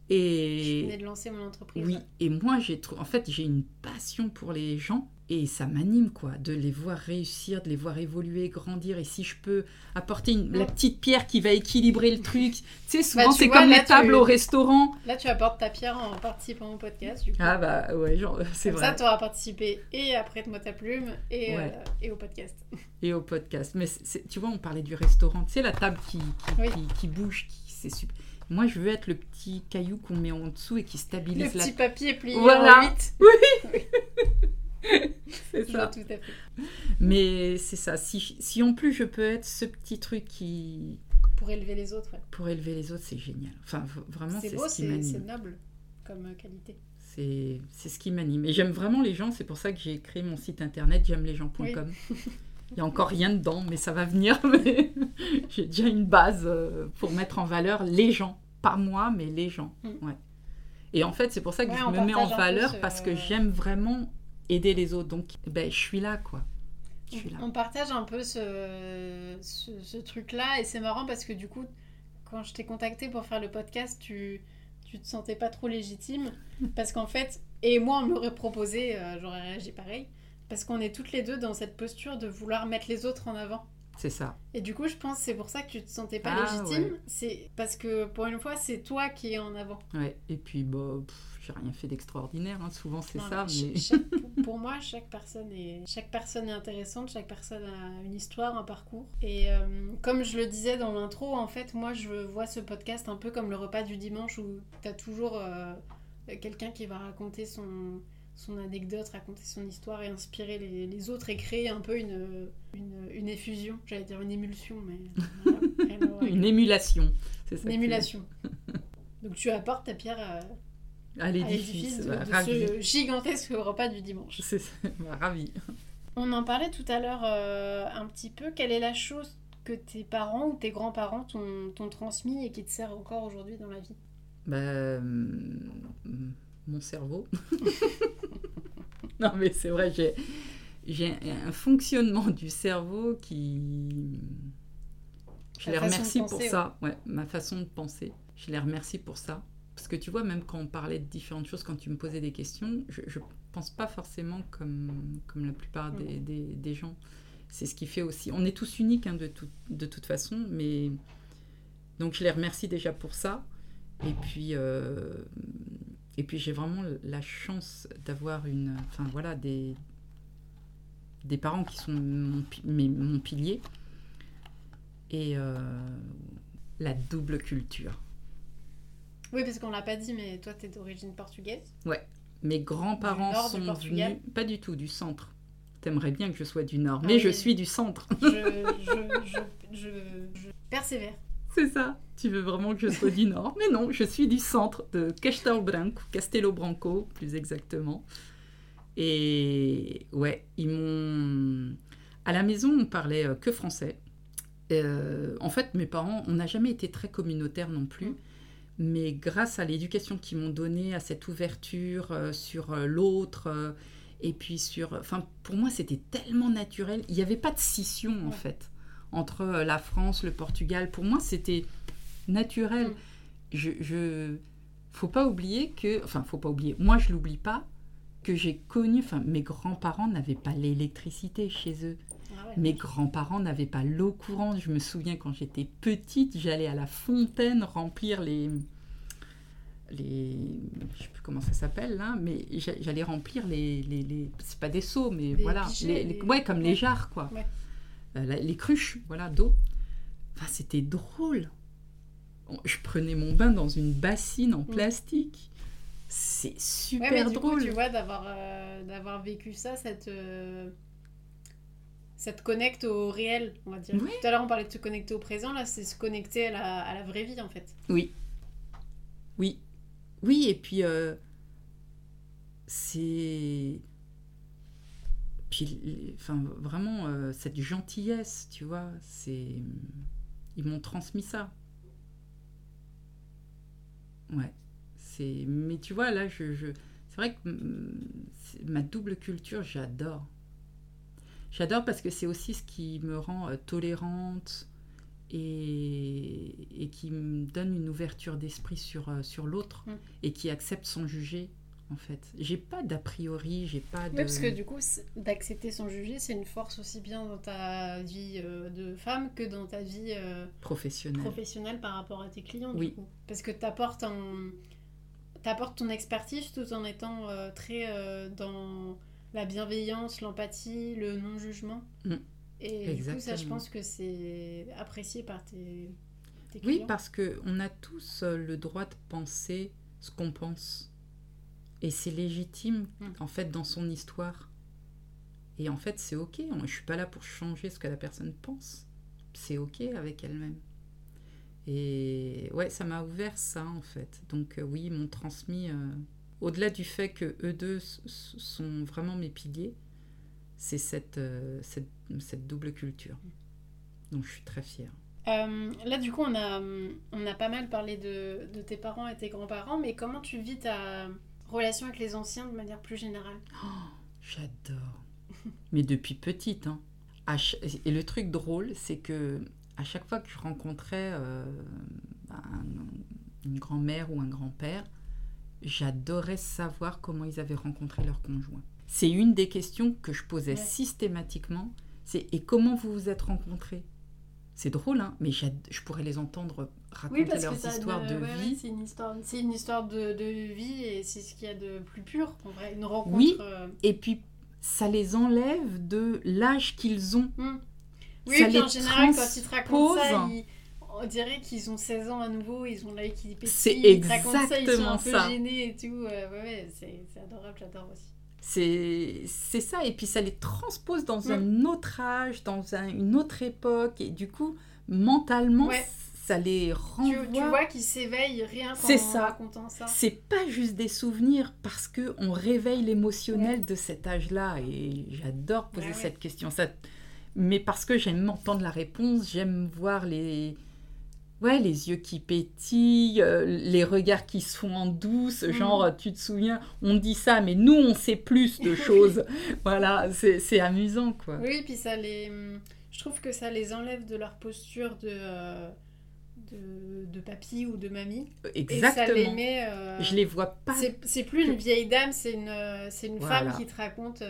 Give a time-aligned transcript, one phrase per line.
[0.10, 1.86] et je venais de lancer mon entreprise.
[1.86, 6.10] oui, et moi j'ai en fait j'ai une passion pour les gens et ça m'anime
[6.10, 9.64] quoi, de les voir réussir, de les voir évoluer, grandir et si je peux
[9.96, 12.54] apporter une- la petite pierre qui va équilibrer le truc.
[12.54, 14.94] Tu sais souvent tu c'est comme les tables tu- au restaurant.
[15.06, 17.24] Là, tu apportes ta pierre en participant au podcast.
[17.24, 17.38] Du coup.
[17.40, 18.90] Ah bah ouais, genre c'est Comme vrai.
[18.90, 21.72] ça, tu auras participé et à Prête-moi ta plume et, Ouais.
[21.76, 22.56] euh, et au podcast.
[23.02, 23.72] Et au podcast.
[23.76, 26.24] Mais c'est- c'est- tu vois, on parlait du restaurant, tu sais la table qui, qui,
[26.60, 26.68] Oui.
[26.70, 28.16] qui- qui bouge, qui c'est super.
[28.50, 31.54] Moi je veux être le petit caillou qu'on met en dessous et qui Le stabilise
[31.56, 32.80] la petit papier plié Voilà.
[32.80, 33.14] en 8.
[33.72, 33.88] c'est
[34.44, 34.61] Je
[35.54, 35.88] vois ça.
[35.88, 36.22] tout à fait.
[37.00, 37.98] Mais c'est ça.
[37.98, 41.00] Si, si en plus je peux être ce petit truc qui
[41.38, 42.22] Pour élever les autres, ouais.
[42.32, 43.54] pour élever les autres, c'est génial.
[43.64, 45.58] Enfin, vraiment, C'est c'est beau, c'est c'est noble
[46.06, 46.76] comme euh, qualité.
[47.00, 48.46] C'est c'est ce qui m'anime.
[48.46, 49.32] Et j'aime vraiment les gens.
[49.32, 51.92] C'est pour ça que j'ai créé mon site internet j'aime-les-gens.com.
[52.72, 54.40] Il n'y a encore rien dedans, mais ça va venir.
[54.46, 54.94] Mais
[55.50, 58.40] j'ai déjà une base euh, pour mettre en valeur les gens.
[58.62, 59.76] Pas moi, mais les gens.
[59.84, 60.06] Mm.
[60.06, 60.14] Ouais.
[60.94, 63.02] Et en fait, c'est pour ça que Ouais, je me mets en valeur ce- parce
[63.02, 64.10] que j'aime vraiment
[64.52, 65.08] aider les autres.
[65.10, 66.44] Donc, ben, je suis là, quoi.
[67.12, 67.40] Je suis là.
[67.42, 71.66] On partage un peu ce, ce, ce truc-là et c'est marrant parce que du coup,
[72.26, 74.42] quand je t'ai contacté pour faire le podcast, tu,
[74.86, 76.32] tu te sentais pas trop légitime
[76.76, 80.08] parce qu'en fait, et moi on me l'aurait proposé, euh, j'aurais réagi pareil,
[80.48, 83.36] parce qu'on est toutes les deux dans cette posture de vouloir mettre les autres en
[83.36, 83.66] avant.
[83.98, 84.38] C'est ça.
[84.54, 86.94] Et du coup, je pense c'est pour ça que tu te sentais pas Ah, légitime,
[86.94, 87.00] ouais.
[87.08, 89.80] c'est parce que pour une fois, c'est toi qui es en avant.
[89.94, 90.18] Ouais.
[90.30, 92.62] Et puis, bah, pff, j'ai rien fait d'extraordinaire.
[92.62, 92.70] hein.
[92.70, 93.46] Souvent, c'est ça.
[93.50, 93.76] Mais...
[93.78, 94.02] chaque-
[94.44, 98.64] pour- moi, chaque personne, est, chaque personne est intéressante, chaque personne a une histoire, un
[98.64, 99.08] parcours.
[99.22, 103.10] Et euh, comme je le disais dans l'intro, en fait, moi, je vois ce podcast
[103.10, 105.74] un peu comme le repas du dimanche où tu as toujours euh,
[106.42, 108.02] quelqu'un qui va raconter son,
[108.36, 112.50] son anecdote, raconter son histoire et inspirer les, les autres et créer un peu une,
[112.76, 115.00] une, une effusion, j'allais dire une émulsion, mais
[115.44, 115.60] voilà,
[116.28, 117.12] Une émulation.
[117.48, 118.24] C'est ça une émulation.
[119.24, 120.40] Donc tu apportes ta pierre à,
[121.20, 122.00] À à l'édifice.
[122.00, 124.40] de, bah, de ce gigantesque repas du dimanche.
[124.44, 125.52] C'est ça, bah, ravi.
[126.16, 128.52] On en parlait tout à l'heure euh, un petit peu.
[128.52, 132.72] Quelle est la chose que tes parents ou tes grands-parents t'ont transmis et qui te
[132.72, 133.96] sert encore aujourd'hui dans la vie?
[134.48, 135.00] Bah, euh,
[136.68, 137.28] mon cerveau.
[139.20, 140.16] non, mais c'est vrai, j'ai,
[140.88, 141.16] j'ai
[141.46, 144.20] un fonctionnement du cerveau qui.
[145.60, 146.78] Je les remercie penser, pour ça.
[146.82, 148.14] Ouais, ma façon de penser.
[148.36, 149.44] Je les remercie pour ça.
[149.82, 152.22] Parce que tu vois, même quand on parlait de différentes choses, quand tu me posais
[152.22, 153.18] des questions, je, je
[153.52, 154.92] pense pas forcément comme,
[155.26, 156.96] comme la plupart des, des- des gens.
[157.50, 158.32] C'est ce qui fait aussi.
[158.32, 160.92] On est tous uniques hein, de, tout- de toute façon, mais.
[161.98, 163.44] Donc je les remercie déjà pour ça.
[164.06, 165.16] Et puis, euh,
[166.18, 169.76] et puis j'ai vraiment la chance d'avoir une, enfin voilà, des,
[171.26, 173.62] des parents qui sont mon, mes- mon pilier
[175.10, 175.58] et euh,
[176.80, 178.00] la double culture.
[179.34, 181.74] Oui, parce qu'on l'a pas dit, mais toi, t'es d'origine portugaise.
[182.44, 185.34] Mes grands-parents Du du sont Portugal venus, pas du tout du centre.
[185.82, 188.08] T'aimerais bien que je sois du nord, Ah mais je suis du centre.
[188.22, 189.40] Je, je,
[189.74, 189.88] je,
[190.34, 191.14] je, persévère.
[191.54, 192.00] C'est ça.
[192.18, 193.56] Tu veux vraiment que je sois du nord?
[193.58, 198.04] Mais non, je suis du centre de Castelo Branco, Castelo Branco, plus exactement.
[198.98, 201.76] Et ouais, ils m'ont.
[202.26, 203.98] À la maison, on parlait euh, que français.
[204.72, 208.16] Euh, en fait, mes parents, on n'a jamais été très communautaires non plus.
[208.84, 213.74] Mais grâce à l'éducation qu'ils m'ont donnée, à cette ouverture euh, sur euh, l'autre, euh,
[214.22, 214.94] et puis sur.
[214.94, 217.04] Enfin, pour moi, c'était tellement naturel.
[217.08, 218.36] Il n'y avait pas de scission, en Ouais.
[218.36, 218.72] fait,
[219.12, 220.90] entre la France, le Portugal.
[220.90, 221.64] Pour moi, c'était
[222.28, 222.88] naturel.
[222.88, 222.94] Mm.
[223.54, 224.36] Je, je.
[224.94, 226.04] Faut pas oublier que.
[226.04, 226.76] Enfin, faut pas oublier.
[226.80, 227.68] Moi, je l'oublie pas
[228.24, 229.00] que j'ai connu.
[229.00, 231.98] Enfin, mes grands-parents n'avaient pas l'électricité chez eux.
[232.44, 232.54] Ah ouais.
[232.58, 234.60] Mes grands-parents n'avaient pas l'eau courante.
[234.60, 238.50] Je me souviens quand j'étais petite, j'allais à la fontaine remplir les.
[239.92, 240.38] les
[240.98, 243.82] je sais plus comment ça s'appelle là, mais j'a- j'allais remplir les.
[243.84, 245.68] les, les- c'est pas des seaux, mais voilà.
[245.84, 246.64] les- ouais, comme ouais.
[246.64, 247.30] les jarres quoi.
[247.34, 247.46] Ouais.
[248.18, 249.54] Euh, les cruches, voilà, d'eau.
[250.36, 251.50] Enfin, c'était drôle.
[252.66, 254.66] je prenais mon bain dans une bassine en Mm.
[254.66, 255.50] plastique.
[256.10, 257.60] C'est Ouais, super mais du drôle.
[257.60, 260.70] coup, tu vois, d'avoir euh, vécu ça, ça te,
[262.22, 263.96] ça te connecte au réel, on va dire.
[264.22, 266.52] Tout à l'heure, on parlait de se connecter au présent, là, c'est se connecter à
[266.52, 267.74] la, à la vraie vie, en fait.
[267.90, 268.14] Oui.
[269.40, 269.60] Oui.
[270.22, 271.16] Oui, et puis euh,
[272.68, 273.82] c'est.
[275.50, 279.56] Puis, les- enfin, vraiment, euh, cette gentillesse, tu vois, c'est.
[280.58, 281.52] Ils m'ont transmis ça.
[284.32, 284.54] Ouais.
[284.98, 285.46] C'est.
[285.48, 286.54] Mais tu vois, là, je.
[286.54, 286.68] je-
[287.10, 288.28] C'est vrai que mm,
[288.68, 290.28] ma double culture, j'adore.
[291.52, 294.68] J'adore parce que c'est aussi ce qui me rend euh, tolérante
[295.30, 299.92] et, et qui me donne une ouverture d'esprit sur, euh, sur l'autre Mm.
[300.24, 301.50] et qui accepte sans juger,
[301.92, 302.20] en fait.
[302.38, 304.16] J'ai pas d'a priori, j'ai pas de...
[304.16, 304.80] Oui, parce que du coup,
[305.16, 309.44] d'accepter sans juger, c'est une force aussi bien dans ta vie euh, de femme que
[309.44, 311.22] dans ta vie euh, professionnel.
[311.22, 312.74] professionnelle par rapport à tes clients.
[312.76, 312.90] Oui.
[312.90, 313.08] Du coup.
[313.28, 314.00] Parce que tu apportes
[315.78, 317.88] ton expertise tout en étant euh, très
[318.32, 318.98] dans
[319.34, 321.84] la bienveillance, l'empathie, le non-jugement.
[322.06, 322.16] Mm.
[322.60, 323.56] Et du coup, ça, je Exactement.
[323.56, 325.96] pense que c'est apprécié par tes,
[326.50, 326.88] tes Oui, clients.
[326.88, 330.92] parce que on a tous euh, le droit de penser ce qu'on pense.
[331.82, 333.06] Et c'est légitime, Mm.
[333.20, 334.50] en fait, dans son histoire.
[335.58, 336.42] Et en fait, c'est OK.
[336.64, 338.88] Je suis pas là pour changer ce que la personne pense.
[339.34, 340.56] C'est OK avec elle-même.
[341.68, 344.22] Et ouais, ça m'a ouvert ça, en fait.
[344.30, 345.70] Donc euh, oui, ils m'ont transmis...
[345.70, 345.96] euh,
[346.42, 349.74] Au-delà du fait que eux deux sont vraiment mes piliers,
[350.58, 351.88] c'est cette, euh, cette,
[352.20, 353.18] cette double culture.
[354.12, 354.92] Donc je suis très fière.
[355.28, 356.60] Euh, là, du coup, on a,
[357.12, 360.42] on a pas mal parlé de, de tes parents et tes grands-parents, mais comment tu
[360.42, 361.08] vis ta
[361.50, 363.38] relation avec les anciens de manière plus générale?
[364.22, 365.04] J'adore.
[365.72, 366.68] Mais depuis petite.
[366.68, 366.80] Hein.
[367.86, 369.42] Et le truc drôle, c'est que
[369.78, 371.46] à chaque fois que je rencontrais euh,
[372.32, 372.66] un-
[373.46, 374.84] une grand-mère ou un grand-père,
[375.62, 378.62] j'adorais savoir comment ils avaient rencontré leur conjoint.
[378.88, 381.74] C'est une des questions que je posais systématiquement.
[382.04, 383.84] C'est et comment vous vous êtes rencontrés?
[384.54, 388.56] C'est drôle, hein, mais je pourrais les entendre raconter leurs t'as histoires de ouais, vie.
[388.60, 391.56] c'est une histoire, c'est une histoire de, de vie et c'est ce qu'il y a
[391.56, 392.74] de plus pur, en vrai.
[392.76, 393.16] Une rencontre.
[393.16, 393.38] Oui.
[393.40, 394.22] euh, Et puis,
[394.60, 397.32] ça les enlève de l'âge qu'ils ont.
[397.38, 397.58] hmm.
[398.28, 400.46] Oui, Ça puis les en général, quand ils te racontent ça, ils-
[401.02, 403.48] on dirait qu'ils ont 16 ans à nouveau, ils ont l'œil qui pétille.
[403.48, 405.30] C'est racontent ça, ils sont exactement un peu ça.
[405.30, 406.06] gênés et tout.
[406.06, 408.04] euh, ouais, ouais, c'est adorable, j'adore aussi.
[409.26, 411.32] C'est ça, et puis ça les transpose dans Mm.
[411.32, 414.56] un autre âge, dans un- une autre époque, et du coup,
[414.88, 415.86] mentalement, Ouais.
[416.26, 417.26] ça les renvoie.
[417.34, 419.22] tu vois qu'ils s'éveillent rien qu'en ça.
[419.28, 419.86] racontant ça.
[419.88, 425.70] C'est pas juste des souvenirs, parce que on réveille l'émotionnel de cet âge-là, et j'adore
[425.70, 425.94] poser ouais.
[425.94, 426.50] cette question.
[426.50, 426.68] Ça...
[427.36, 430.56] Mais parce que j'aime entendre la réponse, j'aime voir les...
[431.42, 435.52] Ouais, les yeux qui pétillent, euh, les regards qui se font en douce, Mhm.
[435.54, 439.24] genre, tu te souviens, on dit ça, mais nous, on sait plus de choses.
[439.64, 441.38] voilà, c'est amusant, quoi.
[441.42, 442.32] Oui, puis ça les.
[442.92, 445.70] Je trouve que ça les enlève de leur posture de, euh,
[446.52, 448.28] de, de papy ou de mamie.
[448.54, 449.34] Et ça les Exactement.
[449.34, 449.66] met.
[449.68, 450.76] euh, Je les vois pas.
[451.04, 453.52] C'est plus une vieille dame, c'est une, une Voilà.
[453.52, 454.22] femme qui te raconte.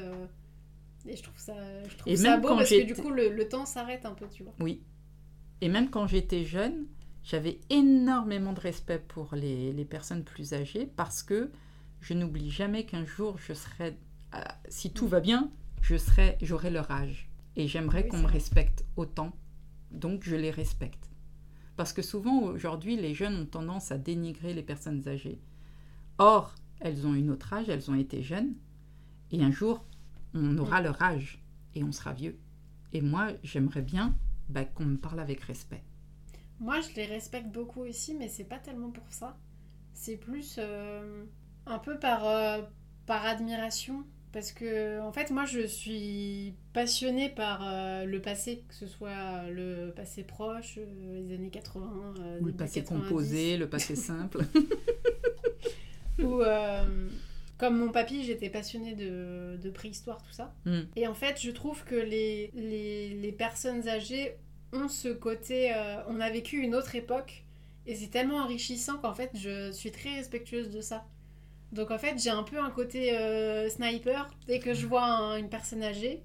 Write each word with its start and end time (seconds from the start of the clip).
Et 1.08 1.16
je 1.18 1.24
trouve 1.24 1.38
ça, 1.38 1.56
je 1.90 1.98
trouve 1.98 2.14
Et 2.14 2.16
ça 2.16 2.30
même 2.32 2.42
beau 2.42 2.50
quand 2.50 2.58
parce 2.58 2.70
que 2.70 2.84
du 2.84 2.94
coup, 2.94 3.10
le, 3.10 3.30
le 3.30 3.50
temps 3.50 3.66
s'arrête 3.66 4.06
un 4.06 4.14
peu, 4.14 4.28
tu 4.32 4.44
vois. 4.44 4.54
Oui. 4.60 4.80
Et 5.60 5.68
même 5.68 5.90
quand 5.90 6.06
j'étais 6.08 6.46
jeune, 6.46 6.86
j'avais 7.24 7.60
énormément 7.70 8.54
de 8.54 8.60
respect 8.60 9.00
pour 9.00 9.36
les, 9.36 9.74
les 9.74 9.86
personnes 9.86 10.24
plus 10.24 10.54
âgées 10.54 10.90
parce 10.96 11.24
que 11.24 11.52
je 12.02 12.14
n'oublie 12.14 12.50
jamais 12.50 12.86
qu'un 12.86 13.06
jour, 13.06 13.38
je 13.38 13.54
serai, 13.54 13.98
euh, 14.34 14.40
si 14.68 14.92
tout 14.92 15.08
va 15.08 15.20
bien, 15.20 15.52
je 15.82 15.96
serai, 15.98 16.38
j'aurai 16.42 16.72
leur 16.72 16.90
âge. 16.90 17.30
Et 17.56 17.68
j'aimerais 17.68 18.04
Oui, 18.04 18.10
qu'on 18.10 18.18
me 18.20 18.28
respecte 18.28 18.86
autant. 18.96 19.36
Donc 19.92 20.24
je 20.24 20.36
les 20.36 20.52
respecte. 20.52 21.12
Parce 21.76 21.94
que 21.94 22.02
souvent, 22.02 22.42
aujourd'hui, 22.44 22.96
les 22.96 23.14
jeunes 23.14 23.42
ont 23.42 23.46
tendance 23.46 23.92
à 23.92 23.98
dénigrer 23.98 24.54
les 24.54 24.64
personnes 24.64 25.08
âgées. 25.08 25.40
Or, 26.18 26.56
elles 26.80 27.06
ont 27.06 27.14
une 27.14 27.30
autre 27.30 27.54
âge, 27.54 27.70
elles 27.70 27.90
ont 27.92 27.96
été 27.96 28.24
jeunes. 28.24 28.54
Et 29.32 29.44
un 29.44 29.52
jour, 29.52 29.86
on 30.34 30.58
aura 30.58 30.82
leur 30.82 31.02
âge 31.02 31.44
et 31.76 31.84
on 31.84 31.92
sera 31.92 32.14
vieux. 32.14 32.38
Et 32.94 33.02
moi, 33.02 33.30
j'aimerais 33.44 33.82
bien 33.82 34.16
bah, 34.50 34.66
qu'on 34.66 34.86
me 34.86 34.98
parle 34.98 35.20
avec 35.20 35.42
respect. 35.42 35.84
Moi, 36.62 36.80
je 36.80 36.96
les 36.96 37.06
respecte 37.08 37.48
beaucoup 37.48 37.82
aussi, 37.82 38.14
mais 38.14 38.30
c'est 38.30 38.44
pas 38.44 38.60
tellement 38.60 38.92
pour 38.92 39.12
ça. 39.12 39.36
C'est 39.96 40.16
plus 40.16 40.58
euh, 40.60 41.24
un 41.66 41.80
peu 41.80 41.98
par, 41.98 42.28
euh, 42.28 42.62
par 43.08 43.26
admiration. 43.26 44.06
Parce 44.32 44.52
que, 44.54 45.02
en 45.02 45.12
fait, 45.12 45.32
moi, 45.32 45.44
je 45.46 45.66
suis 45.66 46.54
passionnée 46.72 47.30
par 47.30 47.68
euh, 47.68 48.06
le 48.06 48.22
passé, 48.22 48.64
que 48.70 48.76
ce 48.76 48.86
soit 48.86 49.50
le 49.50 49.92
passé 49.94 50.24
proche, 50.24 50.78
les 50.78 51.34
années 51.34 51.50
80, 51.50 52.14
euh, 52.20 52.40
Ou 52.40 52.46
le 52.46 52.54
passé 52.54 52.82
90. 52.82 53.04
composé, 53.04 53.58
le 53.58 53.68
passé 53.68 53.96
simple. 53.96 54.46
Ou, 56.20 56.44
comme 57.58 57.78
mon 57.78 57.92
papy, 57.92 58.24
j'étais 58.24 58.50
passionnée 58.50 58.94
de, 58.94 59.58
de 59.62 59.70
préhistoire, 59.72 60.22
tout 60.22 60.32
ça. 60.32 60.54
Mm. 60.66 60.82
Et 60.96 61.08
en 61.08 61.14
fait, 61.16 61.42
je 61.42 61.50
trouve 61.52 61.84
que 61.84 61.96
les, 61.96 62.52
les, 62.54 63.10
les 63.10 63.32
personnes 63.32 63.88
âgées 63.90 64.38
ont 64.74 64.88
ce 64.90 65.10
côté... 65.10 65.74
euh, 65.76 66.02
on 66.08 66.20
a 66.20 66.30
vécu 66.30 66.60
une 66.60 66.76
autre 66.76 66.96
époque, 66.96 67.44
et 67.88 67.96
c'est 67.96 68.10
tellement 68.10 68.38
enrichissant 68.38 68.98
qu'en 68.98 69.14
fait, 69.14 69.32
je 69.36 69.72
suis 69.72 69.92
très 69.92 70.16
respectueuse 70.16 70.70
de 70.70 70.82
ça. 70.82 71.06
Donc 71.72 71.92
en 71.92 71.98
fait, 71.98 72.18
j'ai 72.22 72.30
un 72.30 72.44
peu 72.44 72.60
un 72.60 72.72
côté 72.72 73.18
euh, 73.18 73.70
sniper. 73.70 74.30
Dès 74.48 74.60
que 74.60 74.74
je 74.74 74.86
vois 74.88 75.04
un- 75.06 75.38
une 75.38 75.50
personne 75.50 75.84
âgée, 75.84 76.24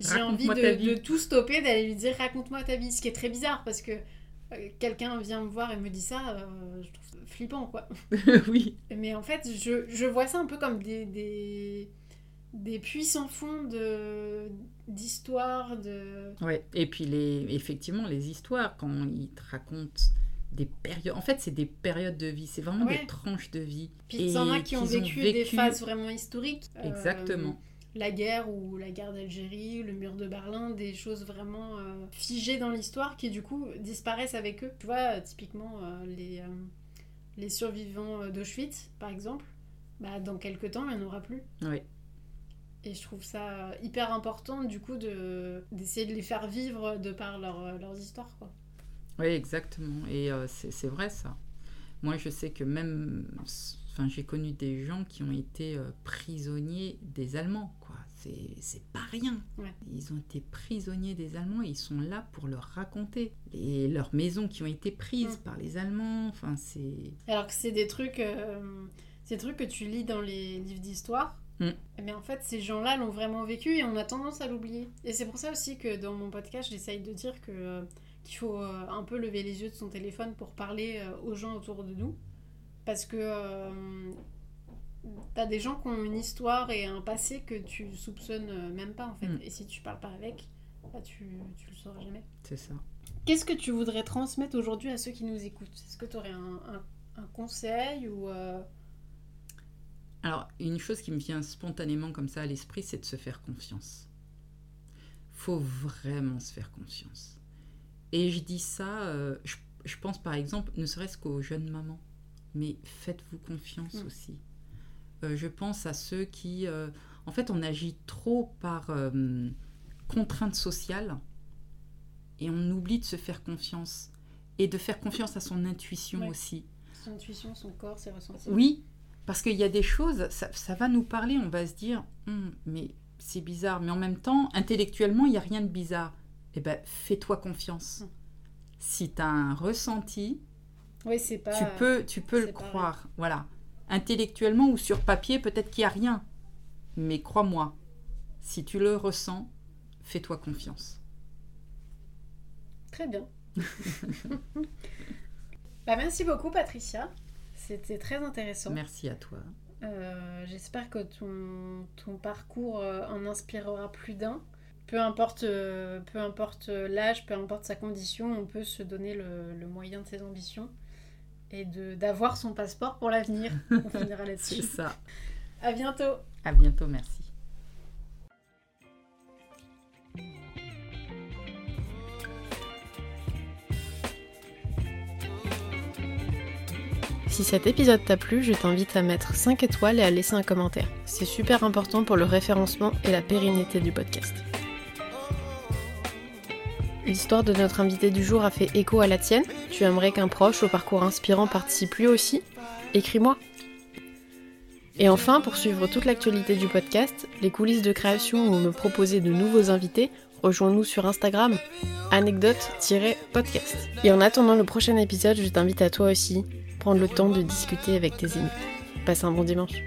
j'ai 0.00 0.20
envie 0.22 0.48
de, 0.50 0.94
tout 0.96 1.18
stopper, 1.18 1.62
d'aller 1.62 1.84
lui 1.86 1.94
dire 1.96 2.16
raconte-moi 2.18 2.62
ta 2.64 2.76
vie. 2.76 2.92
Ce 2.92 3.00
qui 3.02 3.08
est 3.08 3.12
très 3.12 3.28
bizarre 3.30 3.62
parce 3.64 3.82
que 3.82 3.92
euh, 3.92 4.68
quelqu'un 4.78 5.18
vient 5.20 5.42
me 5.42 5.48
voir 5.48 5.72
et 5.72 5.76
me 5.76 5.88
dit 5.90 6.00
ça, 6.02 6.36
je 6.82 6.88
trouve 6.92 7.06
ça 7.10 7.16
flippant 7.26 7.66
quoi. 7.66 7.88
oui. 8.48 8.76
Mais 8.94 9.14
en 9.14 9.22
fait, 9.22 9.48
je, 9.56 9.86
je 9.88 10.06
vois 10.06 10.26
ça 10.26 10.38
un 10.38 10.46
peu 10.46 10.58
comme 10.58 10.82
des, 10.82 11.06
des, 11.06 11.88
des 12.52 12.78
puits 12.78 13.04
sans 13.04 13.28
fond 13.28 13.64
de, 13.64 14.48
d'histoire, 14.88 15.76
de... 15.76 16.32
Ouais. 16.42 16.64
Et 16.74 16.86
puis, 16.86 17.04
les, 17.04 17.46
effectivement, 17.54 18.06
les 18.06 18.28
histoires, 18.28 18.76
quand 18.76 18.92
ils 19.14 19.28
te 19.28 19.42
racontent 19.50 20.02
des 20.52 20.66
périodes. 20.66 21.16
En 21.16 21.22
fait, 21.22 21.40
c'est 21.40 21.54
des 21.54 21.64
périodes 21.66 22.18
de 22.18 22.26
vie. 22.26 22.46
C'est 22.46 22.60
vraiment 22.60 22.84
Ouais. 22.84 22.98
des 23.00 23.06
tranches 23.06 23.50
de 23.52 23.60
vie. 23.60 23.90
Puis 24.08 24.18
il 24.18 24.30
y 24.32 24.36
en 24.38 24.50
a 24.50 24.60
qui 24.60 24.76
ont 24.76 24.84
vécu, 24.84 25.20
des 25.22 25.44
phases 25.46 25.80
vraiment 25.80 26.10
historiques. 26.10 26.70
Euh, 26.76 26.90
Exactement. 26.90 27.58
la 27.94 28.10
guerre 28.10 28.50
ou 28.50 28.76
la 28.76 28.90
guerre 28.90 29.14
d'Algérie, 29.14 29.82
le 29.82 29.92
mur 29.94 30.12
de 30.14 30.26
Berlin, 30.26 30.70
des 30.70 30.92
choses 30.94 31.24
vraiment 31.24 31.78
euh, 31.78 31.94
figées 32.10 32.58
dans 32.58 32.68
l'histoire 32.70 33.16
qui 33.16 33.30
du 33.30 33.40
coup 33.42 33.66
disparaissent 33.80 34.34
avec 34.34 34.62
eux. 34.62 34.72
Tu 34.78 34.84
vois, 34.86 35.20
typiquement 35.22 35.80
euh, 35.82 36.04
les, 36.04 36.42
les 37.38 37.48
survivants 37.48 38.26
d'Auschwitz, 38.28 38.90
par 38.98 39.08
exemple, 39.08 39.46
bah, 40.00 40.20
dans 40.20 40.36
quelques 40.36 40.72
temps, 40.72 40.84
il 40.90 40.98
n'y 40.98 41.02
en 41.02 41.06
aura 41.06 41.22
plus. 41.22 41.42
Oui. 41.62 41.80
Et 42.84 42.94
je 42.94 43.02
trouve 43.02 43.22
ça 43.22 43.70
hyper 43.82 44.12
important 44.12 44.64
du 44.64 44.80
coup 44.80 44.96
de, 44.96 45.64
d'essayer 45.70 46.06
de 46.06 46.14
les 46.14 46.22
faire 46.22 46.48
vivre 46.48 46.96
de 46.96 47.12
par 47.12 47.38
leur, 47.38 47.78
leurs 47.78 47.96
histoires. 47.98 48.36
Quoi. 48.38 48.50
Oui, 49.18 49.26
exactement. 49.26 50.04
Et 50.08 50.32
euh, 50.32 50.46
c'est 50.48 50.88
vrai 50.88 51.08
ça. 51.10 51.36
Moi, 52.02 52.16
je 52.16 52.28
sais 52.30 52.50
que 52.50 52.64
même, 52.64 53.28
enfin, 53.92 54.08
j'ai 54.08 54.24
connu 54.24 54.50
des 54.52 54.84
gens 54.84 55.04
qui 55.04 55.22
ont 55.22 55.30
été 55.30 55.76
euh, 55.76 55.90
prisonniers 56.02 56.98
des 57.02 57.36
Allemands, 57.36 57.76
quoi. 57.80 57.94
C'est 58.60 58.82
pas 58.92 59.02
rien. 59.10 59.40
Ouais. 59.58 59.74
Ils 59.92 60.12
ont 60.12 60.16
été 60.16 60.40
prisonniers 60.40 61.14
des 61.14 61.34
Allemands 61.34 61.62
et 61.62 61.68
ils 61.68 61.76
sont 61.76 62.00
là 62.00 62.28
pour 62.32 62.46
leur 62.46 62.62
raconter. 62.62 63.32
Et 63.52 63.88
leurs 63.88 64.14
maisons 64.14 64.46
qui 64.46 64.62
ont 64.62 64.66
été 64.66 64.92
prises 64.92 65.38
Mm. 65.38 65.42
par 65.42 65.56
les 65.56 65.76
Allemands, 65.76 66.28
enfin, 66.28 66.54
c'est. 66.56 67.12
Alors 67.26 67.48
que 67.48 67.52
c'est 67.52 67.72
des 67.72 67.88
trucs, 67.88 68.20
euh, 68.20 68.86
c'est 69.24 69.36
des 69.36 69.42
trucs 69.42 69.56
que 69.56 69.64
tu 69.64 69.86
lis 69.86 70.04
dans 70.04 70.20
les 70.20 70.60
livres 70.60 70.80
d'histoire. 70.80 71.36
Mm. 71.60 71.70
Mais 72.02 72.12
en 72.12 72.22
fait, 72.22 72.40
ces 72.42 72.60
gens-là 72.60 72.96
l'ont 72.96 73.10
vraiment 73.10 73.44
vécu 73.44 73.76
et 73.76 73.84
on 73.84 73.96
a 73.96 74.04
tendance 74.04 74.40
à 74.40 74.46
l'oublier. 74.48 74.88
Et 75.04 75.12
c'est 75.12 75.26
pour 75.26 75.38
ça 75.38 75.50
aussi 75.52 75.78
que 75.78 75.96
dans 75.96 76.12
mon 76.14 76.30
podcast, 76.30 76.68
j'essaye 76.70 77.00
de 77.00 77.12
dire 77.12 77.40
que 77.40 77.52
euh, 77.52 77.82
qu'il 78.24 78.36
faut 78.36 78.56
euh, 78.56 78.86
un 78.88 79.02
peu 79.04 79.18
lever 79.18 79.42
les 79.42 79.62
yeux 79.62 79.68
de 79.70 79.74
son 79.74 79.88
téléphone 79.88 80.34
pour 80.34 80.50
parler 80.50 80.98
euh, 81.00 81.16
aux 81.22 81.34
gens 81.34 81.54
autour 81.54 81.84
de 81.84 81.94
nous. 81.94 82.16
Parce 82.84 83.04
que 83.06 83.16
euh, 83.18 83.70
t'as 85.34 85.46
des 85.46 85.60
gens 85.60 85.76
qui 85.80 85.88
ont 85.88 86.02
une 86.04 86.16
histoire 86.16 86.70
et 86.70 86.84
un 86.86 87.00
passé 87.00 87.40
que 87.40 87.54
tu 87.54 87.94
soupçonnes 87.94 88.72
même 88.72 88.94
pas 88.94 89.06
en 89.06 89.14
fait. 89.14 89.28
Mm. 89.28 89.38
Et 89.42 89.50
si 89.50 89.66
tu 89.66 89.82
parles 89.82 90.00
pas 90.00 90.10
avec, 90.10 90.48
bah, 90.92 91.00
tu, 91.02 91.38
tu 91.58 91.70
le 91.70 91.76
sauras 91.76 92.00
jamais. 92.00 92.24
C'est 92.42 92.56
ça. 92.56 92.74
Qu'est-ce 93.24 93.44
que 93.44 93.52
tu 93.52 93.70
voudrais 93.70 94.02
transmettre 94.02 94.56
aujourd'hui 94.58 94.90
à 94.90 94.96
ceux 94.98 95.12
qui 95.12 95.24
nous 95.24 95.44
écoutent? 95.44 95.72
Est-ce 95.72 95.96
que 95.96 96.06
tu 96.06 96.16
aurais 96.16 96.32
un, 96.32 96.60
un- 96.68 96.84
un 97.22 97.26
conseil 97.32 98.08
ou 98.08 98.28
euh, 98.28 98.60
Alors, 100.22 100.48
une 100.60 100.78
chose 100.78 101.00
qui 101.02 101.10
me 101.10 101.18
vient 101.18 101.42
spontanément 101.42 102.12
comme 102.12 102.28
ça 102.28 102.42
à 102.42 102.46
l'esprit, 102.46 102.82
c'est 102.82 102.98
de 102.98 103.04
se 103.04 103.16
faire 103.16 103.42
confiance. 103.42 104.08
Faut 105.32 105.58
vraiment 105.58 106.38
se 106.38 106.52
faire 106.52 106.70
confiance. 106.70 107.38
Et 108.12 108.30
je 108.30 108.40
dis 108.40 108.58
ça, 108.60 109.02
euh, 109.04 109.36
je, 109.44 109.56
je 109.84 109.96
pense 109.98 110.22
par 110.22 110.34
exemple, 110.34 110.70
ne 110.76 110.86
serait-ce 110.86 111.18
qu'aux 111.18 111.40
jeunes 111.42 111.70
mamans, 111.70 111.98
mais 112.54 112.76
faites-vous 112.84 113.38
confiance 113.38 113.94
Mm. 113.94 114.06
aussi. 114.06 114.38
Euh, 115.24 115.36
je 115.36 115.46
pense 115.48 115.86
à 115.86 115.92
ceux 115.94 116.24
qui, 116.24 116.66
euh, 116.66 116.88
en 117.26 117.32
fait, 117.32 117.50
on 117.50 117.62
agit 117.62 117.96
trop 118.06 118.54
par 118.60 118.90
contrainte 120.08 120.54
sociale 120.54 121.18
et 122.38 122.50
on 122.50 122.70
oublie 122.70 122.98
de 122.98 123.04
se 123.04 123.16
faire 123.16 123.42
confiance 123.42 124.10
et 124.58 124.68
de 124.68 124.78
faire 124.78 125.00
confiance 125.00 125.36
à 125.36 125.40
son 125.40 125.64
intuition 125.64 126.20
Ouais. 126.20 126.28
aussi. 126.28 126.64
son 127.04 127.12
intuition, 127.12 127.54
son 127.56 127.72
corps, 127.72 127.98
ses 127.98 128.10
ressentis 128.12 128.48
Oui, 128.50 128.84
parce 129.26 129.42
qu'il 129.42 129.56
y 129.56 129.64
a 129.64 129.68
des 129.68 129.82
choses, 129.82 130.28
ça, 130.30 130.50
ça 130.52 130.74
va 130.74 130.88
nous 130.88 131.02
parler, 131.04 131.38
on 131.38 131.48
va 131.48 131.66
se 131.66 131.74
dire, 131.74 132.04
Hum, 132.26 132.52
mais 132.66 132.94
c'est 133.18 133.40
bizarre, 133.40 133.80
mais 133.80 133.90
en 133.90 133.96
même 133.96 134.16
temps, 134.18 134.48
intellectuellement, 134.54 135.26
il 135.26 135.32
n'y 135.32 135.36
a 135.36 135.40
rien 135.40 135.60
de 135.60 135.66
bizarre. 135.68 136.12
Eh 136.54 136.60
ben, 136.60 136.78
fais-toi 136.84 137.36
confiance. 137.38 138.02
Hum. 138.02 138.08
Si 138.78 139.10
tu 139.12 139.22
as 139.22 139.26
un 139.28 139.54
ressenti, 139.54 140.40
Oui, 141.04 141.18
c'est 141.18 141.38
pas. 141.38 141.56
tu 141.56 141.64
peux, 141.78 142.04
tu 142.04 142.20
peux 142.20 142.44
le 142.44 142.52
croire. 142.52 143.08
Voilà. 143.16 143.46
Intellectuellement 143.88 144.68
ou 144.70 144.76
sur 144.76 145.00
papier, 145.00 145.38
peut-être 145.38 145.70
qu'il 145.70 145.82
n'y 145.82 145.86
a 145.86 145.88
rien. 145.90 146.24
Mais 146.96 147.22
crois-moi, 147.22 147.76
si 148.40 148.64
tu 148.64 148.78
le 148.78 148.96
ressens, 148.96 149.48
fais-toi 150.02 150.36
confiance. 150.38 151.00
Très 152.90 153.06
bien. 153.08 153.26
bah, 155.86 155.96
merci 155.96 156.24
beaucoup, 156.24 156.50
Patricia. 156.50 157.08
C'était 157.66 157.98
très 157.98 158.16
intéressant. 158.16 158.70
Merci 158.72 159.08
à 159.08 159.14
toi. 159.14 159.38
Euh, 159.82 160.44
J'espère 160.46 160.90
que 160.90 160.98
ton, 161.00 161.86
ton 162.04 162.16
parcours 162.16 162.80
euh, 162.80 163.06
en 163.06 163.24
inspirera 163.26 163.90
plus 163.92 164.14
d'un. 164.14 164.40
Peu 164.86 165.00
importe, 165.00 165.44
euh, 165.44 166.00
peu 166.12 166.18
importe 166.18 166.68
l'âge, 166.68 167.24
peu 167.26 167.34
importe 167.34 167.64
sa 167.64 167.76
condition, 167.76 168.32
on 168.38 168.46
peut 168.46 168.64
se 168.64 168.82
donner 168.82 169.14
le, 169.14 169.54
le 169.54 169.66
moyen 169.66 170.02
de 170.02 170.06
ses 170.06 170.22
ambitions 170.22 170.68
et 171.50 171.64
d'avoir 171.64 172.36
son 172.36 172.52
passeport 172.52 172.98
pour 172.98 173.10
l'avenir. 173.10 173.52
On 173.70 173.88
finira 173.88 174.24
C'est 174.24 174.26
là-dessus. 174.26 174.62
ça. 174.62 174.96
À 175.62 175.72
bientôt. 175.72 176.16
À 176.44 176.52
bientôt, 176.52 176.86
merci. 176.88 177.21
Si 187.32 187.44
cet 187.44 187.66
épisode 187.66 188.04
t'a 188.04 188.18
plu, 188.18 188.42
je 188.42 188.52
t'invite 188.52 188.94
à 188.94 189.00
mettre 189.00 189.34
5 189.34 189.62
étoiles 189.62 189.98
et 189.98 190.02
à 190.02 190.10
laisser 190.10 190.34
un 190.34 190.42
commentaire. 190.42 190.86
C'est 191.06 191.24
super 191.24 191.64
important 191.64 192.04
pour 192.04 192.18
le 192.18 192.26
référencement 192.26 192.92
et 193.04 193.10
la 193.10 193.22
pérennité 193.22 193.80
du 193.80 193.90
podcast. 193.90 194.34
L'histoire 197.06 197.42
de 197.42 197.54
notre 197.54 197.80
invité 197.80 198.10
du 198.10 198.22
jour 198.22 198.44
a 198.44 198.50
fait 198.50 198.68
écho 198.74 199.00
à 199.00 199.06
la 199.06 199.16
tienne. 199.16 199.44
Tu 199.70 199.84
aimerais 199.84 200.12
qu'un 200.12 200.28
proche 200.28 200.62
au 200.62 200.68
parcours 200.68 201.04
inspirant 201.04 201.46
participe 201.46 201.94
lui 201.94 202.06
aussi? 202.06 202.42
Écris-moi. 202.92 203.38
Et 204.98 205.08
enfin, 205.08 205.40
pour 205.40 205.56
suivre 205.56 205.86
toute 205.86 206.04
l'actualité 206.04 206.54
du 206.54 206.68
podcast, 206.68 207.26
les 207.40 207.48
coulisses 207.48 207.80
de 207.80 207.92
création 207.92 208.46
ou 208.46 208.58
me 208.58 208.72
proposer 208.72 209.20
de 209.20 209.30
nouveaux 209.30 209.70
invités, 209.70 210.10
rejoins-nous 210.42 210.84
sur 210.84 211.06
Instagram, 211.06 211.56
anecdote-podcast. 212.10 213.88
Et 214.04 214.12
en 214.12 214.20
attendant 214.20 214.54
le 214.54 214.64
prochain 214.64 214.98
épisode, 214.98 215.38
je 215.38 215.48
t'invite 215.48 215.80
à 215.80 215.88
toi 215.88 216.10
aussi 216.10 216.44
prendre 216.82 217.00
le 217.00 217.08
temps 217.08 217.28
de 217.28 217.42
discuter 217.42 217.94
avec 217.94 218.16
tes 218.16 218.36
amis. 218.36 218.48
Passe 219.06 219.22
un 219.22 219.30
bon 219.30 219.44
dimanche. 219.44 219.84